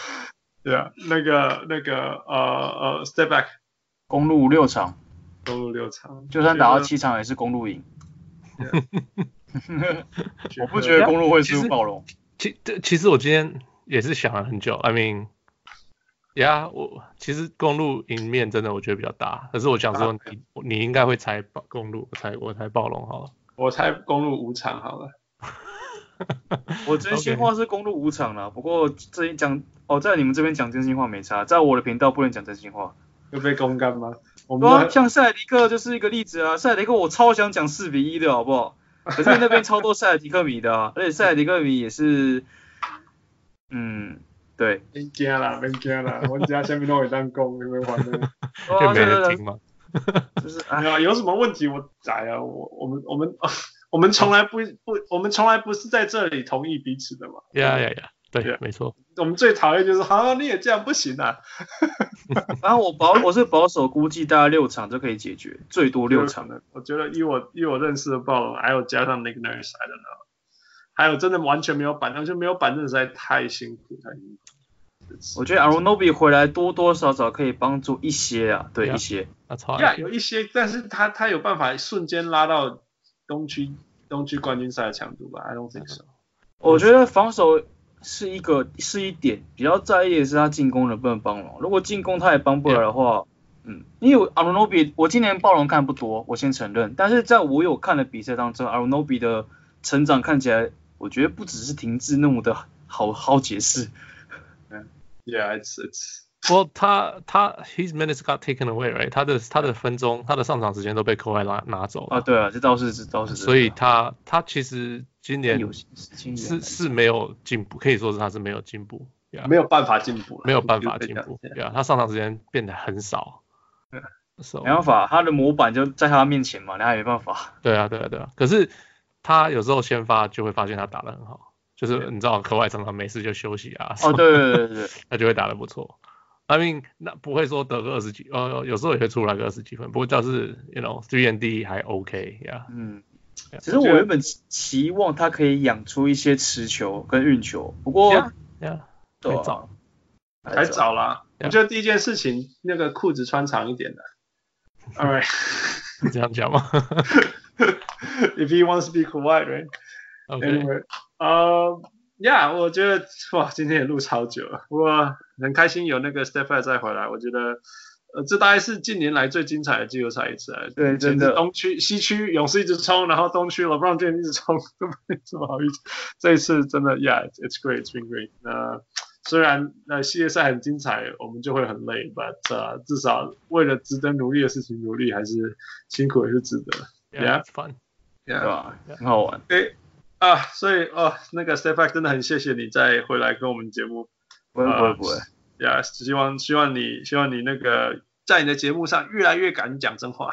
[0.64, 3.48] 对啊，那个那个呃呃，Step back。
[4.08, 4.98] 公鹿六场。
[5.44, 6.30] 公鹿六场。
[6.30, 7.84] 就算打到七场，也是公鹿赢。
[10.61, 12.05] 我不觉得公路会输暴龙。
[12.39, 14.75] 其其其实我今天也是想了很久。
[14.77, 15.27] I mean，
[16.35, 19.49] 呀、yeah，我其实公路赢面真的我觉得比较大。
[19.53, 20.17] 可是我想说
[20.65, 23.31] 你应该会猜公路，我猜我猜暴龙好了。
[23.57, 25.11] 我猜公路五场好了。
[26.89, 32.97] 我真心话是公路五场了，不过这一讲哦，在你们这边讲真心话没差，在我的频道不能讲真心话。
[33.31, 34.13] 又被公干吗？
[34.47, 38.77] 我们、啊、像塞尔提克就是一个例子啊，塞尔提克我超想讲四比一的好不好？
[39.05, 42.45] 可是那边超多塞尔提克迷的啊， 而且塞尔提克迷也是，
[43.71, 44.21] 嗯，
[44.57, 44.83] 对。
[44.93, 48.19] 别惊啦，别惊啦，我家下面都会当公，你们玩的
[48.81, 49.59] 就 没人听吗？
[50.43, 53.35] 就是啊，有什么问题我宰啊，我我们我们
[53.91, 57.35] 我们从来不不，我们从来不是在这里同意彼此的嘛。
[57.53, 58.11] 呀呀呀。
[58.31, 58.95] 对，对没错。
[59.17, 61.39] 我们最讨厌就是，好、啊，你也这样不行啊。
[62.63, 66.63] 然后我保，我是保守估计大概六场就可以解决，最多六场的。
[66.73, 70.27] 我觉得以我以我认识的暴龙，还有加上 Nick Nurse，I don't know，
[70.93, 75.41] 还有真的完全没有板凳，就没有板凳实在太辛苦太辛苦。
[75.41, 79.29] 我觉得 Arunobi 回来多多少少可以帮助一些啊，对 yeah, 一些。
[79.47, 79.81] 啊，超。
[79.81, 82.83] 呀，有一些，但是他他有办法瞬间拉到
[83.27, 83.71] 东区
[84.11, 86.05] 东区冠军赛的强度吧？I don't think so。
[86.59, 87.63] 我觉得防守。
[88.03, 91.57] 是一个是一点比较在意的是他进攻能不能帮忙。
[91.61, 93.25] 如果进攻他也帮不来的话，
[93.65, 96.95] 嗯，因为阿鲁诺比我今年暴龙看不多，我先承认。
[96.97, 99.47] 但是在我有看的比赛当中阿鲁诺比的
[99.83, 102.57] 成长看起来，我觉得不只是停滞那么的
[102.87, 103.89] 好好解释。
[105.25, 106.28] Yeah, it's it's.
[106.41, 109.11] 不，他他 his minutes got taken away, right？
[109.11, 112.19] 他的他的分钟，他的上场时间都被 Kawhi 拿拿走了。
[112.19, 113.35] 啊，对啊，这倒是这倒是。
[113.35, 115.59] 所以他他其实今年
[116.37, 121.39] 是是没有进步，可以说是他是没有进步，yeah, 没有办法进步，没有办法进步。
[121.43, 123.43] 对啊，他上场时间变得很少。
[124.41, 127.55] So, 没办法，他的模板就在他面前嘛，那也没办法。
[127.61, 128.31] 对啊，对啊，对啊。
[128.37, 128.71] 可是
[129.25, 133.97] 他有时候先发就会发现他打得很好，就是你知道 Kawhi 常常没事就休息啊。
[134.05, 135.99] 哦，对对对对，他 就会打得不错。
[136.49, 142.73] I mean，那不会说得个二十几，呃，有时候也会出来个二十几分，不过倒是，you know，three and D 还 OK 呀、yeah。
[142.75, 143.03] 嗯，
[143.61, 148.81] 其实我原本期望他可以养出一些持球跟运球，不过，yeah, yeah,
[149.21, 149.69] 对还早，
[150.43, 151.25] 还早啦。
[151.39, 151.45] Yeah.
[151.45, 154.03] 我觉得第一件事情，那个裤子穿长一点的。
[154.95, 155.29] All right，
[156.11, 156.71] 这样讲吗？
[158.39, 159.67] If he wants to be quiet, right?
[160.29, 160.63] Okay.
[160.63, 160.83] Anyway,
[161.19, 161.83] 呃、
[162.19, 167.61] uh,，Yeah，我觉得哇，今天也录超久了，我很开心有那个 Steph Curry 再回来，我觉得
[168.15, 170.71] 呃，这大概是近年来最精彩的季后赛一次了。
[170.71, 171.35] 对，真的。
[171.35, 175.81] 东区、西区勇士一直冲，然后东区 LeBron James 一直冲，都 没什么好意思。
[176.19, 178.31] 这一次真的，Yeah，it's great，it's been great。
[178.41, 178.81] 那
[179.29, 185.59] 虽然那系列赛很精彩，我们就会很累，but、uh, 至少为了值得努力的事情努力，还是
[185.91, 186.79] 辛苦也是值得。
[187.13, 187.75] Yeah，it's fun。
[188.25, 188.79] Yeah，对吧？
[188.97, 189.43] 很好玩。
[189.49, 189.77] 诶
[190.19, 194.09] 啊，所以哦，那个 Step Back 真的很谢谢你再回来跟我们节目。
[194.53, 195.15] 不会不会不会。
[195.65, 200.31] 呀，希望希望你希望你那个在你的节目上越来越敢讲真话。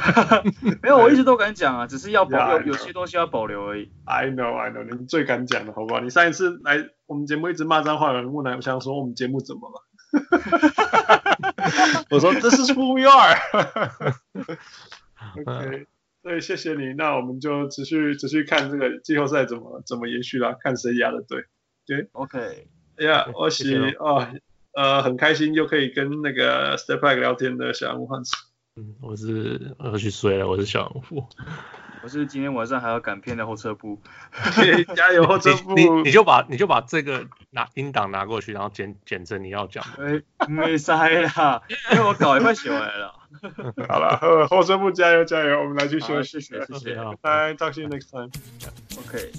[0.82, 3.90] 没有，我一直都敢讲啊，只是要保留，有些东西要保留而已。
[4.04, 6.00] I know I know，你最敢讲的好不好？
[6.00, 9.86] 你上一次来我们节目一直骂脏话，有人问来我想说我们节目怎么了？
[12.10, 13.38] 我说这是 who we are。
[15.38, 15.86] OK。
[16.22, 16.92] 对，谢谢你。
[16.94, 21.44] 那我们就持续持续看这个季后赛怎么怎么延续啦，看谁压的对。
[21.86, 22.66] 对，OK。
[23.00, 24.28] 哎呀，我喜哦，
[24.74, 28.36] 呃，很开心又可以跟那个 Step Back 聊天的小人物汉斯。
[28.76, 31.26] 嗯，我是我要去睡了，我是小人物。
[32.02, 33.98] 我是今天晚上还要赶片的后撤步，
[34.94, 35.74] 加油后撤步。
[35.74, 40.22] 你你就把你就把这个拿音档拿过去，然后剪剪成你要讲的。
[40.48, 41.62] 没塞啦，
[41.92, 43.14] 因为我稿也快写完了。
[43.88, 46.40] 好了，后撤步加油加油，我们来去休息。
[46.40, 48.30] 谢谢谢谢，拜拜，talk to you next time。
[48.98, 49.30] OK，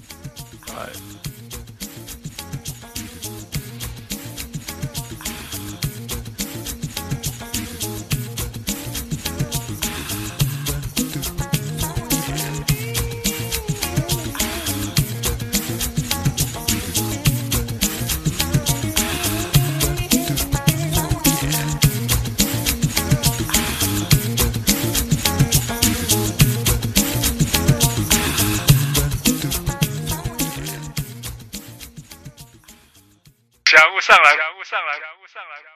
[33.72, 34.36] 感悟上来。
[34.36, 34.98] 感悟上来。
[35.00, 35.71] 感悟上来。